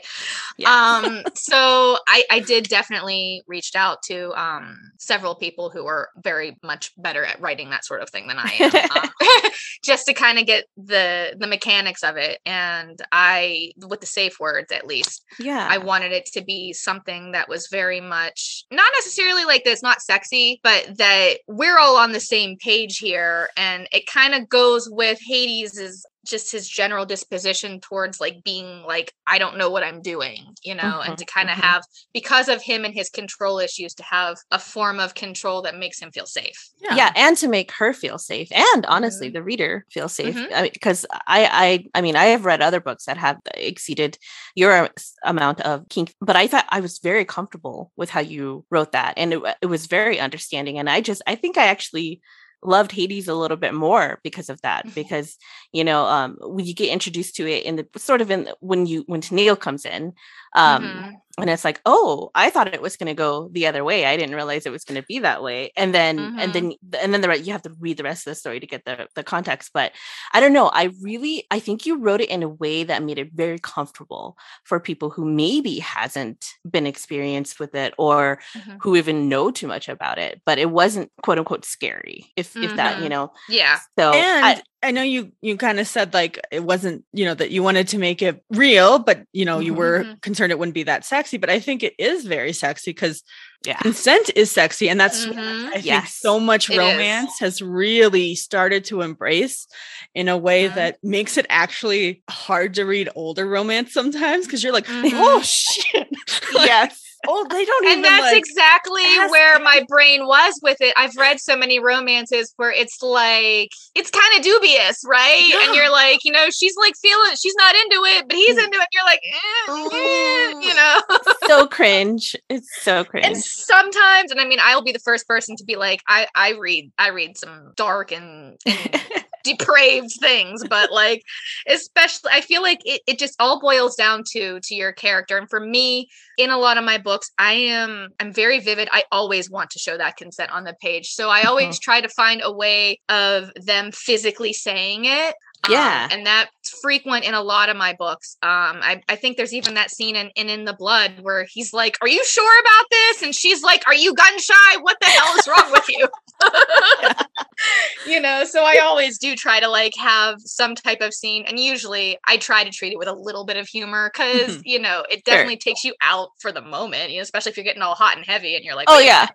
Yeah. 0.58 0.70
um, 0.72 1.24
so 1.36 1.98
I, 2.08 2.24
I 2.30 2.40
did 2.40 2.66
definitely 2.66 3.44
reached 3.48 3.76
out 3.76 4.02
to 4.04 4.32
um, 4.40 4.78
several 4.98 5.36
people 5.36 5.70
who 5.70 5.86
are 5.86 6.10
very 6.24 6.58
much 6.64 6.92
better 6.98 7.24
at 7.26 7.40
writing 7.40 7.70
that 7.70 7.86
sort 7.86 8.02
of 8.02 8.10
thing 8.10 8.28
than 8.28 8.38
I 8.40 8.52
am, 8.60 8.76
um, 9.46 9.52
just 9.84 10.06
to 10.08 10.14
kind 10.14 10.40
of 10.40 10.46
get 10.46 10.66
the 10.78 11.36
the 11.38 11.48
mechanics 11.48 12.04
of 12.04 12.18
it. 12.18 12.40
And 12.46 13.02
I, 13.12 13.72
with 13.78 14.02
the 14.02 14.08
safe 14.08 14.40
words 14.40 14.72
at 14.72 14.88
least, 14.88 15.24
yeah, 15.40 15.68
I 15.74 15.80
wanted 15.80 16.12
it 16.12 16.28
to 16.34 16.44
be 16.44 16.72
something 16.72 17.32
that 17.32 17.50
was 17.50 17.68
very 17.72 18.00
much 18.00 18.64
not 18.70 18.92
necessarily 18.96 19.44
like 19.44 19.64
that's 19.64 19.82
not 19.82 20.04
sexy, 20.04 20.60
but 20.62 21.00
that 21.00 21.40
we're 21.48 21.80
all 21.80 21.98
on 21.98 22.12
the 22.12 22.20
same 22.20 22.58
page 22.58 23.00
here, 23.00 23.50
and 23.58 23.88
it 23.92 24.06
kind 24.06 24.36
of 24.36 24.48
goes 24.48 24.88
with 24.92 25.18
Hades' 25.26 26.06
just 26.26 26.52
his 26.52 26.68
general 26.68 27.06
disposition 27.06 27.80
towards 27.80 28.20
like 28.20 28.44
being 28.44 28.84
like 28.84 29.14
i 29.28 29.38
don't 29.38 29.58
know 29.58 29.70
what 29.70 29.84
i'm 29.84 30.02
doing 30.02 30.54
you 30.64 30.74
know 30.74 30.82
mm-hmm, 30.84 31.10
and 31.10 31.18
to 31.18 31.26
kind 31.26 31.50
of 31.50 31.56
mm-hmm. 31.56 31.66
have 31.66 31.84
because 32.14 32.48
of 32.48 32.62
him 32.62 32.86
and 32.86 32.94
his 32.94 33.10
control 33.10 33.60
issues 33.60 33.94
to 33.94 34.04
have 34.04 34.38
a 34.52 34.60
form 34.60 35.00
of 35.00 35.14
control 35.16 35.62
that 35.62 35.78
makes 35.78 36.00
him 36.00 36.12
feel 36.12 36.26
safe 36.26 36.70
yeah, 36.82 36.96
yeah 36.96 37.12
and 37.16 37.38
to 37.38 37.48
make 37.48 37.72
her 37.72 37.94
feel 37.94 38.18
safe 38.18 38.52
and 38.52 38.86
honestly 38.86 39.28
mm-hmm. 39.28 39.36
the 39.36 39.44
reader 39.44 39.86
feel 39.92 40.10
safe 40.10 40.36
because 40.74 41.06
mm-hmm. 41.12 41.22
I, 41.28 41.40
mean, 41.40 41.50
I 41.52 41.64
i 41.64 42.00
i 42.00 42.02
mean 42.02 42.16
i 42.16 42.26
have 42.26 42.46
read 42.46 42.62
other 42.62 42.80
books 42.80 43.06
that 43.06 43.18
have 43.18 43.38
exceeded 43.56 44.18
your 44.56 44.90
amount 45.24 45.62
of 45.62 45.88
kink 45.90 46.14
but 46.22 46.36
i 46.36 46.48
thought 46.48 46.66
i 46.70 46.80
was 46.80 47.00
very 47.00 47.26
comfortable 47.26 47.92
with 47.96 48.10
how 48.10 48.22
you 48.22 48.66
wrote 48.70 48.94
that 48.94 49.14
and 49.18 49.34
it, 49.34 49.42
it 49.62 49.66
was 49.68 49.88
very 49.88 50.20
understanding 50.20 50.78
and 50.78 50.90
i 50.90 51.02
just 51.02 51.22
i 51.28 51.36
think 51.36 51.58
i 51.58 51.66
actually 51.66 52.22
loved 52.66 52.92
Hades 52.92 53.28
a 53.28 53.36
little 53.36 53.58
bit 53.58 53.74
more 53.74 54.20
because 54.24 54.50
of 54.50 54.62
that. 54.62 54.86
Mm-hmm. 54.86 54.96
Because 54.96 55.38
you 55.72 55.84
know, 55.84 56.06
um, 56.06 56.38
when 56.42 56.66
you 56.66 56.74
get 56.74 56.90
introduced 56.90 57.36
to 57.36 57.48
it 57.48 57.66
in 57.66 57.76
the 57.76 57.88
sort 57.98 58.22
of 58.22 58.32
in 58.32 58.50
when 58.60 58.86
you 58.86 59.04
when 59.08 59.22
Tennille 59.22 59.60
comes 59.60 59.86
in, 59.86 60.14
um, 60.56 60.84
mm-hmm 60.84 61.10
and 61.40 61.50
it's 61.50 61.66
like 61.66 61.82
oh 61.86 62.30
i 62.36 62.50
thought 62.50 62.74
it 62.74 62.82
was 62.82 62.96
going 62.96 63.08
to 63.08 63.14
go 63.14 63.50
the 63.54 63.66
other 63.66 63.84
way 63.84 64.06
i 64.06 64.16
didn't 64.16 64.36
realize 64.36 64.66
it 64.66 64.72
was 64.72 64.84
going 64.84 65.00
to 65.00 65.06
be 65.08 65.20
that 65.20 65.42
way 65.42 65.72
and 65.76 65.94
then 65.94 66.18
mm-hmm. 66.18 66.40
and 66.40 66.54
then 66.54 66.74
and 67.02 67.14
then 67.14 67.22
the 67.22 67.28
right 67.28 67.44
you 67.44 67.52
have 67.52 67.62
to 67.62 67.74
read 67.80 67.98
the 67.98 68.04
rest 68.04 68.28
of 68.28 68.32
the 68.32 68.36
story 68.36 68.60
to 68.60 68.68
get 68.68 68.86
the 68.86 69.08
the 69.16 69.24
context 69.24 69.72
but 69.74 69.92
i 70.34 70.40
don't 70.40 70.54
know 70.54 70.68
i 70.74 70.92
really 71.02 71.46
i 71.50 71.60
think 71.60 71.86
you 71.86 71.98
wrote 71.98 72.22
it 72.22 72.30
in 72.30 72.44
a 72.44 72.50
way 72.50 72.84
that 72.84 73.04
made 73.04 73.18
it 73.18 73.32
very 73.34 73.60
comfortable 73.60 74.38
for 74.64 74.80
people 74.80 75.10
who 75.10 75.26
maybe 75.26 75.80
hasn't 75.80 76.54
been 76.70 76.86
experienced 76.86 77.60
with 77.60 77.74
it 77.74 77.94
or 77.98 78.40
mm-hmm. 78.56 78.78
who 78.82 78.96
even 78.96 79.28
know 79.28 79.50
too 79.50 79.68
much 79.68 79.90
about 79.90 80.20
it 80.20 80.42
but 80.46 80.60
it 80.60 80.70
wasn't 80.70 81.12
quote 81.24 81.40
unquote 81.40 81.66
scary 81.66 82.32
if 82.36 82.54
mm-hmm. 82.54 82.64
if 82.64 82.76
that 82.76 82.98
you 82.98 83.04
mm-hmm. 83.04 83.10
know 83.10 83.34
yeah 83.50 83.80
so 83.98 84.12
and 84.14 84.46
I, 84.46 84.62
I 84.84 84.92
know 84.92 85.02
you 85.02 85.32
you 85.42 85.56
kind 85.58 85.80
of 85.80 85.88
said 85.88 86.14
like 86.14 86.40
it 86.52 86.64
wasn't, 86.64 87.06
you 87.14 87.26
know, 87.26 87.34
that 87.34 87.52
you 87.52 87.64
wanted 87.64 87.88
to 87.90 87.98
make 87.98 88.22
it 88.22 88.44
real, 88.52 89.00
but 89.00 89.24
you 89.32 89.46
know, 89.46 89.60
you 89.60 89.74
were 89.74 90.04
Mhm. 90.04 90.22
concerned 90.22 90.52
it 90.52 90.60
wouldn't 90.60 90.76
be 90.76 90.84
that 90.84 91.06
sexy. 91.06 91.38
But 91.38 91.50
I 91.50 91.60
think 91.60 91.84
it 91.84 91.94
is 91.98 92.26
very 92.26 92.54
sexy 92.54 92.92
because 92.92 93.24
Yeah. 93.66 93.78
consent 93.78 94.30
is 94.36 94.52
sexy. 94.52 94.90
And 94.90 95.00
that's 95.00 95.26
Mhm. 95.26 95.68
I 95.70 95.72
think 95.74 95.86
Yes. 95.86 96.16
so 96.20 96.38
much 96.40 96.70
It 96.70 96.74
is. 96.74 96.80
romance 96.80 97.40
has 97.40 97.62
really 97.62 98.36
started 98.36 98.84
to 98.86 99.02
embrace 99.02 99.68
in 100.14 100.28
a 100.28 100.38
way 100.38 100.68
Mhm. 100.68 100.76
that 100.76 100.98
makes 101.02 101.38
it 101.38 101.46
actually 101.50 102.22
hard 102.30 102.74
to 102.74 102.84
read 102.84 103.08
older 103.16 103.48
romance 103.48 103.94
sometimes 103.94 104.46
because 104.46 104.64
you're 104.64 104.74
like, 104.74 104.88
Mhm. 104.88 105.12
oh 105.14 105.42
shit. 105.42 106.08
Yes. 106.54 107.00
Oh, 107.28 107.46
they 107.50 107.64
don't 107.66 107.86
and 107.86 108.00
even 108.00 108.06
And 108.06 108.06
that's 108.06 108.32
like 108.32 108.38
exactly 108.38 109.04
where 109.30 109.60
my 109.60 109.86
brain 109.88 110.26
was 110.28 110.60
with 110.62 110.78
it. 110.82 110.94
I've 110.98 111.16
read 111.16 111.40
so 111.40 111.56
many 111.56 111.80
romances 111.80 112.54
where 112.58 112.72
it's 112.72 113.02
like 113.02 113.70
it's 113.96 114.10
kind 114.10 114.38
of 114.38 114.44
dubious, 114.44 115.02
right? 115.08 115.54
And 115.64 115.76
you're 115.76 115.92
like, 115.92 116.20
you 116.26 116.32
know, 116.32 116.50
she's 116.50 116.76
like 116.78 116.94
feeling, 117.02 117.32
she's 117.36 117.56
not 117.58 117.76
into 117.76 117.96
it, 118.06 118.28
but 118.28 118.36
he's 118.38 118.56
Mm. 118.56 118.64
into 118.66 118.78
it. 118.78 118.82
And 118.82 118.88
you're 118.92 119.06
like, 119.06 119.22
eh, 119.26 119.72
eh, 119.96 120.68
you 120.68 120.74
know. 120.76 121.02
so 121.48 121.68
cringe. 121.68 122.36
It's 122.50 122.68
so 122.82 123.04
cringe. 123.04 123.26
and 123.26 123.38
sometimes, 123.38 124.32
and 124.32 124.40
I 124.40 124.46
mean, 124.46 124.60
I'll 124.62 124.84
be 124.84 124.92
the 124.92 125.00
first 125.00 125.28
person 125.28 125.56
to 125.58 125.64
be 125.64 125.76
like, 125.76 126.02
I 126.08 126.28
I 126.36 126.54
read 126.60 126.92
I 126.98 127.10
read 127.10 127.38
some 127.38 127.72
dark 127.76 128.12
and, 128.12 128.58
and 128.66 129.02
depraved 129.44 130.12
things 130.20 130.64
but 130.70 130.92
like 130.92 131.24
especially 131.68 132.32
i 132.32 132.42
feel 132.42 132.62
like 132.62 132.80
it, 132.86 133.02
it 133.08 133.20
just 133.20 133.36
all 133.40 133.60
boils 133.60 133.96
down 133.96 134.24
to 134.26 134.60
to 134.62 134.76
your 134.76 134.92
character 134.92 135.38
and 135.38 135.50
for 135.50 135.60
me 135.60 136.08
in 136.38 136.50
a 136.50 136.58
lot 136.58 136.78
of 136.78 136.84
my 136.84 136.98
books 136.98 137.32
i 137.38 137.54
am 137.54 138.10
i'm 138.20 138.34
very 138.34 138.60
vivid 138.60 138.88
i 138.92 139.04
always 139.12 139.50
want 139.50 139.70
to 139.70 139.80
show 139.80 139.98
that 139.98 140.18
consent 140.18 140.52
on 140.52 140.64
the 140.64 140.76
page 140.82 141.10
so 141.10 141.30
i 141.30 141.44
always 141.44 141.66
uh-huh. 141.66 141.80
try 141.82 142.02
to 142.02 142.10
find 142.10 142.42
a 142.44 142.52
way 142.52 143.00
of 143.10 143.52
them 143.56 143.92
physically 143.92 144.54
saying 144.54 145.06
it 145.06 145.36
Um, 145.66 145.72
Yeah. 145.72 146.08
and 146.12 146.26
that's 146.26 146.50
frequent 146.82 147.24
in 147.24 147.34
a 147.34 147.42
lot 147.42 147.70
of 147.70 147.78
my 147.78 147.94
books 147.98 148.36
um 148.44 148.80
i, 148.82 149.02
I 149.08 149.16
think 149.16 149.38
there's 149.38 149.54
even 149.54 149.76
that 149.76 149.92
scene 149.92 150.16
in, 150.18 150.30
in 150.36 150.50
in 150.50 150.66
the 150.66 150.74
blood 150.74 151.20
where 151.22 151.46
he's 151.50 151.72
like 151.72 151.98
are 152.02 152.08
you 152.08 152.22
sure 152.26 152.60
about 152.62 152.86
this 152.92 153.22
and 153.24 153.34
she's 153.34 153.64
like 153.64 153.82
are 153.88 153.94
you 153.94 154.14
gun 154.14 154.38
shy 154.40 154.78
what 154.82 154.98
the 155.00 155.08
hell 155.08 155.36
is 155.38 155.48
wrong 155.48 155.72
with 155.72 155.88
you 155.90 156.08
you 158.06 158.20
know 158.20 158.44
so 158.44 158.64
i 158.64 158.78
always 158.84 159.18
do 159.18 159.36
try 159.36 159.60
to 159.62 159.70
like 159.70 159.94
have 159.98 160.36
some 160.40 160.76
type 160.76 161.00
of 161.02 161.14
scene 161.14 161.46
and 161.48 161.60
usually 161.60 162.18
i 162.28 162.36
try 162.38 162.64
to 162.64 162.70
treat 162.70 162.92
it 162.92 163.00
with 163.00 163.08
a 163.08 163.14
little 163.14 163.46
bit 163.46 163.56
of 163.58 163.68
humor 163.68 164.12
because 164.14 164.60
you 164.66 164.80
know 164.80 165.04
it 165.10 165.22
Sure. 165.26 165.36
definitely 165.38 165.58
takes 165.58 165.84
you 165.86 165.94
out 166.02 166.30
for 166.42 166.52
the 166.52 166.62
moment 166.62 167.12
you 167.12 167.18
know 167.18 167.22
especially 167.24 167.52
if 167.52 167.58
you're 167.58 167.64
getting 167.64 167.82
all 167.82 167.96
hot 167.96 168.18
and 168.18 168.26
heavy 168.26 168.56
and 168.56 168.66
you're 168.66 168.76
like 168.76 168.88
oh 168.90 168.98
"Wait 168.98 169.06
yeah. 169.06 169.28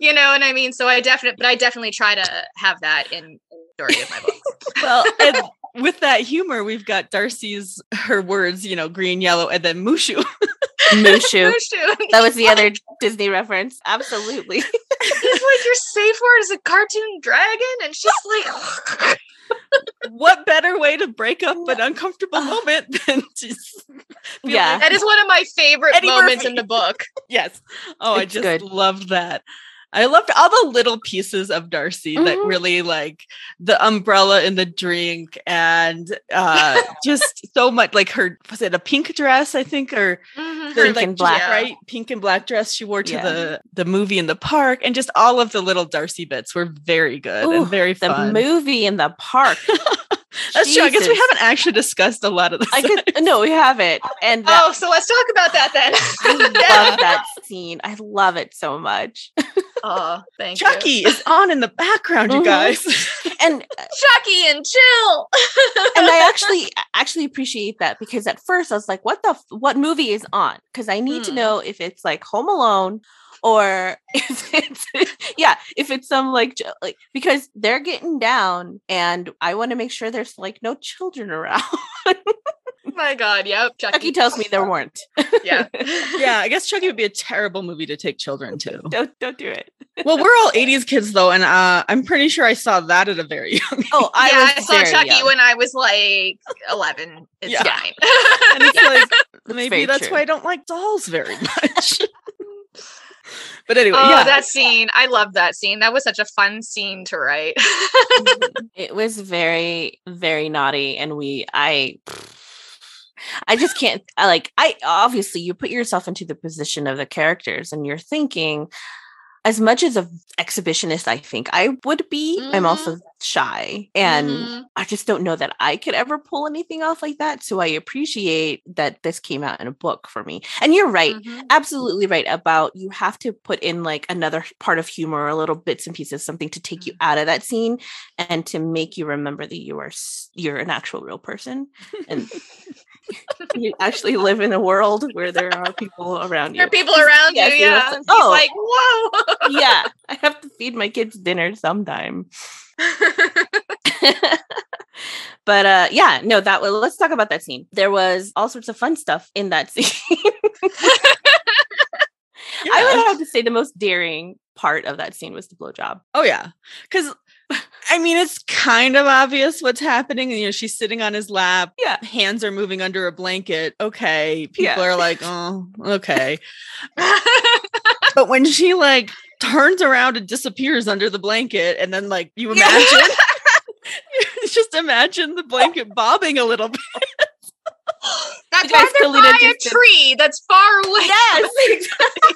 you 0.00 0.12
know 0.14 0.28
what 0.30 0.42
I 0.42 0.52
mean? 0.52 0.72
So 0.72 0.86
I 0.88 1.00
definitely, 1.00 1.36
but 1.38 1.46
I 1.46 1.54
definitely 1.54 1.90
try 1.90 2.14
to 2.14 2.44
have 2.56 2.80
that 2.80 3.12
in 3.12 3.24
in 3.24 3.38
majority 3.78 4.02
of 4.02 4.10
my 4.10 4.20
books. 4.20 4.40
well 4.82 5.04
and 5.20 5.36
with 5.80 6.00
that 6.00 6.20
humor 6.20 6.62
we've 6.64 6.84
got 6.84 7.10
darcy's 7.10 7.80
her 7.94 8.20
words 8.22 8.66
you 8.66 8.74
know 8.76 8.88
green 8.88 9.20
yellow 9.20 9.48
and 9.48 9.62
then 9.64 9.84
mushu 9.84 10.22
Mushu. 10.92 11.52
Mushu. 11.52 11.96
That 12.12 12.20
was 12.22 12.36
the 12.36 12.46
other 12.46 12.70
Disney 13.00 13.28
reference. 13.28 13.80
Absolutely. 13.86 14.56
He's 14.60 14.62
like, 14.62 15.64
your 15.64 15.74
safe 15.74 16.16
word 16.22 16.38
is 16.42 16.50
a 16.52 16.58
cartoon 16.58 17.18
dragon, 17.22 17.66
and 17.82 17.92
she's 17.92 18.12
like, 18.46 19.18
what 20.10 20.46
better 20.46 20.78
way 20.78 20.96
to 20.96 21.08
break 21.08 21.42
up 21.42 21.56
an 21.68 21.80
uncomfortable 21.80 22.40
moment 22.40 22.98
than 23.06 23.22
just 23.36 23.84
Yeah. 24.44 24.72
like, 24.74 24.80
that 24.82 24.92
is 24.92 25.04
one 25.04 25.18
of 25.18 25.26
my 25.26 25.42
favorite 25.56 25.96
Eddie 25.96 26.06
moments 26.08 26.36
Murphy. 26.36 26.48
in 26.48 26.54
the 26.54 26.64
book. 26.64 27.02
yes 27.28 27.60
oh 28.00 28.14
i 28.14 28.24
just 28.24 28.42
good. 28.42 28.62
loved 28.62 29.08
that 29.08 29.42
i 29.92 30.06
loved 30.06 30.30
all 30.36 30.48
the 30.50 30.70
little 30.72 30.98
pieces 31.00 31.50
of 31.50 31.70
darcy 31.70 32.16
that 32.16 32.38
Mhm. 32.38 32.46
really 32.46 32.82
like 32.82 33.24
the 33.60 33.76
umbrella 33.84 34.42
in 34.42 34.54
the 34.56 34.66
drink 34.66 35.38
and 35.46 36.18
uh 36.32 36.80
just 37.04 37.46
so 37.54 37.70
much 37.70 37.94
like 37.94 38.10
her 38.10 38.38
was 38.50 38.60
it 38.62 38.74
a 38.74 38.78
pink 38.78 39.14
dress 39.14 39.54
i 39.54 39.62
think 39.62 39.92
or 39.92 40.20
Mhm. 40.36 40.74
the, 40.74 40.82
Pink 40.82 40.96
like, 40.96 41.06
and 41.06 41.16
black. 41.16 41.38
just 41.38 41.50
right 41.50 41.76
pink 41.86 42.10
and 42.10 42.20
black 42.20 42.46
dress 42.46 42.72
she 42.72 42.84
wore 42.84 43.02
to 43.02 43.12
Yeah. 43.12 43.22
the 43.22 43.60
the 43.72 43.84
movie 43.84 44.18
in 44.18 44.26
the 44.26 44.36
park 44.36 44.80
and 44.84 44.94
just 44.94 45.10
all 45.16 45.40
of 45.40 45.52
the 45.52 45.60
little 45.62 45.84
darcy 45.84 46.24
bits 46.24 46.54
were 46.54 46.66
very 46.84 47.18
good 47.20 47.44
Ooh, 47.46 47.52
and 47.52 47.66
very 47.68 47.92
The 47.94 48.30
movie 48.32 48.84
in 48.86 48.96
the 48.96 49.14
park. 49.18 49.58
that's 50.52 50.74
true 50.74 50.82
i 50.84 50.90
guess 50.90 51.08
we 51.08 51.14
haven't 51.16 51.40
actually 51.40 51.72
discussed 51.72 52.22
a 52.24 52.28
lot 52.28 52.52
of 52.52 52.60
this 52.60 52.68
I 52.72 52.82
could 52.82 53.24
no, 53.24 53.40
we 53.40 53.50
haven't. 53.50 54.02
And 54.22 54.44
that, 54.44 54.62
Oh, 54.66 54.72
so 54.72 54.90
let's 54.90 55.06
talk 55.06 55.26
about 55.30 55.52
that 55.54 55.70
then. 55.72 55.92
I 55.94 56.34
love 56.90 56.98
that 57.00 57.24
scene. 57.44 57.80
I 57.82 57.96
love 57.98 58.36
it 58.36 58.54
so 58.54 58.78
much. 58.78 59.32
Oh, 59.84 60.22
thank 60.38 60.60
you. 60.60 60.66
chucky 60.66 61.04
is 61.04 61.22
on 61.26 61.50
in 61.50 61.60
the 61.60 61.68
background 61.68 62.32
you 62.32 62.40
Mhm. 62.40 62.44
guys 62.44 62.84
And 63.40 63.62
Chucky 63.62 64.46
and 64.48 64.64
chill. 64.64 65.28
and 65.96 66.06
I 66.06 66.26
actually 66.28 66.72
actually 66.94 67.24
appreciate 67.24 67.76
that 67.80 67.98
because 67.98 68.26
at 68.26 68.40
first 68.44 68.72
I 68.72 68.74
was 68.74 68.88
like, 68.88 69.04
what 69.04 69.22
the 69.22 69.30
f- 69.30 69.44
what 69.50 69.76
movie 69.76 70.10
is 70.10 70.26
on? 70.32 70.58
Because 70.72 70.88
I 70.88 71.00
need 71.00 71.24
to 71.24 71.30
Hmm. 71.30 71.36
know 71.36 71.58
if 71.58 71.80
it's 71.80 72.04
like 72.04 72.24
Home 72.24 72.48
Alone 72.48 73.00
or 73.42 73.96
if 74.14 74.54
it's 74.54 74.86
yeah, 75.36 75.56
if 75.76 75.90
it's 75.90 76.08
some 76.08 76.32
like 76.32 76.56
like 76.82 76.96
because 77.12 77.48
they're 77.54 77.80
getting 77.80 78.18
down 78.18 78.80
and 78.88 79.30
I 79.40 79.54
want 79.54 79.70
to 79.70 79.76
make 79.76 79.90
sure 79.92 80.10
there's 80.10 80.38
like 80.38 80.58
no 80.62 80.74
children 80.80 81.30
around. 81.30 81.62
My 82.96 83.14
God, 83.14 83.46
yep. 83.46 83.72
Chucky, 83.78 83.92
Chucky 83.92 84.12
tells 84.12 84.36
me 84.38 84.46
there 84.50 84.64
weren't. 84.68 84.98
Yeah. 85.44 85.68
yeah 86.18 86.38
i 86.38 86.48
guess 86.48 86.66
chucky 86.66 86.86
would 86.88 86.96
be 86.96 87.04
a 87.04 87.08
terrible 87.08 87.62
movie 87.62 87.86
to 87.86 87.96
take 87.96 88.18
children 88.18 88.58
to 88.58 88.80
don't 88.90 89.16
don't 89.20 89.38
do 89.38 89.48
it. 89.48 89.70
well 90.04 90.16
we're 90.18 90.24
all 90.42 90.50
80s 90.52 90.84
kids 90.86 91.12
though 91.12 91.30
and 91.30 91.44
uh 91.44 91.84
i'm 91.88 92.02
pretty 92.04 92.28
sure 92.28 92.44
i 92.44 92.52
saw 92.54 92.80
that 92.80 93.08
at 93.08 93.18
a 93.18 93.22
very 93.24 93.52
young 93.54 93.84
Oh, 93.92 94.10
I 94.12 94.30
yeah, 94.30 94.52
I 94.56 94.60
saw 94.62 94.90
Chucky 94.90 95.08
young. 95.08 95.24
when 95.26 95.38
I 95.40 95.54
was 95.54 95.72
like 95.74 96.38
11. 96.72 97.26
It's 97.42 97.52
Yeah. 97.52 97.62
fine. 97.62 97.92
and 98.54 98.62
it's 98.64 98.76
like 99.46 99.54
maybe 99.56 99.68
very 99.68 99.86
that's 99.86 100.08
true. 100.08 100.16
why 100.16 100.22
i 100.22 100.24
don't 100.24 100.44
like 100.44 100.66
dolls 100.66 101.06
very 101.06 101.36
much 101.40 102.00
but 103.68 103.76
anyway 103.78 103.98
Oh, 104.00 104.10
yeah 104.10 104.24
that 104.24 104.44
scene. 104.44 104.88
I 104.94 105.06
love 105.06 105.32
that 105.34 105.56
scene. 105.56 105.80
That 105.80 105.92
was 105.92 106.04
such 106.04 106.20
a 106.20 106.24
fun 106.24 106.62
scene 106.62 107.04
to 107.06 107.18
write. 107.18 107.54
It 108.76 108.94
was 108.94 109.20
very, 109.20 110.00
very 110.06 110.48
naughty, 110.48 110.96
and 110.96 111.16
we, 111.16 111.46
I, 111.52 111.98
I 113.48 113.56
just 113.56 113.76
can't. 113.76 114.02
I 114.16 114.26
like. 114.26 114.52
I 114.58 114.74
obviously 114.84 115.40
you 115.40 115.54
put 115.54 115.70
yourself 115.70 116.08
into 116.08 116.24
the 116.24 116.34
position 116.34 116.86
of 116.86 116.96
the 116.96 117.06
characters, 117.06 117.72
and 117.72 117.86
you're 117.86 117.98
thinking, 117.98 118.68
as 119.44 119.60
much 119.60 119.82
as 119.84 119.96
a 119.96 120.08
exhibitionist, 120.38 121.06
I 121.08 121.18
think 121.18 121.48
I 121.52 121.76
would 121.84 122.08
be. 122.10 122.44
I'm 122.52 122.66
also 122.66 122.98
shy, 123.22 123.88
and 123.94 124.48
Mhm. 124.50 124.66
I 124.76 124.84
just 124.84 125.06
don't 125.06 125.22
know 125.22 125.36
that 125.36 125.54
I 125.60 125.76
could 125.76 125.94
ever 125.94 126.18
pull 126.18 126.46
anything 126.46 126.82
off 126.82 127.00
like 127.02 127.18
that. 127.18 127.42
So 127.42 127.60
I 127.60 127.66
appreciate 127.68 128.62
that 128.76 129.02
this 129.02 129.20
came 129.20 129.42
out 129.44 129.60
in 129.60 129.68
a 129.68 129.72
book 129.72 130.08
for 130.08 130.22
me. 130.24 130.42
And 130.60 130.74
you're 130.74 130.90
right 130.90 131.16
Mhm. 131.24 131.46
absolutely 131.50 132.06
right 132.06 132.26
about 132.28 132.72
you 132.74 132.90
have 132.90 133.18
to 133.20 133.32
put 133.32 133.60
in 133.60 133.82
like 133.84 134.04
another 134.10 134.44
part 134.60 134.78
of 134.78 134.88
humor, 134.88 135.28
a 135.28 135.36
little 135.36 135.54
bits 135.56 135.86
and 135.86 135.96
pieces, 135.96 136.24
something 136.24 136.48
to 136.50 136.60
take 136.60 136.84
you 136.86 136.92
out 137.00 137.18
of 137.18 137.26
that 137.26 137.42
scene 137.42 137.78
and 138.18 138.44
to 138.46 138.58
make 138.58 138.96
you 138.96 139.06
remember 139.06 139.46
that 139.46 139.60
you 139.62 139.78
are 139.78 139.90
you're 140.34 140.58
an 140.58 140.70
actual 140.70 141.00
real 141.02 141.18
person 141.18 141.68
and 142.08 142.30
you 143.54 143.72
actually 143.80 144.16
live 144.16 144.40
in 144.40 144.52
a 144.52 144.60
world 144.60 145.04
where 145.12 145.32
there 145.32 145.52
are 145.54 145.72
people 145.72 146.18
around 146.18 146.54
you. 146.54 146.58
There 146.58 146.66
are 146.66 146.70
people 146.70 146.94
around 146.94 147.34
Yes, 147.36 147.52
you, 147.52 147.58
yes. 147.58 147.90
yeah. 147.92 147.96
He's 147.96 148.06
Oh. 148.08 148.28
like, 148.30 148.50
whoa. 148.54 149.58
yeah, 149.60 149.84
I 150.08 150.14
have 150.14 150.40
to 150.40 150.48
feed 150.58 150.74
my 150.74 150.88
kids 150.88 151.16
dinner 151.16 151.54
sometime. 151.54 152.26
but 155.44 155.66
uh 155.66 155.88
yeah, 155.90 156.20
no, 156.24 156.40
that 156.40 156.60
was 156.60 156.72
let's 156.72 156.96
talk 156.96 157.10
about 157.10 157.30
that 157.30 157.42
scene. 157.42 157.66
There 157.72 157.90
was 157.90 158.32
all 158.36 158.48
sorts 158.48 158.68
of 158.68 158.76
fun 158.76 158.96
stuff 158.96 159.30
in 159.34 159.50
that 159.50 159.70
scene. 159.74 159.86
I 162.72 162.82
would 162.84 163.06
have 163.08 163.18
to 163.18 163.26
say 163.26 163.42
the 163.42 163.50
most 163.50 163.78
daring 163.78 164.36
part 164.56 164.84
of 164.86 164.96
that 164.98 165.14
scene 165.14 165.32
was 165.32 165.48
the 165.48 165.56
blowjob. 165.56 166.00
Oh 166.14 166.22
yeah, 166.22 166.48
because 166.82 167.14
I 167.90 167.98
mean 167.98 168.16
it's 168.16 168.38
kind 168.38 168.96
of 168.96 169.06
obvious 169.06 169.62
what's 169.62 169.80
happening. 169.80 170.30
You 170.30 170.46
know, 170.46 170.50
she's 170.50 170.76
sitting 170.76 171.00
on 171.02 171.14
his 171.14 171.30
lap. 171.30 171.74
Yeah. 171.78 171.96
hands 172.04 172.42
are 172.44 172.50
moving 172.50 172.82
under 172.82 173.06
a 173.06 173.12
blanket. 173.12 173.74
Okay, 173.80 174.48
people 174.52 174.64
Yeah. 174.64 174.80
are 174.80 174.96
like, 174.96 175.18
oh, 175.22 175.68
okay. 175.84 176.38
But 178.14 178.28
when 178.28 178.46
she 178.46 178.72
like 178.72 179.10
turns 179.40 179.82
around 179.82 180.16
and 180.16 180.26
disappears 180.26 180.88
under 180.88 181.10
the 181.10 181.18
blanket, 181.18 181.76
and 181.78 181.92
then 181.92 182.08
like 182.08 182.32
you 182.34 182.50
imagine, 182.50 183.08
just 184.48 184.74
imagine 184.74 185.34
the 185.34 185.42
blanket 185.42 185.94
bobbing 185.94 186.38
a 186.38 186.44
little 186.44 186.70
bit. 186.70 186.80
That's 188.50 188.72
why 188.72 188.90
they're 188.98 189.12
by 189.12 189.38
a 189.54 189.68
tree 189.68 190.14
that's 190.16 190.42
far 190.48 190.78
away. 190.80 191.00
Yes, 191.04 191.50
exactly. 191.68 192.34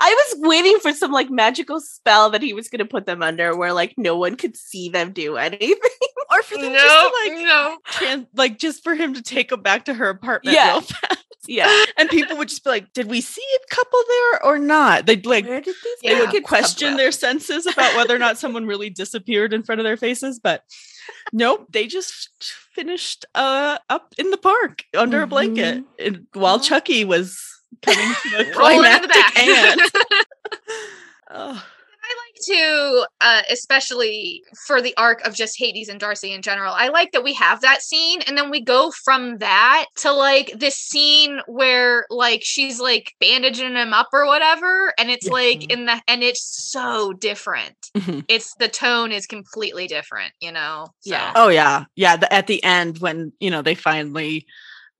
I 0.00 0.14
was 0.34 0.48
waiting 0.48 0.78
for 0.80 0.92
some 0.92 1.10
like 1.12 1.28
magical 1.30 1.80
spell 1.80 2.30
that 2.30 2.42
he 2.42 2.54
was 2.54 2.68
going 2.68 2.78
to 2.78 2.84
put 2.84 3.06
them 3.06 3.22
under 3.22 3.56
where 3.56 3.72
like 3.72 3.94
no 3.96 4.16
one 4.16 4.36
could 4.36 4.56
see 4.56 4.88
them 4.88 5.12
do 5.12 5.36
anything. 5.36 5.74
Or 6.30 6.42
for 6.42 6.58
them 6.58 6.74
No, 6.74 6.78
just 6.78 7.14
to 7.14 7.30
like 7.30 7.42
no. 7.46 7.78
tran- 7.90 8.26
like 8.34 8.58
just 8.58 8.84
for 8.84 8.94
him 8.94 9.14
to 9.14 9.22
take 9.22 9.48
them 9.48 9.62
back 9.62 9.86
to 9.86 9.94
her 9.94 10.10
apartment 10.10 10.54
Yeah. 10.54 10.72
real 10.72 10.80
fast. 10.82 11.24
yeah. 11.46 11.84
And 11.96 12.10
people 12.10 12.36
would 12.36 12.50
just 12.50 12.62
be 12.64 12.68
like, 12.68 12.92
did 12.92 13.08
we 13.08 13.22
see 13.22 13.40
a 13.56 13.74
couple 13.74 13.98
there 14.06 14.44
or 14.44 14.58
not? 14.58 15.06
They'd 15.06 15.24
like 15.24 15.46
Where 15.46 15.62
did 15.62 15.74
these 15.82 15.96
they 16.02 16.20
would 16.20 16.44
question 16.44 16.98
their 16.98 17.12
senses 17.12 17.64
about 17.66 17.96
whether 17.96 18.14
or 18.14 18.18
not 18.18 18.36
someone 18.36 18.66
really 18.66 18.90
disappeared 19.02 19.54
in 19.54 19.62
front 19.62 19.80
of 19.80 19.84
their 19.86 19.96
faces. 19.96 20.38
But 20.38 20.64
nope, 21.32 21.66
they 21.70 21.86
just 21.86 22.28
finished 22.74 23.24
uh 23.34 23.78
up 23.88 24.12
in 24.18 24.30
the 24.30 24.36
park 24.36 24.84
under 24.94 25.22
a 25.22 25.26
blanket 25.26 25.82
and, 25.98 26.26
while. 26.34 26.60
Chucky 26.60 27.06
was 27.06 27.42
coming 27.82 28.14
to 28.22 28.52
a 28.52 28.58
Rolling 28.58 28.76
in 28.76 28.82
the 29.02 29.08
climactic 29.08 29.10
back. 29.10 29.38
end. 29.38 29.80
Oh, 31.30 31.64
I 32.10 32.14
like 32.24 32.42
to, 32.46 33.06
uh, 33.20 33.42
especially 33.50 34.42
for 34.66 34.80
the 34.80 34.96
arc 34.96 35.20
of 35.26 35.34
just 35.34 35.58
Hades 35.58 35.90
and 35.90 36.00
Darcy 36.00 36.32
in 36.32 36.40
general. 36.40 36.72
I 36.74 36.88
like 36.88 37.12
that 37.12 37.22
we 37.22 37.34
have 37.34 37.60
that 37.60 37.82
scene, 37.82 38.22
and 38.26 38.38
then 38.38 38.48
we 38.48 38.62
go 38.62 38.90
from 39.04 39.36
that 39.38 39.86
to 39.96 40.12
like 40.12 40.52
this 40.58 40.76
scene 40.76 41.40
where 41.48 42.06
like 42.08 42.40
she's 42.44 42.80
like 42.80 43.12
bandaging 43.20 43.74
him 43.74 43.92
up 43.92 44.08
or 44.14 44.24
whatever, 44.24 44.94
and 44.98 45.10
it's 45.10 45.26
like 45.28 45.60
Mhm. 45.60 45.70
in 45.70 45.84
the 45.84 46.00
and 46.08 46.22
it's 46.22 46.42
so 46.70 47.12
different. 47.12 47.76
Mhm. 47.94 48.24
It's 48.28 48.54
the 48.54 48.68
tone 48.68 49.12
is 49.12 49.26
completely 49.26 49.86
different, 49.86 50.32
you 50.40 50.52
know. 50.52 50.86
So. 51.00 51.10
Yeah. 51.10 51.32
oh 51.36 51.48
yeah, 51.48 51.84
yeah. 51.94 52.16
The, 52.16 52.32
at 52.32 52.46
the 52.46 52.64
end, 52.64 52.98
when 53.00 53.32
you 53.38 53.50
know 53.50 53.60
they 53.60 53.74
finally, 53.74 54.46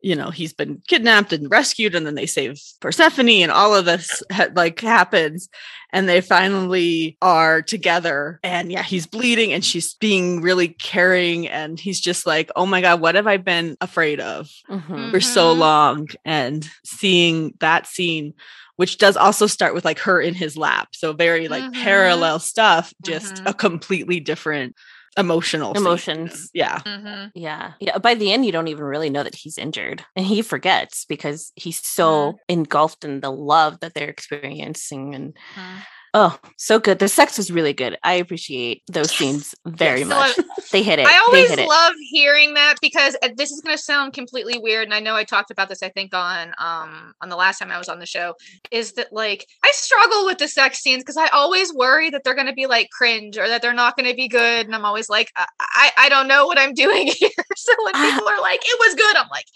you 0.01 0.15
know, 0.15 0.31
he's 0.31 0.53
been 0.53 0.83
kidnapped 0.87 1.33
and 1.33 1.51
rescued, 1.51 1.95
and 1.95 2.07
then 2.07 2.15
they 2.15 2.27
save 2.27 2.61
Persephone, 2.81 3.29
and 3.29 3.51
all 3.53 3.75
of 3.75 3.85
this 3.85 4.23
ha- 4.33 4.49
like 4.55 4.81
happens, 4.81 5.49
and 5.93 6.09
they 6.09 6.21
finally 6.21 7.17
are 7.23 7.63
together. 7.63 8.39
And 8.43 8.71
yeah, 8.71 8.83
he's 8.83 9.07
bleeding, 9.07 9.53
and 9.53 9.65
she's 9.65 9.95
being 9.95 10.41
really 10.41 10.69
caring, 10.69 11.49
and 11.49 11.79
he's 11.81 12.01
just 12.01 12.27
like, 12.27 12.51
"Oh 12.57 12.67
my 12.67 12.81
god, 12.81 13.01
what 13.01 13.15
have 13.17 13.27
I 13.27 13.37
been 13.39 13.77
afraid 13.81 14.21
of 14.21 14.51
Mhm. 14.71 15.11
for 15.11 15.21
so 15.21 15.55
Mhm. 15.55 15.59
long?" 15.59 16.09
And 16.25 16.69
seeing 16.85 17.55
that 17.61 17.87
scene. 17.87 18.35
Which 18.77 18.99
does 18.99 19.17
also 19.17 19.49
start 19.49 19.75
with 19.75 19.85
like 19.85 19.99
her 20.01 20.21
in 20.21 20.35
his 20.35 20.57
lap. 20.57 20.91
So 20.93 21.13
very 21.13 21.49
like 21.49 21.67
Mhm. 21.67 21.73
parallel 21.73 22.39
stuff, 22.39 22.95
just 23.03 23.43
Mhm. 23.45 23.51
a 23.51 23.55
completely 23.55 24.21
different 24.21 24.77
emotional 25.19 25.75
scene. 25.75 25.83
Emotions. 25.87 26.51
Yeah. 26.55 26.79
Mhm. 26.87 27.31
Yeah. 27.35 27.73
Yeah. 27.81 27.99
By 27.99 28.15
the 28.15 28.33
end, 28.33 28.47
you 28.47 28.53
don't 28.53 28.69
even 28.69 28.85
really 28.85 29.11
know 29.11 29.23
that 29.23 29.35
he's 29.35 29.59
injured. 29.59 30.05
And 30.17 30.25
he 30.27 30.43
forgets 30.43 31.05
because 31.05 31.53
he's 31.57 31.81
so 31.85 32.39
engulfed 32.49 33.05
in 33.05 33.21
the 33.21 33.31
love 33.33 33.81
that 33.81 33.95
they're 33.95 34.09
experiencing. 34.09 35.15
And 35.15 35.37
Mhm. 35.57 35.83
Oh, 36.21 36.39
so 36.57 36.79
good. 36.81 36.99
The 36.99 37.09
sex 37.09 37.39
was 37.39 37.51
really 37.51 37.73
good. 37.73 37.97
I 38.03 38.15
appreciate 38.15 38.83
those 38.89 39.11
scenes 39.13 39.55
very 39.67 40.01
Yes. 40.01 40.09
much. 40.09 40.35
So 40.35 40.43
They 40.73 40.83
hit 40.83 40.99
it. 40.99 41.07
I 41.07 41.17
always 41.19 41.51
it. 41.51 41.69
love 41.69 41.95
hearing 42.11 42.55
that 42.55 42.75
because 42.83 43.17
uh, 43.23 43.29
this 43.37 43.51
is 43.53 43.61
going 43.61 43.77
to 43.77 43.83
sound 43.83 44.13
completely 44.13 44.59
weird, 44.59 44.85
and 44.85 44.93
I 44.95 45.01
know 45.01 45.15
I 45.15 45.25
talked 45.25 45.51
about 45.51 45.69
this. 45.69 45.83
I 45.83 45.89
think 45.91 46.13
on 46.15 46.53
um 46.59 47.15
on 47.23 47.29
the 47.29 47.37
last 47.37 47.59
time 47.59 47.71
I 47.71 47.79
was 47.79 47.89
on 47.89 48.01
the 48.01 48.07
show, 48.07 48.35
is 48.71 48.93
that 48.95 49.13
like 49.13 49.47
I 49.65 49.71
struggle 49.75 50.27
with 50.27 50.39
the 50.39 50.49
sex 50.49 50.81
scenes 50.81 51.03
because 51.05 51.17
I 51.17 51.29
always 51.29 51.73
worry 51.73 52.11
that 52.11 52.23
they're 52.25 52.35
going 52.35 52.49
to 52.49 52.53
be 52.53 52.67
like 52.67 52.89
cringe 52.91 53.39
or 53.39 53.47
that 53.49 53.63
they're 53.63 53.73
not 53.73 53.97
going 53.97 54.09
to 54.11 54.17
be 54.17 54.29
good, 54.29 54.67
and 54.67 54.75
I'm 54.75 54.85
always 54.85 55.09
like 55.09 55.31
I 55.37 55.47
I, 55.61 55.91
I 55.97 56.09
don't 56.09 56.29
know 56.29 56.47
what 56.47 56.59
I'm 56.59 56.75
doing 56.75 57.07
here. 57.19 57.31
so 57.57 57.73
when 57.85 57.95
Ah. 57.97 58.11
people 58.15 58.29
are 58.29 58.41
like 58.41 58.61
it 58.65 58.79
was 58.81 58.95
good, 58.95 59.17
I'm 59.17 59.29
like 59.31 59.47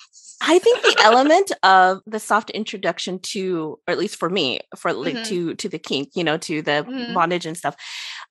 I 0.44 0.58
think 0.58 0.82
the 0.82 0.96
element 1.02 1.52
of 1.62 2.00
the 2.06 2.18
soft 2.18 2.50
introduction 2.50 3.20
to, 3.20 3.78
or 3.86 3.92
at 3.92 3.98
least 3.98 4.16
for 4.16 4.28
me, 4.28 4.58
for 4.76 4.92
like 4.92 5.14
Mhm. 5.16 5.24
to 5.28 5.54
to 5.54 5.68
the 5.68 5.78
kink, 5.78 6.10
you 6.14 6.24
know, 6.24 6.36
to 6.38 6.62
the 6.62 6.84
Mhm. 6.88 7.14
bondage 7.14 7.46
and 7.46 7.56
stuff, 7.56 7.76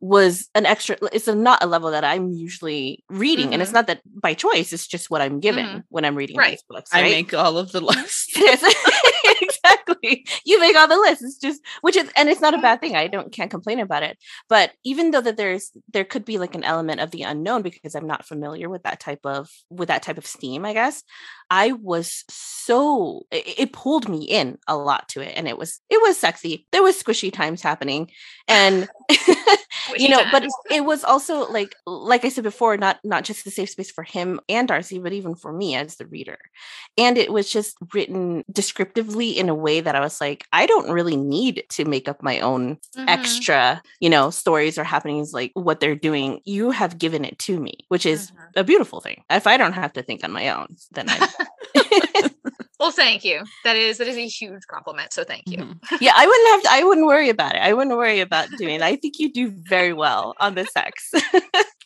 was 0.01 0.49
an 0.55 0.65
extra. 0.65 0.97
It's 1.13 1.27
a, 1.29 1.35
not 1.35 1.63
a 1.63 1.67
level 1.67 1.91
that 1.91 2.03
I'm 2.03 2.31
usually 2.33 3.03
reading, 3.09 3.53
and 3.53 3.61
it's 3.61 3.71
Mhm. 3.71 3.75
not 3.75 3.87
that 3.87 4.01
by 4.21 4.33
choice. 4.33 4.73
It's 4.73 4.87
just 4.87 5.09
what 5.09 5.21
I'm 5.21 5.39
given 5.39 5.65
Mhm. 5.67 5.83
when 5.89 6.03
I'm 6.05 6.15
reading 6.15 6.37
Right. 6.37 6.51
these 6.51 6.63
books. 6.69 6.89
I 6.93 7.03
make 7.03 7.33
all 7.33 7.57
of 7.57 7.71
the 7.71 7.81
lists. 7.91 8.33
Exactly. 9.71 10.25
You 10.45 10.59
make 10.59 10.75
all 10.75 10.87
the 10.87 10.95
lists. 10.97 11.23
It's 11.23 11.37
just 11.37 11.61
which 11.81 11.95
is 11.95 12.09
and 12.15 12.29
it's 12.29 12.41
not 12.41 12.53
a 12.53 12.57
bad 12.61 12.81
thing. 12.81 12.95
I 12.95 13.07
don't 13.07 13.31
can't 13.31 13.51
complain 13.51 13.79
about 13.79 14.03
it. 14.03 14.17
But 14.49 14.71
even 14.83 15.11
though 15.11 15.21
that 15.21 15.37
there's 15.37 15.71
there 15.91 16.05
could 16.05 16.25
be 16.25 16.37
like 16.37 16.55
an 16.55 16.63
element 16.63 16.99
of 17.01 17.11
the 17.11 17.23
unknown 17.23 17.61
because 17.61 17.95
I'm 17.95 18.07
not 18.07 18.25
familiar 18.25 18.69
with 18.69 18.83
that 18.83 18.99
type 18.99 19.25
of 19.25 19.49
with 19.69 19.87
that 19.89 20.03
type 20.03 20.17
of 20.17 20.25
steam, 20.27 20.65
I 20.65 20.73
guess. 20.73 21.03
I 21.49 21.73
was 21.73 22.23
so 22.29 23.23
it, 23.31 23.59
it 23.59 23.73
pulled 23.73 24.09
me 24.09 24.23
in 24.23 24.57
a 24.67 24.77
lot 24.77 25.09
to 25.09 25.21
it 25.21 25.33
and 25.35 25.47
it 25.47 25.57
was 25.57 25.79
it 25.89 26.01
was 26.01 26.17
sexy. 26.17 26.67
There 26.71 26.83
was 26.83 27.01
squishy 27.01 27.31
times 27.31 27.61
happening 27.61 28.09
and 28.47 28.87
you 29.97 30.09
know 30.09 30.25
but 30.25 30.45
it 30.69 30.85
was 30.85 31.03
also 31.03 31.49
like 31.51 31.75
like 31.85 32.23
i 32.25 32.29
said 32.29 32.43
before 32.43 32.77
not 32.77 32.99
not 33.03 33.23
just 33.23 33.43
the 33.45 33.51
safe 33.51 33.69
space 33.69 33.91
for 33.91 34.03
him 34.03 34.39
and 34.49 34.67
darcy 34.67 34.99
but 34.99 35.13
even 35.13 35.35
for 35.35 35.51
me 35.53 35.75
as 35.75 35.95
the 35.97 36.07
reader. 36.07 36.37
And 36.97 37.17
it 37.17 37.31
was 37.31 37.49
just 37.51 37.77
written 37.93 38.43
descriptively 38.51 39.31
in 39.37 39.49
a 39.49 39.55
way 39.55 39.81
that 39.81 39.95
i 39.95 39.99
was 39.99 40.19
like 40.21 40.45
i 40.53 40.65
don't 40.65 40.91
really 40.91 41.15
need 41.17 41.63
to 41.71 41.85
make 41.85 42.07
up 42.09 42.21
my 42.23 42.39
own 42.39 42.77
Mhm. 42.97 43.05
extra 43.07 43.81
you 43.99 44.09
know 44.09 44.29
stories 44.29 44.77
or 44.77 44.83
happenings 44.83 45.33
like 45.33 45.51
what 45.55 45.79
they're 45.79 45.95
doing. 45.95 46.39
You 46.45 46.71
have 46.71 46.97
given 46.97 47.23
it 47.25 47.37
to 47.39 47.59
me 47.59 47.79
which 47.89 48.05
is 48.05 48.31
Mhm. 48.31 48.61
a 48.61 48.63
beautiful 48.63 49.01
thing. 49.01 49.23
If 49.29 49.47
i 49.47 49.57
don't 49.57 49.73
have 49.73 49.93
to 49.93 50.03
think 50.03 50.23
on 50.23 50.31
my 50.31 50.49
own 50.49 50.75
then 50.91 51.09
i 51.09 51.19
Well, 52.81 52.91
thank 52.91 53.23
you. 53.23 53.43
That 53.63 53.75
is 53.77 53.99
that 53.99 54.07
is 54.07 54.17
a 54.17 54.27
huge 54.27 54.63
compliment. 54.67 55.13
So 55.13 55.23
thank 55.23 55.43
you. 55.47 55.59
Mhm. 55.59 55.77
yeah 56.01 56.13
i 56.15 56.25
wouldn't 56.25 56.49
have 56.53 56.63
to 56.63 56.71
i 56.71 56.83
wouldn't 56.83 57.05
worry 57.07 57.29
about 57.29 57.53
it 57.55 57.61
i 57.61 57.71
wouldn't 57.73 57.95
worry 57.95 58.19
about 58.21 58.47
doing 58.57 58.75
it 58.75 58.81
i 58.81 58.95
think 58.95 59.19
you 59.19 59.31
do 59.31 59.49
very 59.49 59.93
well 59.93 60.33
on 60.39 60.55
the 60.55 60.65
sex 60.65 61.11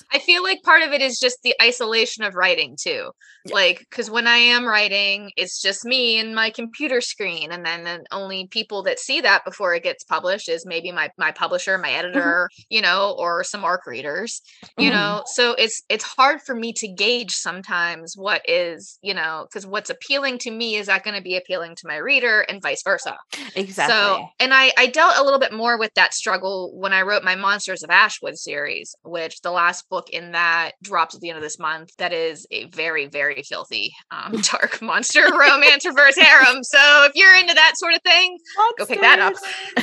Yes. 0.00 0.08
I 0.12 0.18
feel 0.18 0.42
like 0.42 0.62
part 0.62 0.82
of 0.82 0.92
it 0.92 1.02
is 1.02 1.18
just 1.18 1.38
the 1.42 1.54
isolation 1.62 2.24
of 2.24 2.34
writing 2.34 2.76
too. 2.80 3.10
Yeah. 3.44 3.54
Like, 3.54 3.78
because 3.90 4.10
when 4.10 4.26
I 4.26 4.36
am 4.36 4.66
writing, 4.66 5.32
it's 5.36 5.60
just 5.60 5.84
me 5.84 6.18
and 6.18 6.34
my 6.34 6.50
computer 6.50 7.00
screen, 7.00 7.50
and 7.52 7.64
then 7.66 7.84
the 7.84 8.04
only 8.12 8.46
people 8.48 8.82
that 8.84 8.98
see 9.00 9.20
that 9.22 9.44
before 9.44 9.74
it 9.74 9.82
gets 9.82 10.04
published 10.04 10.48
is 10.48 10.66
maybe 10.66 10.92
my 10.92 11.10
my 11.18 11.32
publisher, 11.32 11.78
my 11.78 11.90
editor, 11.90 12.48
you 12.68 12.80
know, 12.82 13.16
or 13.18 13.42
some 13.42 13.64
ARC 13.64 13.86
readers, 13.86 14.42
you 14.76 14.88
Mhm. 14.88 14.90
know. 14.90 15.22
So 15.26 15.54
it's 15.54 15.82
it's 15.88 16.04
hard 16.04 16.40
for 16.42 16.54
me 16.54 16.72
to 16.74 16.88
gauge 16.88 17.32
sometimes 17.32 18.14
what 18.16 18.42
is, 18.48 18.98
you 19.02 19.14
know, 19.14 19.46
because 19.48 19.66
what's 19.66 19.90
appealing 19.90 20.38
to 20.40 20.50
me 20.50 20.76
is 20.76 20.86
that 20.86 21.02
going 21.04 21.16
to 21.16 21.22
be 21.22 21.36
appealing 21.36 21.74
to 21.76 21.88
my 21.88 21.96
reader, 21.96 22.42
and 22.42 22.62
vice 22.62 22.82
versa. 22.84 23.16
exactly 23.54 24.28
So, 24.28 24.32
and 24.38 24.52
I 24.54 24.72
I 24.78 24.86
dealt 24.88 25.16
a 25.18 25.22
little 25.24 25.38
bit 25.40 25.52
more 25.52 25.78
with 25.78 25.94
that 25.94 26.14
struggle 26.14 26.72
when 26.78 26.92
I 26.92 27.02
wrote 27.02 27.24
my 27.24 27.36
Monsters 27.36 27.82
of 27.82 27.90
Ashwood 27.90 28.38
series, 28.38 28.94
which 29.04 29.40
the 29.42 29.50
last 29.52 29.88
book 29.90 30.08
in 30.10 30.32
that 30.32 30.72
drops 30.82 31.14
at 31.14 31.20
the 31.20 31.28
end 31.28 31.36
of 31.36 31.42
this 31.42 31.58
month. 31.58 31.90
That 31.98 32.12
is 32.12 32.46
a 32.50 32.64
very 32.66 33.06
very 33.06 33.42
filthy, 33.42 33.92
um, 34.10 34.32
dark 34.52 34.80
monster 34.80 35.22
romance 35.32 35.84
reverse 35.84 36.16
harem. 36.16 36.62
So 36.62 36.78
if 37.04 37.12
you're 37.14 37.34
into 37.34 37.54
that 37.54 37.72
sort 37.76 37.94
of 37.94 38.02
thing, 38.02 38.38
go 38.78 38.86
pick 38.86 39.00
that 39.00 39.18
up. 39.18 39.34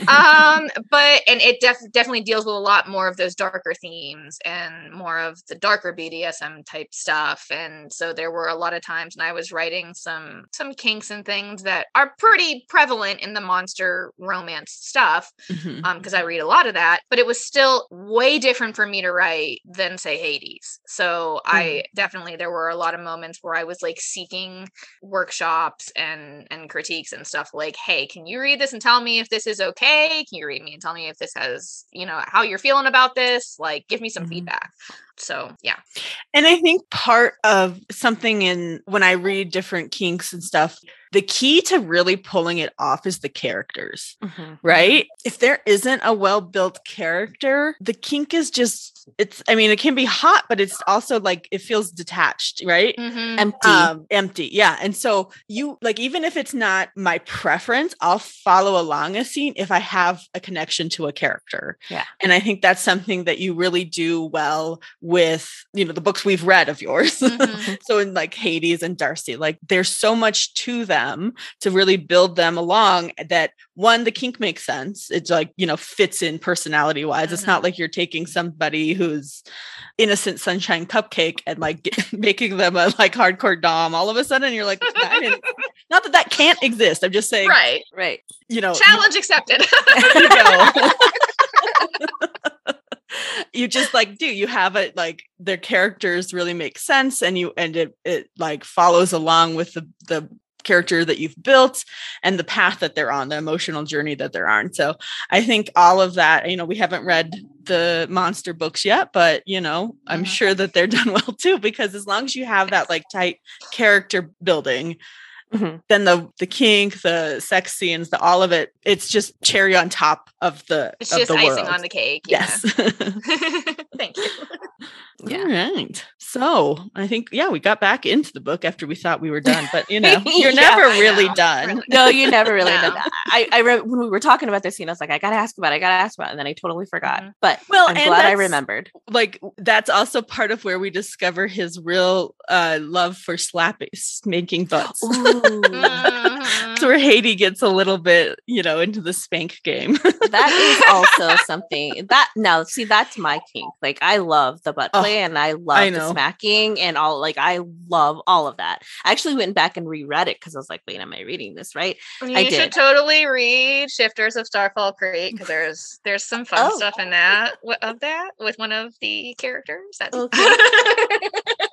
um, 0.07 0.69
but 0.89 1.21
and 1.27 1.41
it 1.41 1.59
def- 1.59 1.91
definitely 1.91 2.21
deals 2.21 2.45
with 2.45 2.55
a 2.55 2.59
lot 2.59 2.87
more 2.89 3.07
of 3.07 3.17
those 3.17 3.35
darker 3.35 3.73
themes 3.81 4.37
and 4.45 4.91
more 4.93 5.19
of 5.19 5.37
the 5.47 5.55
darker 5.55 5.93
BDSM 5.97 6.65
type 6.65 6.87
stuff. 6.93 7.45
And 7.51 7.91
so 7.91 8.13
there 8.13 8.31
were 8.31 8.47
a 8.47 8.55
lot 8.55 8.73
of 8.73 8.81
times 8.81 9.15
when 9.17 9.27
I 9.27 9.31
was 9.33 9.51
writing 9.51 9.93
some 9.93 10.45
some 10.53 10.73
kinks 10.73 11.11
and 11.11 11.25
things 11.25 11.63
that 11.63 11.87
are 11.95 12.13
pretty 12.19 12.65
prevalent 12.69 13.19
in 13.21 13.33
the 13.33 13.41
monster 13.41 14.11
romance 14.19 14.71
stuff 14.71 15.31
Mhm. 15.51 15.83
um 15.85 15.97
because 15.97 16.13
I 16.13 16.21
read 16.21 16.39
a 16.39 16.45
lot 16.47 16.67
of 16.67 16.73
that, 16.75 17.01
but 17.09 17.19
it 17.19 17.25
was 17.25 17.39
still 17.43 17.87
way 17.91 18.39
different 18.39 18.75
for 18.75 18.85
me 18.85 19.01
to 19.01 19.11
write 19.11 19.59
than 19.65 19.96
say 19.99 20.17
Hades. 20.17 20.79
So 20.87 21.41
I 21.45 21.83
definitely 21.95 22.35
there 22.35 22.51
were 22.51 22.69
a 22.69 22.75
lot 22.75 22.93
of 22.93 23.01
moments 23.01 23.39
where 23.41 23.55
I 23.55 23.63
was 23.63 23.81
like 23.81 23.99
seeking 23.99 24.67
workshops 25.01 25.91
and 25.95 26.47
and 26.51 26.69
critiques 26.69 27.13
and 27.13 27.25
stuff 27.27 27.51
like, 27.53 27.75
"Hey, 27.85 28.07
can 28.07 28.25
you 28.25 28.39
read 28.41 28.59
this 28.59 28.73
and 28.73 28.81
tell 28.81 29.01
me 29.01 29.19
if 29.19 29.29
this 29.29 29.47
is 29.47 29.59
okay? 29.61 30.25
Can 30.29 30.37
you 30.39 30.47
read 30.47 30.63
me 30.63 30.73
and 30.73 30.81
tell 30.81 30.93
me 30.93 31.07
if 31.07 31.17
this 31.17 31.33
has, 31.35 31.85
you 31.91 32.05
know, 32.05 32.21
how 32.27 32.41
you're 32.43 32.57
feeling 32.59 32.87
about 32.87 33.15
this? 33.15 33.55
Like 33.59 33.87
give 33.87 34.01
me 34.01 34.09
some 34.09 34.25
Mhm. 34.25 34.27
feedback." 34.27 34.71
So, 35.17 35.55
yeah. 35.61 35.75
And 36.33 36.45
I 36.47 36.57
think 36.57 36.89
part 36.89 37.35
of 37.43 37.79
something 37.91 38.41
in 38.41 38.81
when 38.85 39.03
I 39.03 39.11
read 39.13 39.51
different 39.51 39.91
kinks 39.91 40.33
and 40.33 40.43
stuff, 40.43 40.77
the 41.13 41.21
key 41.21 41.61
to 41.61 41.79
really 41.79 42.17
pulling 42.17 42.57
it 42.57 42.73
off 42.77 43.07
is 43.07 43.19
the 43.19 43.29
characters, 43.29 44.17
Mhm. 44.21 44.59
right? 44.61 45.07
If 45.23 45.39
there 45.39 45.61
isn't 45.65 46.01
a 46.03 46.11
well 46.13 46.41
built 46.41 46.79
character, 46.85 47.77
the 47.79 47.93
kink 47.93 48.33
is 48.33 48.51
just, 48.51 49.09
it's, 49.17 49.41
I 49.47 49.55
mean, 49.55 49.71
it 49.71 49.79
can 49.79 49.95
be 49.95 50.03
hot, 50.03 50.43
but 50.49 50.59
it's 50.59 50.81
also 50.85 51.17
like 51.21 51.47
it 51.49 51.61
feels 51.61 51.91
detached, 51.91 52.61
right? 52.65 52.93
Mhm. 52.97 53.39
empty 53.39 53.69
um 53.69 54.05
empty 54.11 54.49
yeah 54.51 54.77
and 54.81 54.95
so 54.95 55.31
you 55.47 55.77
like 55.81 55.99
even 55.99 56.23
if 56.23 56.35
it's 56.35 56.53
not 56.53 56.89
my 56.95 57.19
preference 57.19 57.93
i'll 58.01 58.19
follow 58.19 58.79
along 58.81 59.15
a 59.15 59.23
scene 59.23 59.53
if 59.55 59.71
i 59.71 59.77
have 59.79 60.21
a 60.33 60.39
connection 60.39 60.89
to 60.89 61.05
a 61.07 61.13
character 61.13 61.77
Yeah. 61.89 62.03
and 62.21 62.33
i 62.33 62.39
think 62.39 62.61
that's 62.61 62.81
something 62.81 63.25
that 63.25 63.37
you 63.39 63.53
really 63.53 63.83
do 63.85 64.23
well 64.25 64.81
with 65.07 65.49
you 65.73 65.85
know 65.85 65.93
the 65.93 66.01
books 66.01 66.25
we've 66.25 66.43
read 66.43 66.67
of 66.67 66.81
yours 66.81 67.19
Mhm. 67.21 67.77
so 67.83 67.97
in 67.99 68.13
like 68.13 68.33
hades 68.33 68.83
and 68.83 68.97
darcy 68.97 69.37
like 69.37 69.57
there's 69.69 69.87
so 69.89 70.15
much 70.15 70.53
to 70.55 70.83
them 70.83 71.33
to 71.61 71.71
really 71.71 71.95
build 71.95 72.35
them 72.35 72.57
along 72.57 73.11
that 73.29 73.51
one 73.75 74.03
the 74.03 74.11
kink 74.11 74.37
makes 74.39 74.65
sense 74.65 75.09
it's 75.09 75.29
like 75.29 75.51
you 75.55 75.65
know 75.65 75.77
fits 75.77 76.21
in 76.21 76.37
personality 76.39 77.05
wise 77.05 77.31
it's 77.31 77.47
not 77.47 77.61
Mhm. 77.61 77.63
like 77.63 77.77
you're 77.77 77.87
taking 77.87 78.25
somebody 78.25 78.93
who's 78.93 79.43
innocent 79.97 80.39
sunshine 80.41 80.85
cupcake 80.85 81.39
and 81.47 81.57
like 81.59 81.83
get, 81.83 82.11
making 82.27 82.57
them 82.57 82.75
a 82.75 82.93
like 82.99 83.13
hardcore 83.13 83.59
dom 83.61 83.95
all 83.95 84.09
of 84.09 84.17
a 84.17 84.23
sudden 84.25 84.53
you're 84.53 84.65
like 84.65 84.81
didn't, 84.81 85.41
that 85.89 86.11
that 86.11 86.29
can't 86.29 86.61
exist 86.61 87.03
i'm 87.03 87.11
just 87.13 87.29
saying 87.29 87.47
right. 87.47 87.83
right 87.95 88.19
you 88.49 88.59
know 88.59 88.73
Challenge 88.73 89.15
accepted. 89.15 89.61
you 90.15 90.29
go 90.29 90.91
you 93.53 93.67
just 93.67 93.93
like 93.93 94.17
do 94.17 94.25
you 94.25 94.47
have 94.47 94.75
it 94.75 94.95
like 94.95 95.23
their 95.39 95.57
characters 95.57 96.33
really 96.33 96.53
make 96.53 96.77
sense 96.79 97.21
and 97.21 97.37
you 97.37 97.53
and 97.57 97.75
it 97.75 97.97
it 98.05 98.29
like 98.37 98.63
follows 98.63 99.13
along 99.13 99.55
with 99.55 99.73
the 99.73 99.87
the 100.07 100.27
character 100.63 101.05
that 101.05 101.17
you've 101.17 101.41
built 101.41 101.85
and 102.23 102.37
the 102.37 102.43
path 102.43 102.79
that 102.81 102.93
they're 102.93 103.11
on, 103.11 103.29
the 103.29 103.37
emotional 103.37 103.83
journey 103.83 104.15
that 104.15 104.33
they're 104.33 104.49
on. 104.49 104.73
So 104.73 104.95
I 105.29 105.41
think 105.41 105.69
all 105.77 106.01
of 106.01 106.15
that, 106.15 106.49
you 106.51 106.57
know, 106.57 106.65
we 106.65 106.75
haven't 106.75 107.05
read 107.05 107.31
the 107.63 108.05
monster 108.09 108.53
books 108.53 108.83
yet, 108.83 109.13
but 109.13 109.43
you 109.45 109.61
know, 109.61 109.95
I'm 110.07 110.23
Mhm. 110.25 110.27
sure 110.27 110.53
that 110.53 110.73
they're 110.73 110.87
done 110.99 111.13
well 111.13 111.35
too, 111.39 111.57
because 111.57 111.95
as 111.95 112.05
long 112.05 112.25
as 112.25 112.35
you 112.35 112.43
have 112.45 112.71
that 112.71 112.89
like 112.89 113.03
tight 113.09 113.39
character 113.71 114.29
building, 114.43 114.97
Mhm. 115.53 115.81
then 115.87 116.03
the 116.05 116.29
the 116.39 116.45
kink, 116.45 117.01
the 117.01 117.39
sex 117.39 117.73
scenes, 117.73 118.09
the 118.09 118.19
all 118.19 118.43
of 118.43 118.51
it, 118.51 118.73
it's 118.83 119.07
just 119.07 119.33
cherry 119.41 119.75
on 119.75 119.87
top 119.89 120.29
of 120.41 120.65
the 120.67 120.93
It's 120.99 121.11
of 121.11 121.19
just 121.19 121.31
the 121.31 121.37
icing 121.37 121.47
world. 121.63 121.67
on 121.69 121.81
the 121.81 121.89
cake. 121.89 122.23
yeah. 122.27 122.39
Yes. 122.39 122.61
Thank 123.97 124.17
you. 124.17 124.25
Yeah. 125.25 125.37
All 125.39 125.47
right. 125.47 126.05
So 126.19 126.77
I 126.93 127.07
think, 127.07 127.29
yeah, 127.31 127.49
we 127.49 127.59
got 127.59 127.79
back 127.81 128.05
into 128.05 128.31
the 128.31 128.39
book 128.39 128.63
after 128.63 128.85
we 128.85 128.93
thought 128.93 129.19
we 129.21 129.31
were 129.31 129.39
done, 129.41 129.67
but 129.71 129.89
you 129.89 129.99
know, 129.99 130.21
you're 130.25 130.51
Yeah, 130.51 130.75
never 130.75 130.81
really 130.99 131.27
done. 131.29 131.67
Really. 131.69 131.83
No, 131.89 132.07
you 132.07 132.29
never 132.29 132.53
really 132.53 132.69
No. 132.71 132.81
did 132.81 132.93
that. 132.93 133.09
I, 133.25 133.47
I 133.51 133.59
re- 133.61 133.81
when 133.81 133.99
we 133.99 134.09
were 134.09 134.19
talking 134.19 134.47
about 134.47 134.61
this 134.61 134.75
scene, 134.75 134.87
I 134.89 134.91
was 134.91 134.99
like, 135.01 135.09
I 135.09 135.17
gotta 135.17 135.35
ask 135.37 135.57
about 135.57 135.71
it, 135.71 135.77
I 135.77 135.79
gotta 135.79 135.93
ask 135.95 136.19
about 136.19 136.27
it. 136.27 136.31
And 136.31 136.39
then 136.39 136.45
I 136.45 136.53
totally 136.53 136.85
forgot. 136.85 137.23
Mhm. 137.23 137.33
But 137.41 137.59
Well, 137.69 137.87
I'm 137.87 137.95
glad 137.95 138.25
I 138.25 138.33
remembered. 138.33 138.91
Like 139.09 139.39
that's 139.57 139.89
also 139.89 140.21
part 140.21 140.51
of 140.51 140.63
where 140.63 140.77
we 140.77 140.91
discover 140.91 141.47
his 141.47 141.79
real 141.79 142.35
uh 142.47 142.77
love 142.81 143.17
for 143.17 143.37
slapping 143.37 143.89
making 144.25 144.65
butts. 144.65 145.01
That's 145.41 146.81
where 146.83 146.97
mm. 146.97 147.01
Hades 147.01 147.35
gets 147.37 147.61
a 147.61 147.69
little 147.69 147.97
bit, 147.97 148.39
you 148.45 148.61
know, 148.61 148.79
into 148.79 149.01
the 149.01 149.13
spank 149.13 149.61
game. 149.63 149.93
that 149.93 150.77
is 150.79 150.83
also 150.91 151.35
something 151.45 152.05
that 152.09 152.29
now 152.35 152.63
see 152.63 152.83
that's 152.83 153.17
my 153.17 153.39
kink. 153.51 153.73
Like 153.81 153.97
I 154.01 154.17
love 154.17 154.61
the 154.63 154.73
butt 154.73 154.91
Oh, 154.93 155.01
play 155.01 155.17
and 155.19 155.37
I 155.37 155.53
love 155.53 155.77
I 155.77 155.89
the 155.89 156.09
smacking 156.11 156.79
and 156.79 156.97
all 156.97 157.19
like 157.19 157.37
I 157.37 157.61
love 157.89 158.21
all 158.27 158.47
of 158.47 158.57
that. 158.57 158.83
I 159.03 159.11
actually 159.11 159.35
went 159.35 159.55
back 159.55 159.77
and 159.77 159.87
reread 159.87 160.27
it 160.27 160.39
because 160.39 160.55
I 160.55 160.59
was 160.59 160.69
like, 160.69 160.81
wait, 160.87 160.99
am 160.99 161.13
I 161.13 161.21
reading 161.21 161.55
this 161.55 161.75
right? 161.75 161.97
You 162.21 162.35
I 162.35 162.43
should 162.43 162.49
did. 162.51 162.71
totally 162.71 163.25
read 163.25 163.89
Shifters 163.89 164.35
of 164.35 164.45
Starfall 164.45 164.93
Creek 164.93 165.33
because 165.33 165.47
there's 165.47 165.99
there's 166.03 166.23
some 166.23 166.45
fun 166.45 166.59
Oh. 166.71 166.77
stuff 166.77 166.99
in 166.99 167.09
that 167.11 167.55
of 167.81 167.99
that 168.01 168.31
with 168.39 168.57
one 168.59 168.71
of 168.71 168.93
the 169.01 169.35
characters. 169.37 169.97
That's 169.99 170.15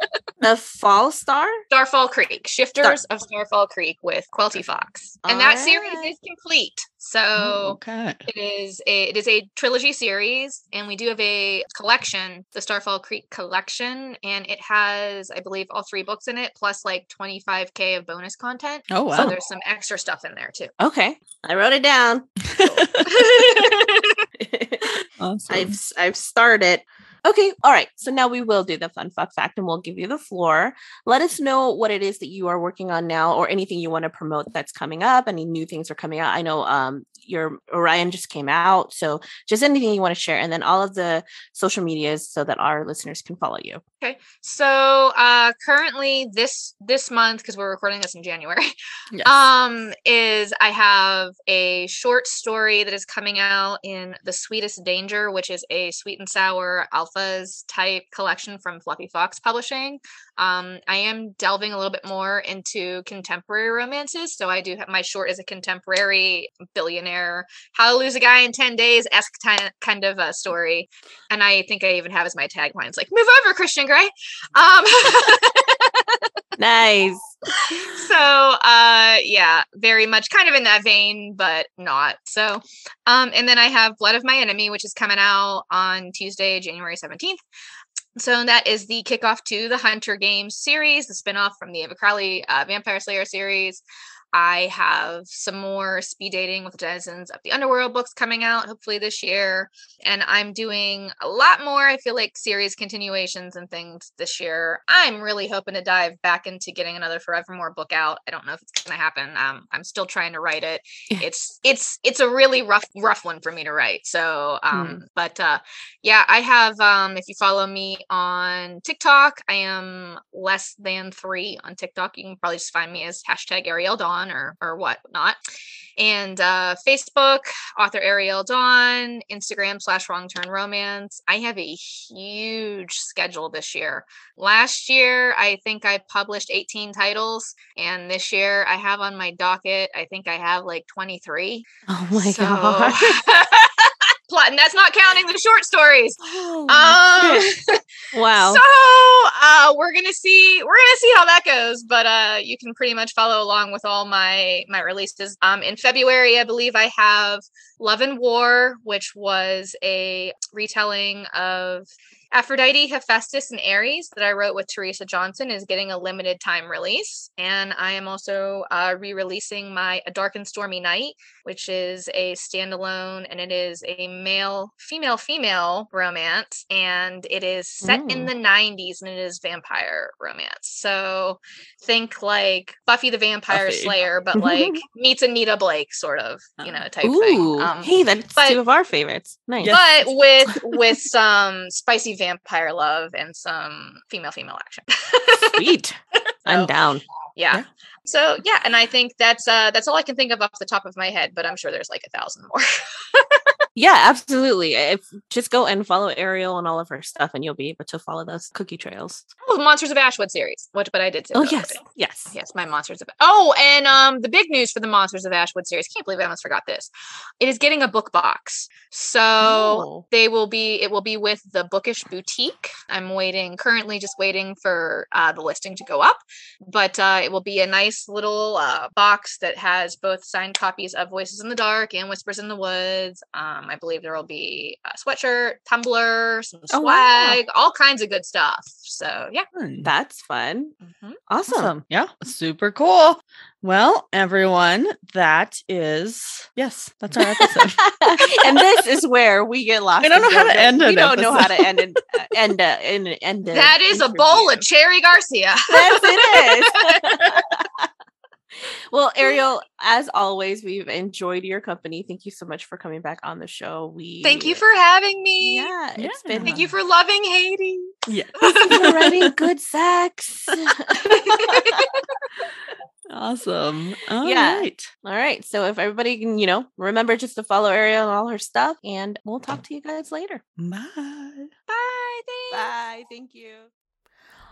The 0.44 0.58
Fall 0.58 1.10
Star? 1.10 1.46
Starfall 1.72 2.08
Creek, 2.08 2.46
Shifters 2.46 3.06
of 3.06 3.18
Starfall 3.18 3.66
Creek 3.66 3.96
with 4.02 4.26
Quelty 4.30 4.62
Fox, 4.62 5.16
and 5.24 5.40
that 5.40 5.58
series 5.58 5.98
is 6.04 6.18
complete. 6.22 6.78
So 6.98 7.18
Oh, 7.22 7.70
okay. 7.76 8.14
it 8.28 8.36
is 8.36 8.82
a 8.86 9.04
it 9.04 9.16
is 9.16 9.26
a 9.26 9.48
trilogy 9.56 9.94
series, 9.94 10.64
and 10.70 10.86
we 10.86 10.96
do 10.96 11.08
have 11.08 11.18
a 11.18 11.64
collection, 11.74 12.44
the 12.52 12.60
Starfall 12.60 12.98
Creek 12.98 13.30
collection, 13.30 14.18
and 14.22 14.46
it 14.46 14.60
has, 14.60 15.30
I 15.30 15.40
believe, 15.40 15.68
all 15.70 15.82
three 15.88 16.02
books 16.02 16.28
in 16.28 16.36
it, 16.36 16.52
plus 16.54 16.84
like 16.84 17.08
25k 17.18 17.96
of 17.96 18.04
bonus 18.04 18.36
content. 18.36 18.82
Oh 18.90 19.04
wow! 19.04 19.16
So 19.16 19.26
there's 19.26 19.48
some 19.48 19.60
extra 19.64 19.98
stuff 19.98 20.26
in 20.26 20.34
there 20.34 20.50
too. 20.54 20.68
Okay. 20.78 21.16
I 21.42 21.54
wrote 21.54 21.72
it 21.72 21.82
down. 21.82 22.28
Awesome. 25.20 25.56
I've 25.56 25.70
s- 25.70 25.92
I've 25.96 26.16
started. 26.16 26.82
Okay, 27.26 27.52
all 27.62 27.72
right. 27.72 27.88
So 27.96 28.10
now 28.10 28.28
we 28.28 28.42
will 28.42 28.64
do 28.64 28.76
the 28.76 28.90
fun 28.90 29.08
fuck 29.10 29.32
fact 29.32 29.56
and 29.56 29.66
we'll 29.66 29.80
give 29.80 29.98
you 29.98 30.06
the 30.06 30.18
floor. 30.18 30.74
Let 31.06 31.22
us 31.22 31.40
know 31.40 31.70
what 31.72 31.90
it 31.90 32.02
is 32.02 32.18
that 32.18 32.28
you 32.28 32.48
are 32.48 32.60
working 32.60 32.90
on 32.90 33.06
now 33.06 33.34
or 33.34 33.48
anything 33.48 33.78
you 33.78 33.88
want 33.88 34.02
to 34.02 34.10
promote 34.10 34.52
that's 34.52 34.72
coming 34.72 35.02
up, 35.02 35.26
any 35.26 35.46
new 35.46 35.64
things 35.64 35.90
are 35.90 35.94
coming 35.94 36.18
out. 36.18 36.34
I 36.34 36.42
know 36.42 36.64
um 36.64 37.06
your 37.26 37.58
Orion 37.72 38.10
just 38.10 38.28
came 38.28 38.48
out, 38.48 38.92
so 38.92 39.20
just 39.48 39.62
anything 39.62 39.94
you 39.94 40.00
want 40.00 40.14
to 40.14 40.20
share 40.20 40.38
and 40.38 40.52
then 40.52 40.62
all 40.62 40.82
of 40.82 40.94
the 40.94 41.24
social 41.52 41.82
medias 41.84 42.28
so 42.28 42.44
that 42.44 42.58
our 42.58 42.86
listeners 42.86 43.22
can 43.22 43.36
follow 43.36 43.58
you. 43.62 43.80
Okay. 44.02 44.18
So 44.42 45.12
uh 45.16 45.52
currently 45.64 46.28
this 46.32 46.74
this 46.80 47.10
month, 47.10 47.40
because 47.42 47.56
we're 47.56 47.70
recording 47.70 48.00
this 48.00 48.14
in 48.14 48.22
January, 48.22 48.66
Yes. 49.12 49.26
um, 49.26 49.92
is 50.04 50.52
I 50.60 50.70
have 50.70 51.30
a 51.46 51.86
short 51.86 52.26
story 52.26 52.84
that 52.84 52.92
is 52.94 53.04
coming 53.04 53.38
out 53.38 53.78
in 53.82 54.14
The 54.24 54.32
Sweetest 54.32 54.84
Danger, 54.84 55.30
which 55.30 55.50
is 55.50 55.64
a 55.70 55.90
sweet 55.92 56.18
and 56.18 56.28
sour 56.28 56.86
alphas 56.92 57.64
type 57.68 58.04
collection 58.14 58.58
from 58.58 58.80
Fluffy 58.80 59.08
Fox 59.12 59.38
Publishing. 59.40 59.98
Um, 60.38 60.78
I 60.88 60.96
am 60.96 61.32
delving 61.38 61.72
a 61.72 61.76
little 61.76 61.90
bit 61.92 62.06
more 62.06 62.38
into 62.40 63.02
contemporary 63.04 63.70
romances. 63.70 64.36
So 64.36 64.48
I 64.50 64.60
do 64.60 64.76
have 64.76 64.88
my 64.88 65.02
short 65.02 65.30
is 65.30 65.38
a 65.38 65.44
contemporary 65.44 66.48
billionaire, 66.74 67.46
how 67.72 67.92
to 67.92 67.98
lose 67.98 68.14
a 68.14 68.20
guy 68.20 68.40
in 68.40 68.52
10 68.52 68.76
days 68.76 69.06
esque 69.12 69.34
kind 69.80 70.04
of 70.04 70.18
a 70.18 70.32
story. 70.32 70.88
And 71.30 71.42
I 71.42 71.62
think 71.68 71.84
I 71.84 71.94
even 71.94 72.12
have 72.12 72.26
as 72.26 72.36
my 72.36 72.48
tagline, 72.48 72.88
it's 72.88 72.98
like, 72.98 73.08
move 73.12 73.26
over, 73.44 73.54
Christian 73.54 73.86
Grey. 73.86 74.08
Um, 74.54 74.84
Nice. 76.58 77.18
so 78.08 78.14
uh 78.16 79.16
yeah 79.22 79.64
very 79.74 80.06
much 80.06 80.30
kind 80.30 80.48
of 80.48 80.54
in 80.54 80.64
that 80.64 80.82
vein 80.84 81.34
but 81.36 81.66
not 81.76 82.16
so 82.24 82.60
um 83.06 83.30
and 83.34 83.48
then 83.48 83.58
i 83.58 83.64
have 83.64 83.98
blood 83.98 84.14
of 84.14 84.24
my 84.24 84.36
enemy 84.36 84.70
which 84.70 84.84
is 84.84 84.92
coming 84.94 85.18
out 85.18 85.64
on 85.70 86.10
tuesday 86.14 86.60
january 86.60 86.96
17th 86.96 87.36
so 88.18 88.44
that 88.44 88.66
is 88.66 88.86
the 88.86 89.02
kickoff 89.02 89.42
to 89.42 89.68
the 89.68 89.76
hunter 89.76 90.16
games 90.16 90.56
series 90.56 91.06
the 91.06 91.14
spin-off 91.14 91.56
from 91.58 91.72
the 91.72 91.80
eva 91.80 91.94
crowley 91.94 92.44
uh, 92.48 92.64
vampire 92.66 93.00
slayer 93.00 93.24
series 93.24 93.82
i 94.34 94.68
have 94.72 95.22
some 95.26 95.58
more 95.58 96.02
speed 96.02 96.32
dating 96.32 96.64
with 96.64 96.76
denizens 96.76 97.30
of 97.30 97.40
the 97.44 97.52
underworld 97.52 97.94
books 97.94 98.12
coming 98.12 98.44
out 98.44 98.66
hopefully 98.66 98.98
this 98.98 99.22
year 99.22 99.70
and 100.04 100.22
i'm 100.26 100.52
doing 100.52 101.10
a 101.22 101.28
lot 101.28 101.64
more 101.64 101.86
i 101.88 101.96
feel 101.98 102.14
like 102.14 102.36
series 102.36 102.74
continuations 102.74 103.56
and 103.56 103.70
things 103.70 104.12
this 104.18 104.40
year. 104.40 104.80
I'm 104.88 105.20
really 105.20 105.48
hoping 105.48 105.74
to 105.74 105.82
dive 105.82 106.20
back 106.22 106.46
into 106.46 106.72
getting 106.72 106.96
another 106.96 107.20
forevermore 107.20 107.72
book 107.72 107.92
out. 107.92 108.18
I 108.26 108.30
don't 108.30 108.46
know 108.46 108.52
if 108.54 108.62
it's 108.62 108.72
going 108.82 108.96
to 108.96 109.02
happen. 109.02 109.30
Um, 109.36 109.66
i'm 109.72 109.84
still 109.84 110.06
trying 110.06 110.32
to 110.34 110.40
write 110.40 110.64
it. 110.64 110.80
It's 111.10 111.60
it's 111.64 111.98
it's 112.02 112.20
a 112.20 112.28
really 112.28 112.62
rough 112.62 112.84
rough 112.96 113.24
one 113.24 113.40
for 113.40 113.52
me 113.52 113.64
to 113.64 113.72
write 113.72 114.06
so 114.06 114.58
um 114.62 114.84
Hmm. 114.84 114.98
but 115.14 115.38
uh 115.40 115.58
yeah 116.02 116.24
i 116.28 116.40
have 116.40 116.78
um 116.80 117.16
if 117.16 117.24
you 117.28 117.34
follow 117.38 117.66
me 117.66 117.96
on 118.10 118.80
tiktok 118.82 119.40
i 119.48 119.54
am 119.54 120.18
less 120.32 120.74
than 120.78 121.10
three 121.12 121.58
on 121.64 121.74
tiktok. 121.76 122.16
You 122.18 122.24
can 122.24 122.36
probably 122.36 122.56
just 122.58 122.72
find 122.72 122.92
me 122.92 123.04
as 123.04 123.22
hashtag 123.28 123.66
ariel 123.66 123.96
dawn 123.96 124.23
or 124.30 124.56
or 124.60 124.76
what 124.76 124.98
not 125.12 125.36
and 125.96 126.40
uh 126.40 126.74
facebook 126.86 127.40
author 127.78 128.00
ariel 128.00 128.42
dawn 128.42 129.20
instagram 129.30 129.80
slash 129.80 130.08
wrong 130.08 130.28
turn 130.28 130.50
romance. 130.50 131.20
I 131.28 131.36
have 131.38 131.56
a 131.56 131.74
huge 131.74 132.94
schedule 132.94 133.48
this 133.48 133.74
year. 133.74 134.04
Last 134.36 134.88
year 134.88 135.34
i 135.38 135.58
think 135.62 135.84
i 135.84 135.98
published 136.08 136.50
18 136.52 136.92
titles 136.92 137.54
and 137.76 138.10
this 138.10 138.32
year 138.32 138.64
i 138.68 138.74
have 138.74 139.00
on 139.00 139.16
my 139.16 139.30
docket 139.32 139.90
i 139.94 140.06
think 140.06 140.26
i 140.26 140.34
have 140.34 140.64
like 140.64 140.86
23 140.88 141.64
Oh 141.88 142.08
my 142.10 142.30
So- 142.32 142.42
god. 142.42 142.92
Plot, 144.28 144.48
and 144.48 144.58
that's 144.58 144.74
not 144.74 144.92
counting 144.92 145.26
the 145.26 145.38
short 145.38 145.64
stories 145.64 146.16
Holy 146.18 146.68
um 146.68 147.78
wow. 148.14 148.54
so 148.54 148.60
uh 149.42 149.74
we're 149.76 149.92
gonna 149.92 150.14
see 150.14 150.62
we're 150.62 150.74
gonna 150.74 150.96
see 150.96 151.12
how 151.14 151.24
that 151.26 151.42
goes 151.44 151.82
but 151.82 152.06
uh 152.06 152.38
you 152.42 152.56
can 152.56 152.72
pretty 152.74 152.94
much 152.94 153.12
follow 153.12 153.42
along 153.42 153.70
with 153.70 153.84
all 153.84 154.06
my 154.06 154.64
my 154.68 154.80
releases 154.80 155.36
um 155.42 155.62
in 155.62 155.76
february 155.76 156.38
i 156.38 156.44
believe 156.44 156.74
i 156.74 156.90
have 156.96 157.40
love 157.78 158.00
and 158.00 158.18
war 158.18 158.76
which 158.82 159.12
was 159.14 159.76
a 159.82 160.32
retelling 160.52 161.26
of 161.34 161.86
Aphrodite, 162.34 162.88
Hephaestus, 162.88 163.52
and 163.52 163.60
Ares 163.64 164.10
that 164.16 164.24
I 164.24 164.32
wrote 164.32 164.56
with 164.56 164.66
Teresa 164.66 165.04
Johnson 165.04 165.52
is 165.52 165.64
getting 165.66 165.92
a 165.92 165.98
limited 165.98 166.40
time 166.40 166.68
release. 166.68 167.30
And 167.38 167.72
I 167.78 167.92
am 167.92 168.08
also 168.08 168.64
uh, 168.72 168.96
re 168.98 169.12
releasing 169.12 169.72
my 169.72 170.02
A 170.04 170.10
Dark 170.10 170.34
and 170.34 170.46
Stormy 170.46 170.80
Night, 170.80 171.14
which 171.44 171.68
is 171.68 172.08
a 172.14 172.34
standalone 172.34 173.26
and 173.30 173.38
it 173.40 173.52
is 173.52 173.82
a 173.86 174.08
male, 174.08 174.72
female, 174.78 175.16
female 175.16 175.88
romance. 175.92 176.64
And 176.70 177.26
it 177.30 177.44
is 177.44 177.68
set 177.68 178.00
in 178.00 178.24
Mm. 178.24 178.28
the 178.28 178.34
90s 178.34 179.00
and 179.00 179.10
it 179.10 179.18
is 179.18 179.38
vampire 179.42 180.10
romance. 180.20 180.62
So 180.62 181.38
think 181.82 182.22
like 182.22 182.74
Buffy 182.86 183.10
the 183.10 183.18
Vampire 183.18 183.66
Buffy. 183.66 183.76
Slayer, 183.78 184.20
but 184.20 184.36
like 184.36 184.72
meets 184.96 185.22
Anita 185.22 185.56
Blake, 185.56 185.94
sort 185.94 186.18
of, 186.18 186.40
you 186.64 186.72
know, 186.72 186.88
type 186.90 187.04
Ooh. 187.06 187.20
thing. 187.20 187.60
Um, 187.60 187.82
hey, 187.82 188.02
that's 188.02 188.32
but- 188.34 188.48
two 188.48 188.60
of 188.60 188.68
our 188.68 188.84
favorites. 188.84 189.38
Nice. 189.46 189.66
Yes. 189.66 190.04
but 190.04 190.14
with 190.16 190.58
with 190.78 190.98
some 191.16 191.70
spicy 191.70 192.16
vampire 192.16 192.72
love 192.72 193.10
and 193.14 193.34
some 193.36 193.96
female 194.10 194.32
female 194.32 194.56
action. 194.56 194.84
Sweet. 195.56 195.94
I'm 196.46 196.62
So, 196.62 196.66
down. 196.66 197.00
yeah. 197.36 197.56
Yeah. 197.56 197.64
So 198.06 198.36
yeah, 198.44 198.60
and 198.64 198.76
I 198.76 198.86
think 198.86 199.14
that's 199.18 199.48
uh 199.48 199.70
that's 199.70 199.88
all 199.88 199.96
I 199.96 200.02
can 200.02 200.14
think 200.14 200.30
of 200.32 200.40
off 200.42 200.58
the 200.58 200.66
top 200.66 200.84
of 200.86 200.96
my 200.96 201.10
head, 201.10 201.32
but 201.34 201.46
I'm 201.46 201.56
sure 201.56 201.70
there's 201.70 201.90
like 201.90 202.04
a 202.06 202.10
thousand 202.10 202.42
more. 202.42 202.62
Yeah, 203.76 203.94
absolutely. 204.08 204.74
If 204.74 205.00
just 205.30 205.50
go 205.50 205.66
and 205.66 205.84
follow 205.84 206.06
Ariel 206.08 206.58
and 206.58 206.68
all 206.68 206.78
of 206.78 206.88
her 206.90 207.02
stuff, 207.02 207.32
and 207.34 207.42
you'll 207.44 207.54
be 207.54 207.70
able 207.70 207.84
to 207.86 207.98
follow 207.98 208.24
those 208.24 208.48
cookie 208.54 208.76
trails. 208.76 209.24
Oh, 209.48 209.58
Monsters 209.58 209.90
of 209.90 209.96
Ashwood 209.96 210.30
series. 210.30 210.68
What? 210.72 210.88
But 210.92 211.00
I 211.00 211.10
did 211.10 211.26
say. 211.26 211.34
Oh 211.36 211.42
yes, 211.42 211.72
yes. 211.96 212.30
Yes, 212.32 212.52
my 212.54 212.66
Monsters 212.66 213.02
of. 213.02 213.08
Oh, 213.18 213.52
and 213.58 213.86
um, 213.86 214.20
the 214.20 214.28
big 214.28 214.46
news 214.48 214.70
for 214.70 214.78
the 214.78 214.86
Monsters 214.86 215.24
of 215.24 215.32
Ashwood 215.32 215.66
series. 215.66 215.88
Can't 215.88 216.04
believe 216.06 216.20
I 216.20 216.24
almost 216.24 216.42
forgot 216.42 216.62
this. 216.68 216.88
It 217.40 217.48
is 217.48 217.58
getting 217.58 217.82
a 217.82 217.88
book 217.88 218.12
box. 218.12 218.68
So 218.92 219.20
Oh. 219.20 220.06
they 220.12 220.28
will 220.28 220.46
be. 220.46 220.80
It 220.80 220.92
will 220.92 221.00
be 221.02 221.16
with 221.16 221.42
the 221.52 221.64
Bookish 221.64 222.04
Boutique. 222.04 222.70
I'm 222.88 223.10
waiting. 223.14 223.56
Currently, 223.56 223.98
just 223.98 224.14
waiting 224.20 224.54
for 224.62 225.08
uh, 225.10 225.32
the 225.32 225.40
listing 225.42 225.74
to 225.76 225.84
go 225.84 226.00
up. 226.00 226.18
But 226.64 226.98
uh, 227.00 227.22
it 227.24 227.32
will 227.32 227.42
be 227.42 227.58
a 227.58 227.66
nice 227.66 228.08
little 228.08 228.56
uh, 228.56 228.88
box 228.94 229.38
that 229.38 229.56
has 229.58 229.96
both 229.96 230.24
signed 230.24 230.56
copies 230.56 230.94
of 230.94 231.10
Voices 231.10 231.40
in 231.40 231.48
the 231.48 231.56
Dark 231.56 231.92
and 231.92 232.08
Whispers 232.08 232.38
in 232.38 232.46
the 232.46 232.54
Woods. 232.56 233.20
Um, 233.34 233.63
I 233.70 233.76
believe 233.76 234.02
there 234.02 234.14
will 234.14 234.22
be 234.22 234.78
a 234.84 234.96
sweatshirt, 234.98 235.54
tumbler, 235.68 236.42
some 236.42 236.60
Oh, 236.72 236.80
swag, 236.80 237.46
wow. 237.46 237.52
all 237.54 237.72
kinds 237.72 238.02
of 238.02 238.10
good 238.10 238.24
stuff. 238.24 238.60
So 238.66 239.28
yeah. 239.32 239.42
That's 239.82 240.20
fun. 240.22 240.72
Mhm. 240.82 241.12
Awesome. 241.28 241.58
Awesome. 241.58 241.84
Yeah, 241.88 242.06
super 242.22 242.70
cool. 242.72 243.20
Well, 243.62 244.08
everyone, 244.12 244.86
that 245.14 245.56
is 245.68 246.48
yes, 246.54 246.92
that's 247.00 247.16
our 247.16 247.22
episode. 247.26 247.72
and 248.46 248.56
this 248.58 248.86
is 248.86 249.06
where 249.06 249.44
we 249.44 249.64
get 249.64 249.82
lost. 249.82 250.04
I 250.04 250.08
don't 250.08 250.20
know 250.22 250.30
how 250.30 250.44
to 250.44 250.58
end 250.60 250.82
it. 250.82 250.88
We 250.88 250.94
don't 250.94 251.20
know 251.20 251.32
how 251.32 251.46
to 251.46 251.66
end 251.66 251.80
an 251.80 251.94
uh, 252.18 252.24
end 252.36 252.60
a, 252.60 252.84
end, 252.84 253.08
a- 253.08 253.24
end. 253.24 253.48
a 253.48 253.54
That 253.54 253.80
is 253.80 254.00
a 254.00 254.08
bowl 254.10 254.50
of. 254.50 254.60
Cherry 254.60 255.00
Garcia. 255.00 255.54
Yes, 255.70 256.00
it 256.04 256.58
is. 256.58 257.88
well, 258.92 259.10
Ariel, 259.16 259.62
as 259.80 260.08
always, 260.12 260.62
we've 260.64 260.88
enjoyed 260.88 261.44
your 261.44 261.60
company. 261.60 262.04
Thank 262.06 262.24
you 262.24 262.30
so 262.32 262.46
much 262.46 262.64
for 262.66 262.76
coming 262.78 263.00
back 263.00 263.18
on 263.22 263.38
the 263.38 263.46
show. 263.46 263.92
We 263.94 264.22
Thank 264.24 264.44
you 264.44 264.54
for 264.54 264.68
having 264.76 265.22
me. 265.22 265.56
yeah, 265.56 265.94
it's 265.98 266.22
Yeah. 266.24 266.36
been 266.38 266.44
Thank 266.44 266.58
you 266.58 266.68
for 266.68 266.82
loving 266.82 267.22
Hades. 267.24 267.78
yeah. 268.08 268.24
for 268.40 268.92
writing 268.92 269.30
good 269.36 269.60
sex. 269.60 270.46
Awesome. 273.10 273.94
All 274.08 274.26
Yeah. 274.26 274.58
right. 274.58 274.82
All 275.04 275.12
right. 275.12 275.44
So 275.44 275.66
if 275.66 275.78
everybody 275.78 276.18
can, 276.18 276.38
you 276.38 276.46
know, 276.46 276.64
remember 276.78 277.16
just 277.18 277.34
to 277.36 277.42
follow 277.42 277.68
Ariel 277.70 278.04
and 278.08 278.10
all 278.10 278.28
her 278.28 278.38
stuff, 278.38 278.78
and 278.82 279.18
we'll 279.26 279.40
talk 279.40 279.62
to 279.64 279.74
you 279.74 279.82
guys 279.82 280.10
later. 280.10 280.42
Bye. 280.56 280.78
Bye. 280.96 282.20
Thanks. 282.26 282.52
Bye. 282.52 283.04
Thank 283.10 283.34
you. 283.34 283.54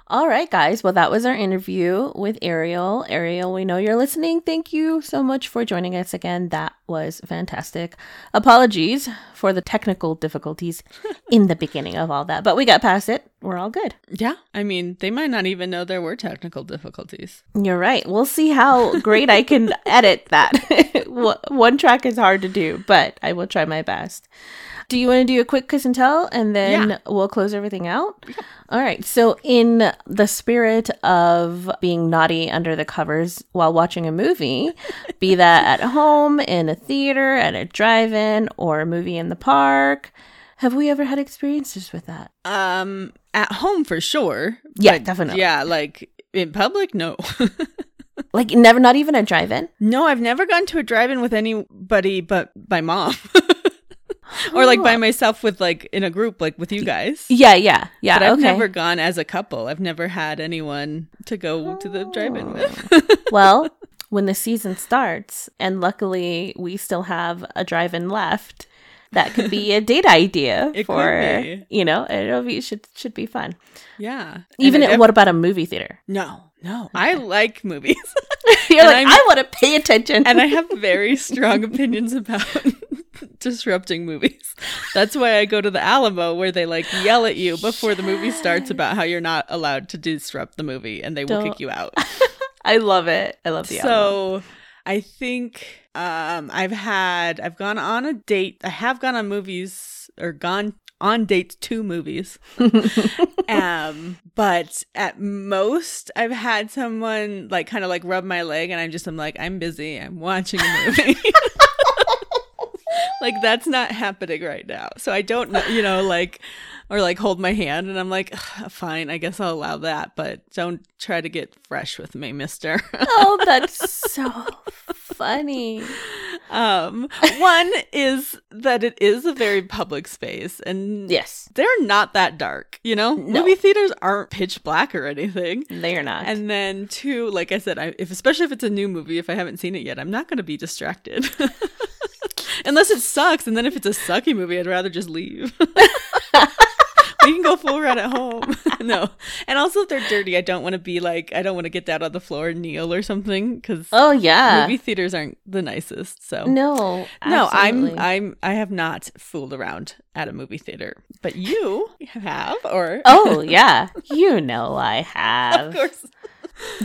All 0.08 0.28
right, 0.28 0.50
guys. 0.50 0.82
Well, 0.82 0.92
that 0.92 1.10
was 1.10 1.24
our 1.24 1.34
interview 1.34 2.12
with 2.14 2.36
Ariel. 2.42 3.06
Ariel, 3.08 3.52
we 3.52 3.64
know 3.64 3.78
you're 3.78 3.96
listening. 3.96 4.40
Thank 4.42 4.72
you 4.72 5.00
so 5.00 5.22
much 5.22 5.48
for 5.48 5.64
joining 5.64 5.96
us 5.96 6.12
again. 6.12 6.50
That 6.50 6.74
was 6.86 7.20
fantastic. 7.24 7.96
Apologies 8.34 9.08
for 9.32 9.52
the 9.54 9.62
technical 9.62 10.14
difficulties 10.14 10.82
in 11.30 11.46
the 11.46 11.56
beginning 11.56 11.96
of 11.96 12.10
all 12.10 12.24
that, 12.26 12.44
but 12.44 12.56
we 12.56 12.64
got 12.66 12.82
past 12.82 13.08
it. 13.08 13.30
We're 13.40 13.56
all 13.56 13.70
good. 13.70 13.94
Yeah. 14.10 14.34
I 14.52 14.64
mean, 14.64 14.96
they 15.00 15.10
might 15.10 15.30
not 15.30 15.46
even 15.46 15.70
know 15.70 15.84
there 15.84 16.02
were 16.02 16.16
technical 16.16 16.62
difficulties. 16.64 17.42
You're 17.54 17.78
right. 17.78 18.06
We'll 18.06 18.26
see 18.26 18.50
how 18.50 18.98
great 19.00 19.30
I 19.30 19.42
can 19.42 19.72
edit 19.86 20.26
that. 20.30 21.06
One- 21.48 21.78
track 21.78 22.04
is 22.04 22.18
hard 22.18 22.42
to 22.42 22.48
do, 22.48 22.84
but 22.86 23.18
I 23.22 23.32
will 23.32 23.46
try 23.46 23.64
my 23.64 23.80
best. 23.82 24.28
Do 24.92 24.98
you 24.98 25.08
want 25.08 25.20
to 25.20 25.24
do 25.24 25.40
a 25.40 25.44
quick 25.46 25.70
kiss 25.70 25.86
and 25.86 25.94
tell 25.94 26.28
and 26.32 26.54
then 26.54 26.90
Yeah. 26.90 26.98
we'll 27.06 27.26
close 27.26 27.54
everything 27.54 27.86
out? 27.86 28.26
All 28.68 28.78
right. 28.78 29.02
So, 29.06 29.38
in 29.42 29.90
the 30.06 30.26
spirit 30.26 30.90
of 31.02 31.70
being 31.80 32.10
naughty 32.10 32.50
under 32.50 32.76
the 32.76 32.84
covers 32.84 33.42
while 33.52 33.72
watching 33.72 34.06
a 34.06 34.12
movie, 34.12 34.70
be 35.18 35.34
that 35.34 35.80
at 35.80 35.88
home, 35.92 36.40
in 36.40 36.68
a 36.68 36.74
theater, 36.74 37.36
at 37.36 37.54
a 37.54 37.64
drive 37.64 38.12
in, 38.12 38.50
or 38.58 38.80
a 38.80 38.86
movie 38.86 39.16
in 39.16 39.30
the 39.30 39.34
park, 39.36 40.12
have 40.56 40.74
we 40.74 40.90
ever 40.90 41.04
had 41.04 41.18
experiences 41.18 41.90
with 41.90 42.04
that? 42.04 42.30
Um, 42.44 43.14
at 43.32 43.50
home 43.50 43.84
for 43.84 43.98
sure. 43.98 44.58
Yeah, 44.76 44.98
definitely. 44.98 45.40
Yeah, 45.40 45.62
like 45.62 46.10
in 46.34 46.52
public, 46.52 46.94
no. 46.94 47.16
Like, 48.34 48.50
never, 48.50 48.78
not 48.80 48.96
even 48.96 49.14
a 49.14 49.22
drive 49.22 49.50
in? 49.52 49.68
no, 49.80 50.06
I've 50.06 50.20
never 50.20 50.44
gone 50.46 50.64
to 50.66 50.78
a 50.78 50.82
drive-in 50.82 51.20
with 51.22 51.32
anybody 51.34 52.20
but 52.22 52.50
my 52.68 52.80
mom. 52.82 53.14
or 54.54 54.66
like 54.66 54.82
by 54.82 54.96
myself 54.96 55.42
with 55.42 55.60
like 55.60 55.88
in 55.92 56.04
a 56.04 56.10
group 56.10 56.40
like 56.40 56.58
with 56.58 56.72
you 56.72 56.84
guys. 56.84 57.26
Yeah, 57.28 57.54
yeah, 57.54 57.88
yeah. 58.00 58.18
But 58.18 58.26
I've 58.26 58.32
okay. 58.34 58.42
never 58.42 58.68
gone 58.68 58.98
as 58.98 59.18
a 59.18 59.24
couple. 59.24 59.68
I've 59.68 59.80
never 59.80 60.08
had 60.08 60.40
anyone 60.40 61.08
to 61.26 61.36
go 61.36 61.76
to 61.76 61.88
the 61.88 62.04
drive-in 62.04 62.48
oh. 62.48 62.52
with. 62.52 62.88
Oh. 62.92 63.18
well, 63.32 63.70
when 64.08 64.26
the 64.26 64.34
season 64.34 64.76
starts, 64.76 65.48
and 65.58 65.80
luckily 65.80 66.54
we 66.56 66.76
still 66.76 67.02
have 67.02 67.44
a 67.56 67.64
drive-in 67.64 68.08
left, 68.08 68.66
that 69.12 69.34
could 69.34 69.50
be 69.50 69.72
a 69.72 69.80
date 69.80 70.06
idea 70.06 70.70
It 70.74 70.86
for 70.86 71.60
you 71.68 71.84
know. 71.84 72.06
It'll 72.08 72.60
should 72.60 72.86
should 72.94 73.14
be 73.14 73.26
fun. 73.26 73.54
yeah. 73.98 74.42
Even 74.58 74.82
it 74.82 74.98
what 74.98 75.10
about 75.10 75.28
a 75.28 75.32
movie 75.32 75.66
theater? 75.66 76.00
No, 76.08 76.51
no. 76.62 76.90
I 76.94 77.14
like 77.14 77.64
movies. 77.64 77.96
You're 78.70 78.80
And 78.80 78.88
like, 78.88 78.96
I'm- 79.06 79.08
I 79.08 79.24
want 79.28 79.38
to 79.38 79.58
pay 79.58 79.76
attention. 79.76 80.26
and 80.26 80.40
I 80.40 80.46
have 80.46 80.66
very 80.78 81.16
strong 81.16 81.64
opinions 81.64 82.12
about 82.12 82.46
disrupting 83.40 84.06
movies. 84.06 84.54
That's 84.94 85.16
why 85.16 85.38
I 85.38 85.44
go 85.44 85.60
to 85.60 85.70
the 85.70 85.80
Alamo 85.80 86.34
where 86.34 86.52
they 86.52 86.66
like 86.66 86.86
yell 87.04 87.26
at 87.26 87.36
you 87.36 87.56
before 87.56 87.94
the 87.94 88.02
movie 88.02 88.30
starts 88.30 88.70
about 88.70 88.96
how 88.96 89.02
you're 89.02 89.20
not 89.20 89.46
allowed 89.48 89.88
to 89.90 89.98
disrupt 89.98 90.56
the 90.56 90.62
movie 90.62 91.02
and 91.02 91.16
they 91.16 91.24
will 91.24 91.40
Don't- 91.40 91.50
kick 91.50 91.60
you 91.60 91.70
out. 91.70 91.94
I 92.64 92.76
love 92.78 93.08
it. 93.08 93.38
I 93.44 93.50
love 93.50 93.68
the 93.68 93.80
Alamo. 93.80 94.40
so 94.40 94.42
I 94.86 95.00
think 95.00 95.66
um 95.94 96.50
I've 96.52 96.70
had 96.72 97.40
I've 97.40 97.56
gone 97.56 97.78
on 97.78 98.06
a 98.06 98.12
date. 98.14 98.60
I 98.64 98.68
have 98.68 99.00
gone 99.00 99.14
on 99.16 99.28
movies 99.28 100.10
or 100.20 100.32
gone 100.32 100.74
on 101.02 101.26
dates 101.26 101.56
to 101.56 101.82
movies. 101.82 102.38
um 103.48 104.16
but 104.34 104.84
at 104.94 105.20
most 105.20 106.10
I've 106.16 106.30
had 106.30 106.70
someone 106.70 107.48
like 107.50 107.66
kind 107.66 107.84
of 107.84 107.90
like 107.90 108.02
rub 108.04 108.24
my 108.24 108.42
leg 108.42 108.70
and 108.70 108.80
I'm 108.80 108.90
just 108.90 109.06
I'm 109.06 109.16
like 109.16 109.36
I'm 109.38 109.58
busy. 109.58 109.98
I'm 109.98 110.20
watching 110.20 110.60
a 110.60 110.84
movie. 110.86 111.16
like 113.20 113.34
that's 113.42 113.66
not 113.66 113.92
happening 113.92 114.42
right 114.42 114.66
now. 114.66 114.88
So 114.96 115.12
I 115.12 115.22
don't 115.22 115.50
know, 115.50 115.64
you 115.66 115.82
know, 115.82 116.02
like 116.02 116.40
or 116.88 117.00
like 117.00 117.18
hold 117.18 117.40
my 117.40 117.52
hand 117.52 117.88
and 117.88 117.98
I'm 117.98 118.10
like 118.10 118.34
fine, 118.36 119.10
I 119.10 119.18
guess 119.18 119.40
I'll 119.40 119.54
allow 119.54 119.78
that, 119.78 120.14
but 120.14 120.48
don't 120.50 120.86
try 120.98 121.20
to 121.20 121.28
get 121.28 121.54
fresh 121.66 121.98
with 121.98 122.14
me, 122.14 122.32
mister. 122.32 122.80
oh, 122.94 123.40
that's 123.44 124.00
so 124.12 124.46
funny. 125.22 125.82
um 126.50 127.08
one 127.38 127.70
is 127.92 128.38
that 128.50 128.84
it 128.84 128.98
is 129.00 129.24
a 129.24 129.32
very 129.32 129.62
public 129.62 130.06
space 130.06 130.60
and 130.60 131.10
Yes, 131.10 131.48
they're 131.54 131.80
not 131.82 132.12
that 132.12 132.36
dark, 132.36 132.78
you 132.84 132.94
know? 132.94 133.14
No. 133.14 133.40
Movie 133.40 133.54
theaters 133.54 133.92
aren't 134.02 134.30
pitch 134.30 134.62
black 134.62 134.94
or 134.94 135.06
anything. 135.06 135.64
they 135.70 135.96
are 135.96 136.02
not. 136.02 136.26
And 136.26 136.50
then 136.50 136.88
two, 136.88 137.30
like 137.30 137.52
I 137.52 137.58
said, 137.58 137.78
I, 137.78 137.94
if 137.98 138.10
especially 138.10 138.44
if 138.44 138.52
it's 138.52 138.64
a 138.64 138.70
new 138.70 138.88
movie, 138.88 139.16
if 139.18 139.30
I 139.30 139.34
haven't 139.34 139.58
seen 139.58 139.74
it 139.74 139.82
yet, 139.82 139.98
I'm 139.98 140.10
not 140.10 140.28
going 140.28 140.36
to 140.38 140.42
be 140.42 140.56
distracted. 140.56 141.24
Unless 142.66 142.90
it 142.90 143.00
sucks, 143.00 143.46
and 143.46 143.56
then 143.56 143.64
if 143.66 143.74
it's 143.76 143.86
a 143.86 143.90
sucky 143.90 144.36
movie, 144.36 144.58
I'd 144.58 144.66
rather 144.66 144.90
just 144.90 145.08
leave. 145.08 145.52
we 147.26 147.32
can 147.32 147.42
go 147.42 147.56
full 147.56 147.80
run 147.80 147.98
at 147.98 148.10
home. 148.10 148.56
no, 148.80 149.08
and 149.46 149.58
also 149.58 149.80
if 149.80 149.88
they're 149.88 150.08
dirty, 150.08 150.36
I 150.36 150.40
don't 150.40 150.62
want 150.62 150.74
to 150.74 150.78
be 150.78 151.00
like 151.00 151.32
I 151.34 151.42
don't 151.42 151.54
want 151.54 151.64
to 151.64 151.70
get 151.70 151.86
down 151.86 152.02
on 152.02 152.12
the 152.12 152.20
floor 152.20 152.48
and 152.48 152.60
kneel 152.60 152.92
or 152.92 153.02
something 153.02 153.56
because 153.56 153.88
oh 153.92 154.10
yeah. 154.10 154.62
movie 154.62 154.76
theaters 154.76 155.14
aren't 155.14 155.38
the 155.46 155.62
nicest. 155.62 156.28
So 156.28 156.44
no, 156.44 157.06
no, 157.26 157.48
I'm. 157.52 157.98
I'm 157.98 158.36
I 158.42 158.54
have 158.54 158.70
not 158.70 159.10
fooled 159.16 159.52
around 159.52 159.96
at 160.14 160.28
a 160.28 160.32
movie 160.32 160.58
theater, 160.58 160.96
but 161.20 161.36
you 161.36 161.90
have, 162.00 162.56
or 162.64 163.02
Oh 163.04 163.40
yeah, 163.46 163.88
you 164.10 164.40
know 164.40 164.74
I 164.76 165.02
have. 165.02 165.68
of 165.68 165.74
course. 165.74 166.06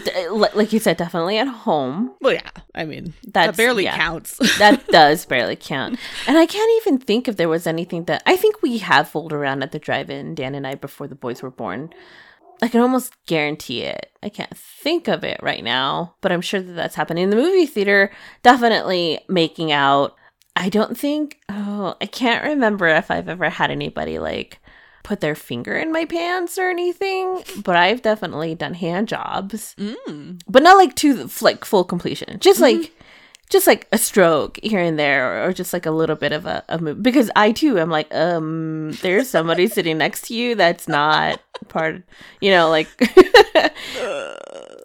D- 0.06 0.28
like 0.30 0.72
you 0.74 0.80
said, 0.80 0.98
definitely 0.98 1.38
at 1.38 1.48
home. 1.48 2.16
Well, 2.22 2.34
yeah, 2.34 2.50
I 2.74 2.86
mean 2.86 3.14
That's- 3.28 3.56
that 3.56 3.58
barely 3.58 3.84
yeah. 3.84 3.96
counts. 3.98 4.38
That 4.60 4.88
does 4.88 5.26
barely 5.26 5.56
count. 5.56 6.00
And 6.28 6.38
I 6.38 6.46
can't 6.46 6.72
even 6.82 7.00
think 7.00 7.28
if 7.28 7.36
there 7.38 7.50
was 7.50 7.68
anything 7.68 8.06
that 8.06 8.24
I 8.26 8.36
think 8.38 8.62
we 8.62 8.78
have 8.80 9.10
fooled 9.10 9.34
around 9.34 9.64
at 9.64 9.72
the 9.72 9.80
drive-in, 9.80 10.36
Dan 10.36 10.56
and 10.56 10.66
I, 10.66 10.76
before 10.76 11.08
the 11.08 11.16
boys 11.16 11.42
were 11.42 11.52
born. 11.52 11.94
I 12.60 12.70
can 12.70 12.82
almost 12.82 13.14
guarantee 13.28 13.84
it. 13.84 14.12
I 14.24 14.30
can't 14.30 14.58
think 14.58 15.08
of 15.08 15.24
it 15.24 15.40
right 15.44 15.64
now, 15.64 16.16
but 16.22 16.32
I'm 16.32 16.42
sure 16.42 16.60
that 16.60 16.74
that's 16.74 16.96
happening 16.96 17.26
in 17.26 17.30
the 17.30 17.36
movie 17.36 17.68
theater. 17.68 18.10
Definitely 18.42 19.20
making 19.30 19.72
out. 19.72 20.16
I 20.56 20.70
don't 20.70 20.98
think. 20.98 21.38
Oh, 21.50 21.96
I 22.02 22.08
can't 22.08 22.44
remember 22.44 22.88
if 22.88 23.12
I've 23.12 23.30
ever 23.30 23.48
had 23.52 23.70
anybody 23.70 24.18
like 24.18 24.58
put 25.08 25.22
their 25.22 25.36
finger 25.36 25.74
in 25.74 25.90
my 25.90 26.04
pants 26.04 26.58
or 26.58 26.70
anything, 26.70 27.42
but 27.64 27.78
I've 27.78 28.02
definitely 28.02 28.56
done 28.56 28.74
hand 28.74 29.08
jobs 29.08 29.74
mm. 29.80 30.42
but 30.50 30.62
not 30.62 30.76
like 30.76 30.96
to 30.96 31.14
the- 31.14 31.44
like 31.44 31.64
full 31.64 31.86
completion. 31.86 32.38
Just 32.42 32.60
like 32.60 32.92
just 33.50 33.68
like 33.68 33.88
a 33.94 33.98
stroke 33.98 34.60
here 34.62 34.82
and 34.82 35.00
there, 35.00 35.46
or, 35.46 35.48
or 35.48 35.54
just 35.54 35.72
like 35.72 35.86
a 35.86 35.92
little 35.92 36.18
bit 36.18 36.34
of 36.34 36.46
a, 36.46 36.62
a 36.68 36.78
move. 36.78 37.02
Because 37.02 37.32
I 37.38 37.54
too 37.54 37.80
am 37.80 37.90
like, 37.90 38.14
um, 38.14 38.92
there's 39.02 39.30
somebody 39.30 39.68
sitting 39.78 39.98
next 39.98 40.28
to 40.28 40.34
you 40.34 40.56
that's 40.56 40.90
not 40.90 41.40
part. 41.70 42.04
You 42.42 42.52
know, 42.52 42.70
like 42.70 42.90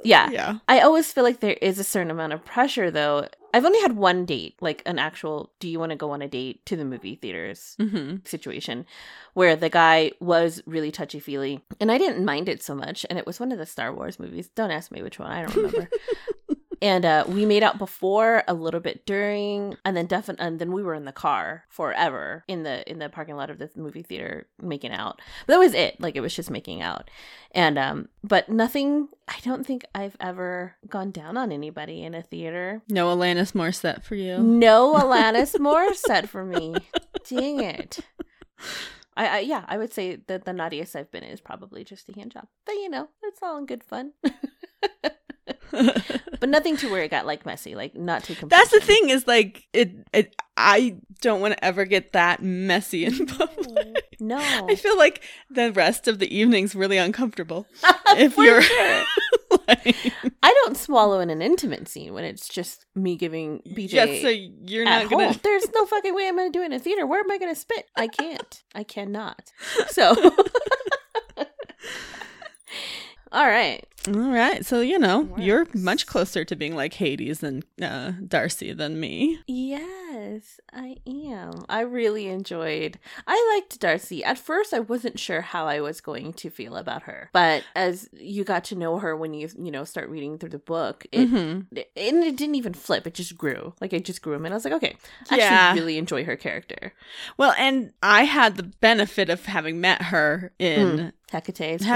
yeah. 0.05 0.31
yeah. 0.31 0.59
I 0.69 0.81
always 0.83 1.13
feel 1.13 1.25
like 1.25 1.41
there 1.41 1.59
is 1.61 1.81
a 1.81 1.85
certain 1.85 2.13
amount 2.13 2.33
of 2.33 2.45
pressure 2.45 2.93
though 2.93 3.27
I've 3.53 3.65
only 3.65 3.81
had 3.81 3.97
one 3.97 4.25
date, 4.25 4.57
like 4.61 4.83
an 4.87 4.99
actual 4.99 5.53
do 5.61 5.69
you 5.69 5.79
want 5.79 5.91
to 5.91 5.97
go 5.97 6.11
on 6.13 6.23
a 6.23 6.29
date 6.29 6.65
to 6.67 6.77
the 6.77 6.85
movie 6.85 7.17
theaters 7.17 7.77
Mm-hmm. 7.79 8.17
situation 8.25 8.87
where 9.35 9.57
the 9.57 9.69
guy 9.69 10.13
was 10.21 10.63
really 10.67 10.91
touchy 10.91 11.21
feely 11.21 11.61
and 11.81 11.91
I 11.93 11.99
didn't 11.99 12.25
mind 12.25 12.49
it 12.49 12.63
so 12.63 12.75
much. 12.75 13.05
And 13.11 13.19
it 13.19 13.27
was 13.27 13.39
one 13.41 13.53
of 13.53 13.59
the 13.59 13.67
Star 13.67 13.93
Wars 13.95 14.19
movies. 14.19 14.49
Don't 14.55 14.71
ask 14.71 14.91
me 14.91 15.03
which 15.03 15.19
one, 15.19 15.31
I 15.31 15.43
don't 15.43 15.55
remember. 15.57 15.89
and 16.83 17.05
uh, 17.05 17.25
we 17.29 17.47
made 17.47 17.63
out 17.63 17.79
before, 17.79 18.43
a 18.49 18.55
little 18.55 18.81
bit 18.81 19.07
during, 19.07 19.77
and 19.85 19.97
then 19.97 20.07
definitely, 20.07 20.45
and 20.45 20.59
then 20.59 20.73
we 20.73 20.83
were 20.83 20.95
in 20.95 21.05
the 21.05 21.13
car 21.13 21.65
forever 21.69 22.43
in 22.49 22.65
the 22.65 22.89
in 22.91 22.99
the 22.99 23.09
parking 23.09 23.37
lot 23.37 23.51
of 23.51 23.59
the 23.59 23.71
movie 23.77 24.03
theater 24.03 24.49
making 24.61 24.91
out. 24.91 25.21
But 25.47 25.55
that 25.55 25.59
was 25.61 25.75
it. 25.75 26.01
Like 26.01 26.17
it 26.17 26.21
was 26.21 26.35
just 26.35 26.51
making 26.51 26.83
out, 26.83 27.09
and 27.53 27.79
um, 27.79 28.09
but 28.25 28.49
nothing. 28.49 29.09
I 29.29 29.37
don't 29.45 29.65
think 29.65 29.85
I've 29.95 30.17
ever 30.19 30.75
gone 30.89 31.13
down 31.13 31.37
on 31.37 31.53
anybody 31.53 32.03
in 32.03 32.15
a 32.15 32.23
theater. 32.23 32.83
No 32.89 33.17
Alanis 33.17 33.53
Morissette 33.53 34.03
for 34.03 34.17
you. 34.17 34.39
No 34.39 34.95
Alanis 34.99 35.55
Morissette 35.55 36.29
for 36.29 36.45
me. 36.45 36.75
Dang 37.29 37.61
it. 37.61 38.01
I, 39.17 39.27
I 39.27 39.39
yeah, 39.41 39.65
I 39.69 39.79
would 39.79 39.93
say 39.93 40.17
that 40.27 40.45
the 40.45 40.53
naughtiest 40.53 40.97
I've 40.97 41.13
been 41.13 41.23
is 41.23 41.41
probably 41.41 41.85
just 41.85 42.09
a 42.09 42.13
hand 42.13 42.33
job. 42.33 42.49
But 42.67 42.73
you 42.73 42.89
know, 42.89 43.09
it's 43.23 43.41
all 43.41 43.59
in 43.59 43.67
good 43.67 43.85
fun. 43.85 44.15
but 46.41 46.49
nothing 46.49 46.77
to 46.79 46.91
where 46.91 47.03
it 47.03 47.11
got 47.11 47.27
like 47.27 47.47
messy, 47.47 47.75
like 47.75 47.95
not 47.95 48.25
too. 48.25 48.35
That's 48.47 48.71
the 48.71 48.81
thing 48.81 49.09
is 49.09 49.27
like 49.27 49.67
it. 49.73 49.93
It. 50.13 50.37
I 50.57 50.97
don't 51.23 51.41
want 51.41 51.55
to 51.55 51.65
ever 51.65 51.85
get 51.87 52.13
that 52.13 52.43
messy 52.43 53.05
in 53.05 53.27
public. 53.27 54.05
No, 54.21 54.39
I 54.39 54.77
feel 54.77 54.97
like 54.97 55.21
the 55.51 55.73
rest 55.73 56.07
of 56.07 56.21
the 56.21 56.33
evening's 56.33 56.77
really 56.77 56.97
uncomfortable. 56.97 57.67
if 58.11 58.37
you're 58.37 58.63
sure. 58.63 59.05
like, 59.67 59.97
I 60.45 60.55
don't 60.63 60.77
swallow 60.77 61.19
in 61.19 61.29
an 61.29 61.43
intimate 61.43 61.89
scene 61.89 62.15
when 62.15 62.23
it's 62.23 62.49
just 62.49 62.87
me 62.95 63.17
giving 63.17 63.63
BJ. 63.67 63.93
yeah, 63.93 64.23
so 64.23 64.29
you're 64.29 64.85
not 64.85 65.11
gonna. 65.11 65.33
home. 65.33 65.41
There's 65.43 65.67
no 65.75 65.87
fucking 65.87 66.15
way 66.15 66.29
I'm 66.29 66.37
gonna 66.37 66.51
do 66.51 66.63
it 66.63 66.67
in 66.67 66.73
a 66.73 66.79
theater. 66.79 67.05
Where 67.05 67.19
am 67.19 67.33
I 67.33 67.39
gonna 67.39 67.57
spit? 67.57 67.89
I 67.97 68.07
can't. 68.07 68.63
I 68.77 68.85
cannot. 68.85 69.51
So, 69.89 70.15
all 73.33 73.47
right. 73.47 73.85
All 74.09 74.33
right, 74.33 74.67
so 74.67 74.81
you 74.81 74.99
know 74.99 75.33
you're 75.39 75.65
much 75.75 76.07
closer 76.07 76.45
to 76.45 76.57
being 76.57 76.75
like 76.75 76.95
Hades 76.95 77.41
and 77.45 77.65
uh, 77.81 78.11
Darcy 78.27 78.73
than 78.73 78.99
me. 78.99 79.39
Yes, 79.47 80.59
I 80.73 80.97
am. 81.07 81.65
I 81.69 81.83
really 81.83 82.27
enjoyed. 82.27 82.99
I 83.29 83.53
liked 83.55 83.79
Darcy. 83.79 84.25
At 84.25 84.39
first, 84.39 84.75
I 84.75 84.81
wasn't 84.81 85.21
sure 85.21 85.41
how 85.41 85.67
I 85.69 85.81
was 85.81 86.01
going 86.01 86.33
to 86.33 86.51
feel 86.51 86.77
about 86.77 87.05
her, 87.05 87.31
but 87.33 87.63
as 87.77 88.09
you 88.19 88.43
got 88.43 88.65
to 88.65 88.75
know 88.75 88.99
her 88.99 89.17
when 89.17 89.35
you 89.35 89.49
you 89.57 89.71
know 89.71 89.85
start 89.85 90.09
reading 90.09 90.37
through 90.37 90.51
the 90.51 90.59
book, 90.59 91.07
it. 91.13 91.31
Mhm. 91.31 91.67
it- 91.71 91.93
And 91.97 92.25
it 92.25 92.37
didn't 92.37 92.57
even 92.57 92.75
flip. 92.75 93.07
It 93.07 93.15
just 93.15 93.39
grew. 93.39 93.73
Like 93.81 93.93
it 93.93 94.05
just 94.05 94.21
grew, 94.21 94.35
and 94.35 94.49
I 94.49 94.55
was 94.55 94.65
like, 94.65 94.75
okay, 94.75 94.97
I 95.31 95.37
Yeah. 95.37 95.45
actually 95.45 95.81
really 95.81 95.99
enjoy 95.99 96.25
her 96.25 96.35
character. 96.37 96.93
Well, 97.37 97.55
and 97.57 97.93
I 98.03 98.25
had 98.25 98.57
the 98.57 98.65
benefit 98.65 99.31
of 99.31 99.47
having 99.47 99.81
met 99.81 100.03
her 100.03 100.53
in 100.59 101.13
Hecate's 101.31 101.85
book. 101.85 101.89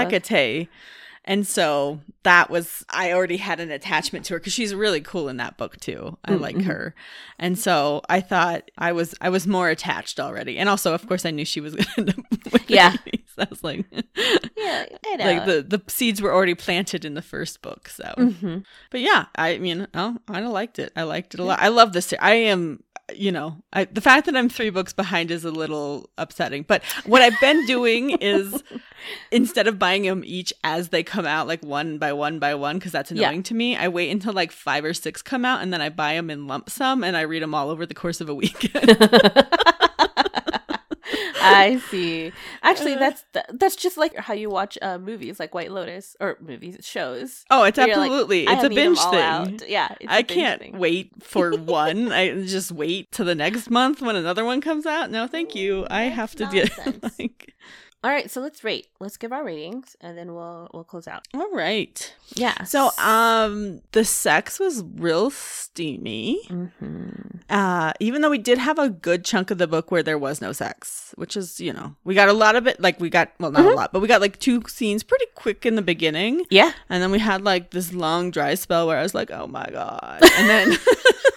And 1.27 1.45
so 1.45 1.99
that 2.23 2.49
was, 2.49 2.83
I 2.89 3.11
already 3.11 3.37
had 3.37 3.59
an 3.59 3.69
attachment 3.69 4.25
to 4.25 4.33
her 4.33 4.39
because 4.39 4.53
she's 4.53 4.73
really 4.73 5.01
cool 5.01 5.27
in 5.29 5.37
that 5.37 5.57
book 5.57 5.77
too. 5.79 6.17
I 6.25 6.31
Mm, 6.31 6.39
like 6.41 6.55
mhm. 6.55 6.63
her. 6.65 6.95
And 7.37 7.59
so 7.59 8.01
I 8.09 8.21
thought 8.21 8.71
I 8.77 8.93
was, 8.93 9.13
I 9.21 9.29
was 9.29 9.45
more 9.45 9.69
attached 9.69 10.19
already. 10.19 10.57
And 10.57 10.69
also, 10.69 10.93
of 10.93 11.05
course, 11.07 11.25
I 11.25 11.31
knew 11.31 11.45
she 11.45 11.59
was 11.61 11.75
going 11.75 11.85
to 11.85 11.93
end 11.97 12.09
up 12.11 12.15
with 12.53 12.69
Yeah. 12.69 12.91
Hades. 13.05 13.21
I 13.37 13.47
was 13.49 13.63
like, 13.63 13.85
Yeah, 13.91 14.85
I 15.05 15.15
know. 15.17 15.25
like 15.25 15.45
the, 15.45 15.61
the 15.77 15.81
seeds 15.91 16.21
were 16.21 16.33
already 16.33 16.55
planted 16.55 17.05
in 17.05 17.13
the 17.13 17.21
first 17.21 17.61
book. 17.61 17.87
So, 17.89 18.05
Mhm. 18.17 18.63
but 18.89 19.01
yeah, 19.01 19.25
I 19.35 19.57
mean, 19.59 19.87
oh, 19.93 20.17
I 20.27 20.39
liked 20.41 20.79
it. 20.79 20.91
I 20.95 21.03
liked 21.03 21.33
it 21.35 21.39
a 21.39 21.43
lot. 21.43 21.59
I 21.61 21.67
love 21.67 21.93
this. 21.93 22.13
I 22.19 22.33
am, 22.35 22.83
you 23.15 23.31
know, 23.31 23.55
I, 23.71 23.85
the 23.85 24.01
fact 24.01 24.25
that 24.25 24.35
I'm 24.35 24.49
three 24.49 24.69
books 24.69 24.91
behind 24.93 25.31
is 25.31 25.45
a 25.45 25.51
little 25.51 26.09
upsetting. 26.17 26.63
But 26.63 26.83
what 27.05 27.21
I've 27.21 27.39
been 27.39 27.65
doing 27.65 28.09
is 28.21 28.63
instead 29.31 29.67
of 29.67 29.79
buying 29.79 30.03
them 30.03 30.23
each 30.25 30.51
as 30.63 30.89
they 30.89 31.03
come 31.03 31.25
out, 31.25 31.47
like 31.47 31.63
one 31.63 31.97
by 31.97 32.11
one 32.13 32.39
by 32.39 32.53
one, 32.55 32.77
because 32.77 32.91
that's 32.91 33.11
Yeah. 33.11 33.27
annoying 33.29 33.43
to 33.43 33.53
me, 33.53 33.75
I 33.77 33.87
wait 33.87 34.09
until 34.11 34.33
like 34.33 34.51
five 34.51 34.83
or 34.83 34.93
six 34.93 35.21
come 35.21 35.45
out 35.45 35.61
and 35.61 35.71
then 35.71 35.81
I 35.81 35.89
buy 35.89 36.15
them 36.15 36.29
in 36.29 36.47
lump 36.47 36.69
sum 36.69 37.03
and 37.03 37.15
I 37.15 37.21
read 37.21 37.43
them 37.43 37.55
all 37.55 37.69
over 37.69 37.85
the 37.85 37.93
course 37.93 38.19
of 38.19 38.27
a 38.29 38.35
weekend. 38.35 38.97
I 41.41 41.77
see. 41.89 42.31
Actually, 42.63 42.93
Uh. 42.95 42.99
that's 42.99 43.25
th- 43.33 43.45
that's 43.53 43.75
just 43.75 43.97
like 43.97 44.15
how 44.17 44.33
you 44.33 44.49
watch 44.49 44.77
uh, 44.81 44.97
movies, 44.97 45.39
like 45.39 45.53
White 45.53 45.71
Lotus, 45.71 46.15
or 46.19 46.37
movies 46.41 46.77
shows. 46.81 47.45
oh, 47.49 47.63
it's 47.63 47.77
you're 47.77 47.87
like, 47.87 47.95
absolutely, 47.97 48.45
it's 48.45 48.63
a 48.63 48.69
binge 48.69 48.99
thing. 48.99 49.15
out. 49.21 49.69
Yeah, 49.69 49.95
I 50.07 50.23
can't 50.23 50.61
thing. 50.61 50.77
wait 50.77 51.11
for 51.23 51.51
one. 51.57 52.11
I 52.11 52.43
just 52.45 52.71
wait 52.71 53.11
to 53.13 53.23
the 53.23 53.35
next 53.35 53.69
month 53.69 54.01
when 54.01 54.15
another 54.15 54.45
one 54.45 54.61
comes 54.61 54.85
out. 54.85 55.11
No, 55.11 55.27
thank 55.27 55.55
you. 55.55 55.85
I 55.89 56.03
have 56.03 56.35
to 56.35 56.45
That's 56.45 56.75
do 56.75 56.99
like 57.19 57.53
All 58.03 58.11
right, 58.11 58.29
so 58.29 58.41
let's 58.41 58.63
rate. 58.63 58.87
Let's 58.99 59.17
give 59.17 59.31
our 59.33 59.43
ratings, 59.43 59.95
and 59.99 60.15
then 60.17 60.33
we'll 60.35 60.69
we'll 60.73 60.83
close 60.83 61.07
out. 61.07 61.27
all 61.33 61.49
right. 61.51 62.13
Yeah. 62.35 62.63
So 62.63 62.91
um 62.99 63.81
the 63.91 64.05
sex 64.05 64.59
was 64.59 64.83
real 64.95 65.31
steamy. 65.31 66.41
Mhm. 66.47 67.39
Uh 67.49 67.93
even 67.99 68.21
though 68.21 68.29
we 68.29 68.37
did 68.37 68.59
have 68.59 68.77
a 68.77 68.89
good 68.89 69.25
chunk 69.25 69.49
of 69.51 69.57
the 69.57 69.67
book 69.67 69.89
where 69.89 70.03
there 70.03 70.17
was 70.17 70.41
no 70.41 70.51
sex, 70.51 71.13
which 71.17 71.35
is, 71.35 71.59
you 71.59 71.73
know, 71.73 71.95
we 72.03 72.13
got 72.13 72.29
a 72.29 72.33
lot 72.33 72.55
of 72.55 72.67
it 72.67 72.79
like 72.79 72.99
we 72.99 73.09
got 73.09 73.31
well 73.39 73.51
not 73.51 73.65
Mhm. 73.65 73.71
a 73.73 73.75
lot, 73.75 73.91
but 73.91 73.99
we 74.01 74.07
got 74.07 74.21
like 74.21 74.37
two 74.39 74.61
scenes 74.67 75.01
pretty 75.03 75.25
quick 75.35 75.65
in 75.65 75.75
the 75.75 75.81
beginning. 75.81 76.45
yeah. 76.51 76.73
And 76.89 77.01
then 77.01 77.11
we 77.11 77.19
had 77.19 77.43
like 77.43 77.71
this 77.71 77.93
long 77.93 78.29
dry 78.31 78.53
spell 78.55 78.85
where 78.87 78.97
I 78.99 79.03
was 79.03 79.15
like, 79.15 79.31
"Oh 79.31 79.47
my 79.47 79.67
god." 79.71 80.21
And 80.37 80.47
then 80.49 80.77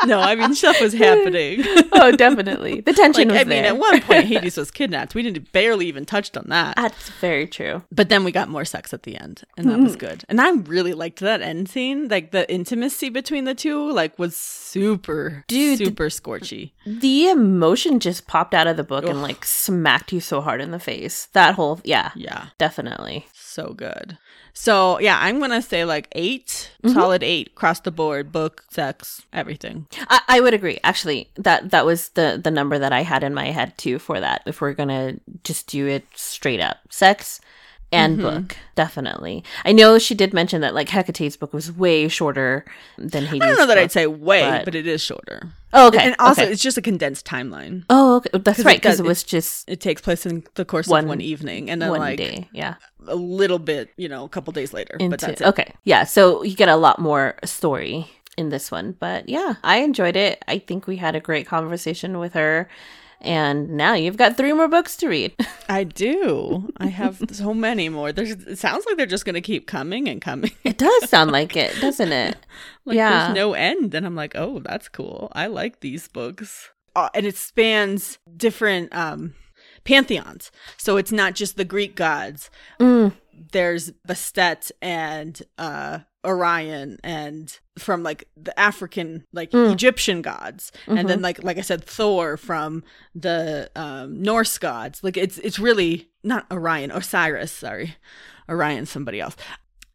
No, 0.06 0.20
I 0.20 0.34
mean 0.34 0.54
stuff 0.54 0.80
was 0.80 0.92
happening. 0.92 1.62
oh, 1.92 2.12
definitely. 2.12 2.80
The 2.80 2.92
tension 2.92 3.28
like 3.28 3.34
was 3.34 3.40
I 3.40 3.44
mean 3.44 3.62
there. 3.62 3.72
at 3.72 3.78
one 3.78 4.00
point 4.02 4.24
Hades 4.32 4.56
was 4.56 4.70
kidnapped. 4.70 5.14
We 5.14 5.22
didn't 5.22 5.52
barely 5.52 5.86
even 5.86 6.04
touched 6.04 6.36
on 6.36 6.44
that. 6.48 6.76
That's 6.76 7.08
very 7.20 7.46
true. 7.46 7.82
But 7.92 8.08
then 8.08 8.24
we 8.24 8.32
got 8.32 8.48
more 8.48 8.64
sex 8.64 8.92
at 8.92 9.04
the 9.04 9.16
end, 9.16 9.42
and 9.56 9.68
that 9.70 9.78
was 9.78 9.96
Mhm. 9.96 10.00
good. 10.00 10.24
And 10.28 10.40
I 10.40 10.50
really 10.50 10.92
liked 10.92 11.20
that 11.20 11.40
end 11.42 11.68
scene. 11.68 12.08
Like 12.08 12.30
the 12.32 12.50
intimacy 12.52 13.08
between 13.08 13.44
the 13.44 13.54
two, 13.54 13.90
like 13.92 14.18
was 14.18 14.36
super, 14.36 15.44
Dude, 15.48 15.78
super 15.78 16.08
scorchy. 16.08 16.72
The 16.86 17.28
emotion 17.28 18.00
just 18.00 18.26
popped 18.26 18.54
out 18.54 18.66
of 18.66 18.76
the 18.76 18.84
book 18.84 19.04
and 19.06 19.22
like 19.22 19.44
smacked 19.44 20.12
you 20.12 20.20
so 20.20 20.40
hard 20.40 20.60
in 20.60 20.70
the 20.70 20.78
face. 20.78 21.26
That 21.32 21.54
whole 21.54 21.80
yeah, 21.84 22.10
Yeah, 22.14 22.46
definitely. 22.58 23.26
so 23.32 23.72
good. 23.74 24.18
So 24.56 25.00
yeah, 25.00 25.18
I'm 25.20 25.40
gonna 25.40 25.60
say 25.60 25.84
like 25.84 26.08
8 26.12 26.70
Mhm. 26.84 26.94
solid 26.94 27.22
eight 27.24 27.48
across 27.48 27.80
the 27.80 27.90
board. 27.90 28.30
Book, 28.32 28.64
sex, 28.70 29.22
everything. 29.32 29.86
I, 30.08 30.20
I 30.28 30.40
would 30.40 30.54
agree. 30.54 30.78
Actually, 30.84 31.28
that 31.36 31.70
that 31.70 31.84
was 31.84 32.10
the 32.10 32.40
the 32.42 32.50
number 32.52 32.78
that 32.78 32.92
I 32.92 33.02
had 33.02 33.24
in 33.24 33.34
my 33.34 33.46
head 33.50 33.76
too 33.76 33.98
for 33.98 34.20
that. 34.20 34.42
If 34.46 34.60
we're 34.60 34.74
gonna 34.74 35.16
just 35.42 35.66
do 35.66 35.86
it 35.88 36.06
straight 36.14 36.60
up, 36.60 36.78
sex 36.90 37.40
and 37.94 38.18
Mhm. 38.18 38.22
book, 38.22 38.56
definitely. 38.74 39.44
I 39.64 39.72
know 39.72 39.98
she 39.98 40.14
did 40.14 40.34
mention 40.34 40.60
that 40.60 40.74
like 40.74 40.88
Hecate's 40.88 41.36
book 41.36 41.52
was 41.52 41.70
way 41.72 42.08
shorter 42.08 42.64
than 42.98 43.24
Hades. 43.26 43.42
I 43.42 43.46
don't 43.46 43.56
know 43.58 43.66
that 43.66 43.74
book. 43.74 43.82
I'd 43.84 43.92
say 43.92 44.06
way, 44.06 44.42
but- 44.42 44.64
but, 44.66 44.74
it 44.74 44.86
is 44.86 45.00
shorter. 45.02 45.48
Oh, 45.72 45.88
okay. 45.88 45.98
And 45.98 46.14
also, 46.18 46.42
okay. 46.42 46.52
it's 46.52 46.62
just 46.62 46.76
a 46.78 46.82
condensed 46.82 47.26
timeline. 47.26 47.84
oh, 47.90 48.16
okay. 48.16 48.30
That's 48.32 48.58
'cause 48.58 48.64
right. 48.64 48.76
Because 48.76 48.98
does- 48.98 49.00
it 49.00 49.06
was 49.06 49.22
just 49.22 49.68
It 49.68 49.80
takes 49.80 50.00
place 50.02 50.24
in 50.26 50.44
the 50.54 50.64
course 50.64 50.86
One- 50.86 51.04
of 51.04 51.08
one 51.08 51.20
evening, 51.20 51.68
and 51.70 51.80
then 51.82 51.90
one 51.90 52.00
like 52.00 52.18
day. 52.18 52.48
Yeah. 52.52 52.74
a 53.06 53.14
little 53.16 53.58
bit, 53.58 53.90
you 53.98 54.08
know, 54.08 54.24
a 54.24 54.28
couple 54.28 54.52
days 54.52 54.72
later. 54.72 54.96
Into, 54.98 55.10
but 55.10 55.20
that's 55.20 55.40
it. 55.42 55.46
Okay. 55.46 55.74
Yeah. 55.84 56.04
So 56.04 56.42
you 56.42 56.54
get 56.56 56.68
a 56.70 56.76
lot 56.76 56.98
more 56.98 57.34
story 57.44 58.06
in 58.38 58.48
this 58.48 58.70
one. 58.70 58.96
But 58.98 59.28
yeah, 59.28 59.54
I 59.62 59.78
enjoyed 59.78 60.16
it. 60.16 60.42
I 60.48 60.58
think 60.58 60.86
we 60.86 60.96
had 60.96 61.14
a 61.14 61.20
great 61.20 61.46
conversation 61.46 62.18
with 62.18 62.32
her. 62.32 62.68
And 63.20 63.70
now 63.70 63.94
you've 63.94 64.16
got 64.16 64.36
three 64.36 64.52
more 64.52 64.68
books 64.68 64.96
to 64.98 65.08
read. 65.08 65.34
I 65.68 65.84
do. 65.84 66.70
I 66.76 66.86
have 66.88 67.22
so 67.32 67.54
many 67.54 67.88
more. 67.88 68.12
There's. 68.12 68.30
It 68.32 68.58
sounds 68.58 68.84
like 68.86 68.96
they're 68.96 69.06
just 69.06 69.24
going 69.24 69.34
to 69.34 69.40
keep 69.40 69.66
coming 69.66 70.08
and 70.08 70.20
coming. 70.20 70.50
it 70.64 70.76
does 70.78 71.08
sound 71.08 71.32
like 71.32 71.56
it, 71.56 71.74
doesn't 71.80 72.12
it? 72.12 72.36
like 72.84 72.96
Yeah. 72.96 73.26
there's 73.26 73.34
no 73.36 73.54
end, 73.54 73.94
and 73.94 74.04
I'm 74.04 74.14
like, 74.16 74.34
oh, 74.36 74.58
that's 74.60 74.88
cool. 74.88 75.30
I 75.32 75.46
like 75.46 75.80
these 75.80 76.06
books, 76.08 76.70
uh, 76.94 77.08
and 77.14 77.24
it 77.26 77.36
spans 77.36 78.18
different 78.36 78.94
um 78.94 79.34
pantheons. 79.84 80.50
So 80.76 80.96
it's 80.96 81.12
not 81.12 81.34
just 81.34 81.56
the 81.56 81.64
Greek 81.64 81.94
gods. 81.94 82.50
Mm, 82.80 83.12
There's 83.52 83.92
Bastet 84.06 84.70
and 84.82 85.40
uh 85.58 86.00
Orion 86.24 86.98
and 87.04 87.58
from 87.78 88.02
like 88.02 88.28
the 88.36 88.58
African 88.58 89.24
like 89.32 89.50
Mm. 89.50 89.72
Egyptian 89.72 90.22
gods 90.22 90.72
and 90.86 90.98
mhm. 91.00 91.08
then 91.08 91.22
like 91.22 91.42
like 91.42 91.58
I 91.58 91.62
said 91.62 91.84
Thor 91.84 92.36
from 92.36 92.82
the 93.14 93.70
um 93.76 94.22
Norse 94.22 94.58
gods 94.58 95.02
like 95.04 95.16
it's 95.16 95.38
it's 95.38 95.58
really 95.58 96.08
not 96.22 96.46
Orion 96.50 96.90
Osiris 96.90 97.52
sorry 97.52 97.96
Orion's 98.48 98.90
somebody 98.90 99.20
else 99.20 99.36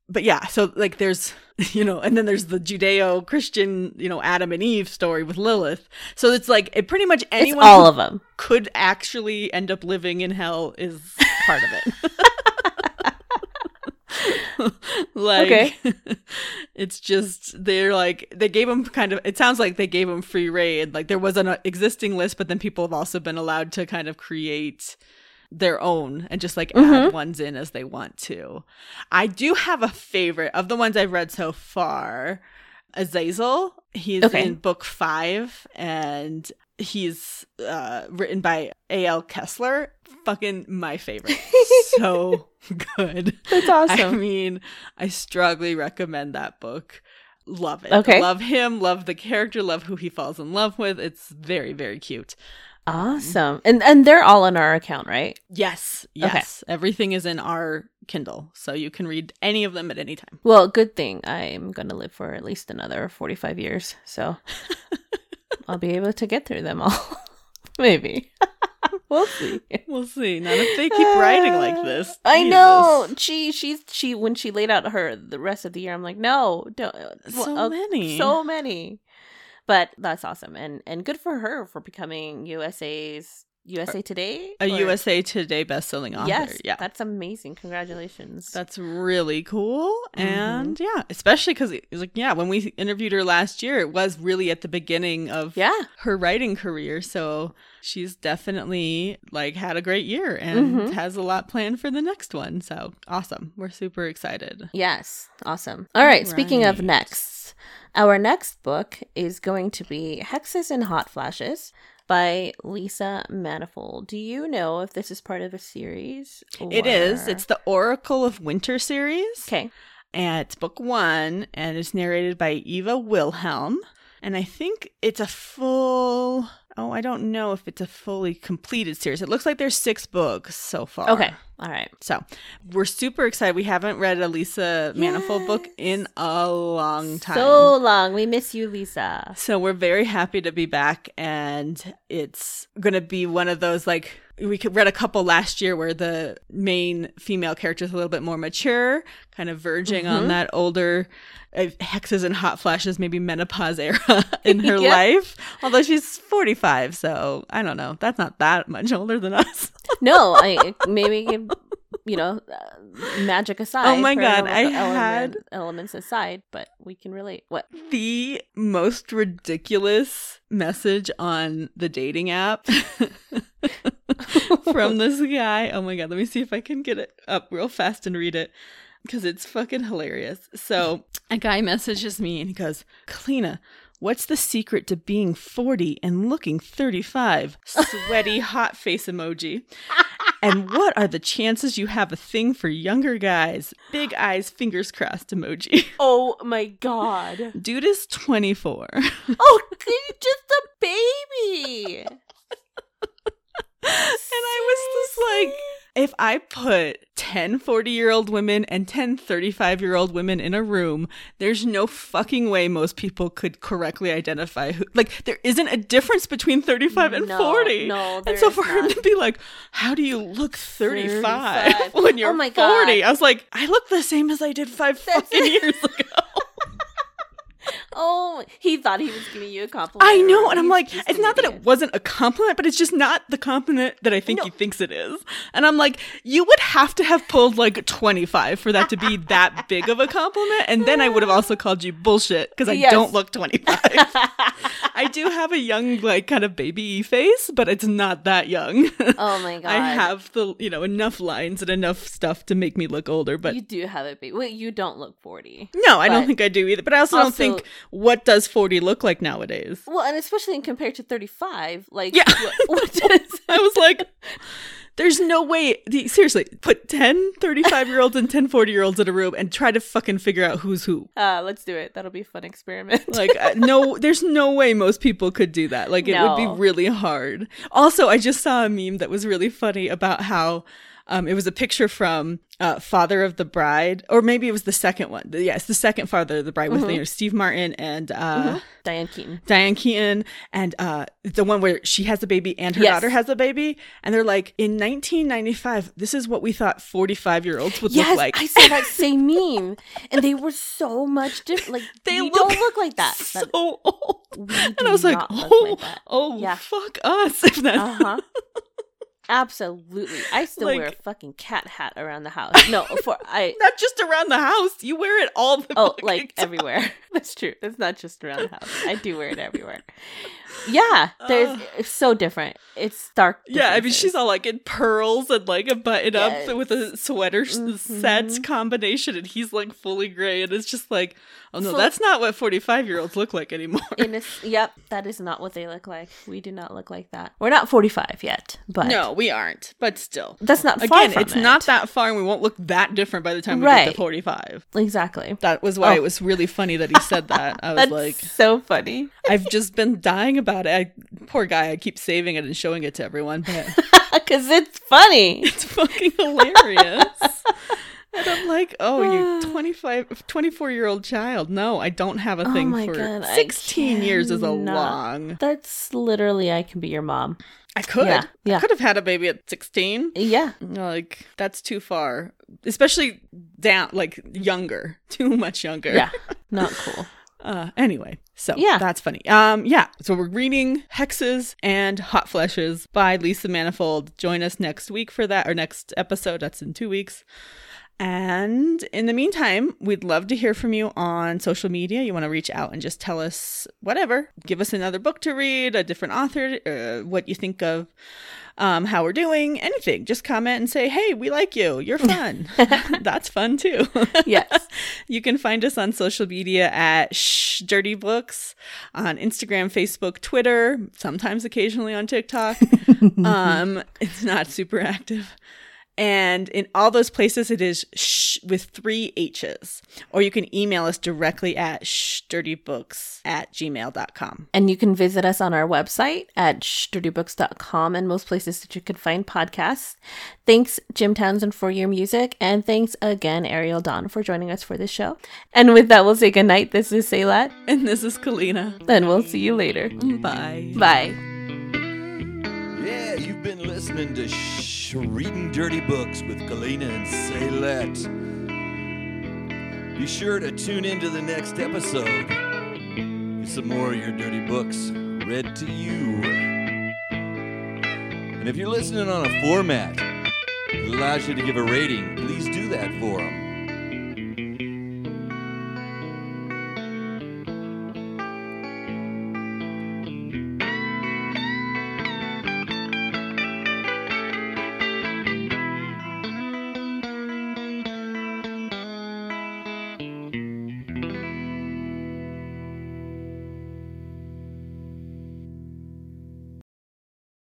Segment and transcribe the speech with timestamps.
[0.08, 1.34] but yeah so like there's
[1.74, 5.88] you know and then there's the Judeo-Christian you know Adam and Eve story with Lilith
[6.16, 8.22] so it's like it pretty much it's anyone all of them.
[8.38, 11.00] could actually end up living in hell is
[11.46, 12.12] part of it
[15.14, 15.78] like
[16.76, 20.22] it's just they're like they gave them kind of it sounds like they gave them
[20.22, 23.72] free reign like there was an existing list but then people have also been allowed
[23.74, 24.96] to kind of create
[25.52, 27.12] their own and just like add Mhm.
[27.12, 28.64] ones in as they want to
[29.12, 32.42] i do have a favorite of the ones i've read so far
[32.94, 34.46] azazel he's Okay.
[34.46, 39.92] in book five and he's uh written by al kessler
[40.26, 41.38] fucking my favorite
[41.98, 42.48] so
[42.98, 44.16] good That's awesome.
[44.16, 44.62] I mean,
[44.98, 47.02] I strongly recommend that book.
[47.46, 47.92] Love it.
[47.92, 48.22] Okay.
[48.22, 51.00] Love him, love the character, love who he falls in love with.
[51.00, 52.36] It's very, very cute.
[52.86, 53.62] awesome.
[53.66, 55.40] And and they're all on our account, right?
[55.50, 56.06] Yes.
[56.14, 56.64] Yes.
[56.68, 58.52] Everything is in our Kindle.
[58.54, 60.40] So you can read any of them at any time.
[60.44, 63.96] Well, good thing I'm going to live for at least another 45 years.
[64.06, 64.38] So
[65.70, 67.22] I'll be able to get through them all.
[67.80, 68.32] Maybe.
[69.10, 69.62] we'll see.
[69.88, 70.40] We'll see.
[70.40, 72.18] Not if they keep writing like this.
[72.26, 72.50] I Jesus.
[72.50, 73.08] know.
[73.18, 76.18] She she's she when she laid out her the rest of the year, I'm like,
[76.18, 76.96] no, don't
[77.30, 78.18] So uh, many.
[78.18, 79.00] So many.
[79.68, 80.56] But that's awesome.
[80.56, 84.56] And and good for her for becoming USA's USA Today.
[84.60, 86.28] A or- USA Today bestselling author.
[86.28, 86.58] Yes.
[86.64, 86.76] Yeah.
[86.80, 87.56] That's amazing.
[87.56, 88.52] Congratulations.
[88.52, 89.90] That's really cool.
[90.18, 90.28] Mm-hmm.
[90.28, 93.92] And yeah, especially because it was like, yeah, when we interviewed her last year, it
[93.94, 95.74] was really at the beginning of yeah.
[96.00, 97.02] her writing career.
[97.02, 100.94] So she's definitely like had a great year and Mhm.
[100.94, 102.62] has a lot planned for the next one.
[102.62, 103.54] So awesome.
[103.56, 104.70] We're super excited.
[104.74, 105.88] Yes, awesome.
[105.96, 107.54] All right, speaking of next,
[107.96, 111.74] our next book is going to be Hexes and Hot Flashes
[112.10, 114.08] by Lisa Manifold.
[114.08, 116.44] Do you know if this is part of a series?
[116.60, 117.28] It is.
[117.28, 119.46] It's the Oracle of Winter series.
[119.48, 119.70] okay.
[120.12, 123.80] And it's book one and it's narrated by Eva Wilhelm.
[124.24, 126.50] And I think it's a full
[126.80, 129.22] oh, I don't know if it's a fully completed series.
[129.22, 131.10] It looks like there's six books so far.
[131.10, 131.32] Okay.
[131.60, 131.90] All right.
[132.00, 132.24] So
[132.72, 133.56] we're super excited.
[133.56, 137.36] We haven't read a Lisa Manifold book in a long time.
[137.36, 138.14] So long.
[138.14, 139.34] We miss you, Lisa.
[139.36, 143.86] So we're very happy to be back, and it's going to be one of those
[143.86, 148.10] like we read a couple last year where the main female character is a little
[148.10, 149.04] bit more mature,
[149.36, 150.28] kind of verging on Mhm.
[150.30, 151.08] that older
[151.56, 153.98] uh, hexes and hot flashes, maybe menopause era
[154.44, 154.92] in her Yep.
[154.92, 155.36] life.
[155.64, 157.98] Although she's forty five, so I don't know.
[158.00, 159.72] That's not that much older than us.
[160.02, 161.26] No, I maybe
[162.06, 163.98] you know, uh, magic aside.
[163.98, 167.44] Oh my God, I element- had- elements aside, but we can relate.
[167.50, 167.68] What?
[167.92, 172.68] the most ridiculous message on the dating app
[174.72, 175.70] from this guy.
[175.72, 178.16] Oh my god, let me see if I can get it up real fast and
[178.16, 178.52] read it
[179.04, 180.50] because it's fucking hilarious.
[180.56, 183.60] So, a guy messages me and he goes, "Kalina,
[184.00, 189.64] what's the secret to being 40 and looking 35?" Sweaty hot face emoji.
[190.42, 193.74] And what are the chances you have a thing for younger guys?
[193.92, 195.86] Big eyes, fingers crossed emoji.
[196.02, 197.52] Oh my god.
[197.62, 198.88] Dude is 24.
[199.40, 202.06] Oh, he's just a baby.
[203.82, 205.54] And I was just like,
[205.96, 210.54] if I put 10 40 year old women and 10 35 year old women in
[210.54, 211.08] a room,
[211.40, 214.86] there's no fucking way most people could correctly identify who.
[214.94, 217.88] Like, there isn't a difference between 35 and No, 40.
[217.88, 219.40] no, and so for him to be like,
[219.72, 221.94] how do you look 35, 35.
[222.04, 222.56] when you're Oh my 40?
[222.56, 222.90] God.
[222.90, 225.64] I was like, I look the same as I did five That's fucking it.
[225.64, 226.22] years ago.
[227.94, 230.10] Oh, he thought he was giving you a compliment.
[230.10, 232.94] I know, and I'm like, it's not that it wasn't a compliment, but it's just
[232.94, 234.44] not the compliment that I think No.
[234.46, 235.20] he thinks it is.
[235.54, 239.18] And I'm like, you would have to have pulled like 25 for that to be
[239.28, 242.70] that big of a compliment, and then I would have also called you bullshit because
[242.70, 242.92] I Yes.
[242.92, 243.78] don't look 25.
[244.96, 248.90] I do have a young, like, kind of baby face, but it's not that young.
[249.00, 249.66] oh my god.
[249.66, 253.38] I have the, you know, enough lines and enough stuff to make me look older,
[253.38, 254.34] but you do have a baby.
[254.34, 255.70] Wait, you don't look 40.
[255.88, 256.82] no, I don't think I do either.
[256.82, 259.82] But I also, don't also- think what does 40 look like nowadays.
[259.88, 262.24] Well, and especially in compared to 35, like Yeah.
[262.28, 264.08] what, what does I was like,
[264.96, 265.82] there's no way.
[265.86, 269.34] the- Seriously, put 10 35 year olds and 10 40 year olds in a room
[269.38, 271.08] and try to fucking figure out who's who.
[271.16, 271.94] uh let's do it.
[271.94, 273.16] That'll be a fun experiment.
[273.16, 275.90] Like, uh, no, there's no way most people could do that.
[275.90, 277.48] Like, it would be really hard.
[277.72, 280.66] Also, I just saw a meme that was really funny about how.
[281.10, 284.64] Um, it was a picture from uh, Father of the Bride, or maybe it was
[284.64, 285.30] the second one.
[285.34, 286.92] Yes, the second Father of the Bride with Mhm.
[286.92, 289.42] you know Steve Martin and uh, Diane Keaton.
[289.46, 292.96] Diane Keaton and uh the one where she has a baby and her Yes.
[292.96, 297.46] daughter has a baby and they're like in 1995 this is what we thought 45
[297.46, 299.76] year olds would Yes, look like I saw that same meme,
[300.12, 301.74] and they were so much different.
[301.74, 303.16] Like They look don't look like that.
[303.16, 306.56] so old and I was like oh like oh Yeah.
[306.56, 308.18] fuck us if that Uh huh.
[309.30, 310.20] Absolutely.
[310.34, 312.68] I still wear a fucking cat hat around the house.
[312.70, 314.82] No, for I Not just around the house.
[314.84, 316.46] You wear it all the oh like time.
[316.46, 316.92] everywhere.
[317.14, 317.54] That's true.
[317.62, 318.70] It's not just around the house.
[318.86, 319.82] I do wear it everywhere.
[320.68, 321.62] Yeah, there's Ugh.
[321.78, 322.58] it's so different.
[322.76, 323.42] It's stark.
[323.48, 326.54] Yeah, I mean, she's all like in pearls and like a button up Yes.
[326.54, 327.76] with a sweater s mm-hmm.
[328.00, 331.16] set combination, and he's like fully gray, and it's just like,
[331.54, 333.82] oh no, Full- that's not what forty-five year olds look like anymore.
[333.98, 336.10] in a, yep, that is not what they look like.
[336.28, 337.34] We do not look like that.
[337.40, 340.38] We're not 45 yet, but no, we aren't, but still.
[340.42, 341.42] that's not Again, it's it.
[341.42, 343.94] not that far, and we won't look that different by the time we get to
[343.94, 344.66] forty-five.
[344.76, 345.38] exactly.
[345.42, 345.96] That was why Oh.
[345.96, 347.60] it was really funny that he said that.
[347.62, 350.70] I was That's like, so funny I've just been dying about it.
[350.72, 353.68] I, poor guy, I keep saving it and showing it to everyone, but
[354.14, 355.42] because it's funny.
[355.44, 357.06] it's fucking hilarious.
[358.14, 359.04] and I'm like, oh,
[359.42, 361.50] you 25, 24 year old child.
[361.50, 365.38] No, I don't have a Oh thing my for God, 16 years is a long.
[365.40, 367.38] That's literally I can be your mom.
[367.76, 368.08] I could.
[368.08, 368.58] Yeah, yeah.
[368.58, 370.14] I could have had a baby at 16.
[370.16, 372.34] Yeah, Like, that's too far.
[372.66, 373.22] Especially
[373.60, 374.98] down, like, younger.
[375.10, 375.94] Too much younger.
[375.94, 376.10] yeah,
[376.52, 377.06] not cool.
[377.42, 378.78] Uh, anyway, so Yeah.
[378.78, 379.26] that's funny.
[379.28, 379.88] Um, yeah.
[380.02, 384.12] So we're reading Hexes and Hot Flashes by Lisa Manifold.
[384.18, 386.42] Join us next week for that, or next episode.
[386.42, 387.24] That's in two weeks.
[388.00, 392.02] And in the meantime, we'd love to hear from you on social media.
[392.02, 394.30] You want to reach out and just tell us whatever.
[394.46, 397.88] Give us another book to read, a different author, uh, what you think of
[398.60, 400.06] um, how we're doing, anything.
[400.06, 401.80] Just comment and say, hey, we like you.
[401.80, 402.48] You're fun.
[403.02, 403.88] That's fun too.
[404.26, 404.68] Yes.
[405.08, 408.54] You can find us on social media at Shh Dirty Books
[408.94, 412.58] on Instagram, Facebook, Twitter, sometimes occasionally on TikTok.
[413.26, 415.36] um, it's not super active.
[416.00, 419.82] And in all those places, it is shh with three H's.
[420.14, 424.48] Or you can email us directly at shhdirtybooks at gmail.com.
[424.54, 428.82] And you can visit us on our website at shhdirtybooks.com and most places that you
[428.82, 429.98] can find podcasts.
[430.46, 432.38] Thanks, Jim Townsend, for your music.
[432.40, 435.18] And thanks again, Ariel Don, for joining us for this show.
[435.54, 436.72] And with that, we'll say goodnight.
[436.72, 438.82] This is Saylat, And this is Kalina.
[438.88, 439.90] and we'll see you later.
[439.90, 440.72] Bye.
[440.78, 441.14] Bye.
[442.86, 447.94] Yeah, you've been listening to Shh, Reading Dirty Books with Kalina and Saylet.
[449.96, 452.28] Be sure to tune into the next episode.
[452.28, 454.90] Get some more of your dirty books
[455.28, 456.24] read to you.
[457.12, 462.46] And if you're listening on a format that allows you to give a rating, please
[462.46, 463.49] do that for them.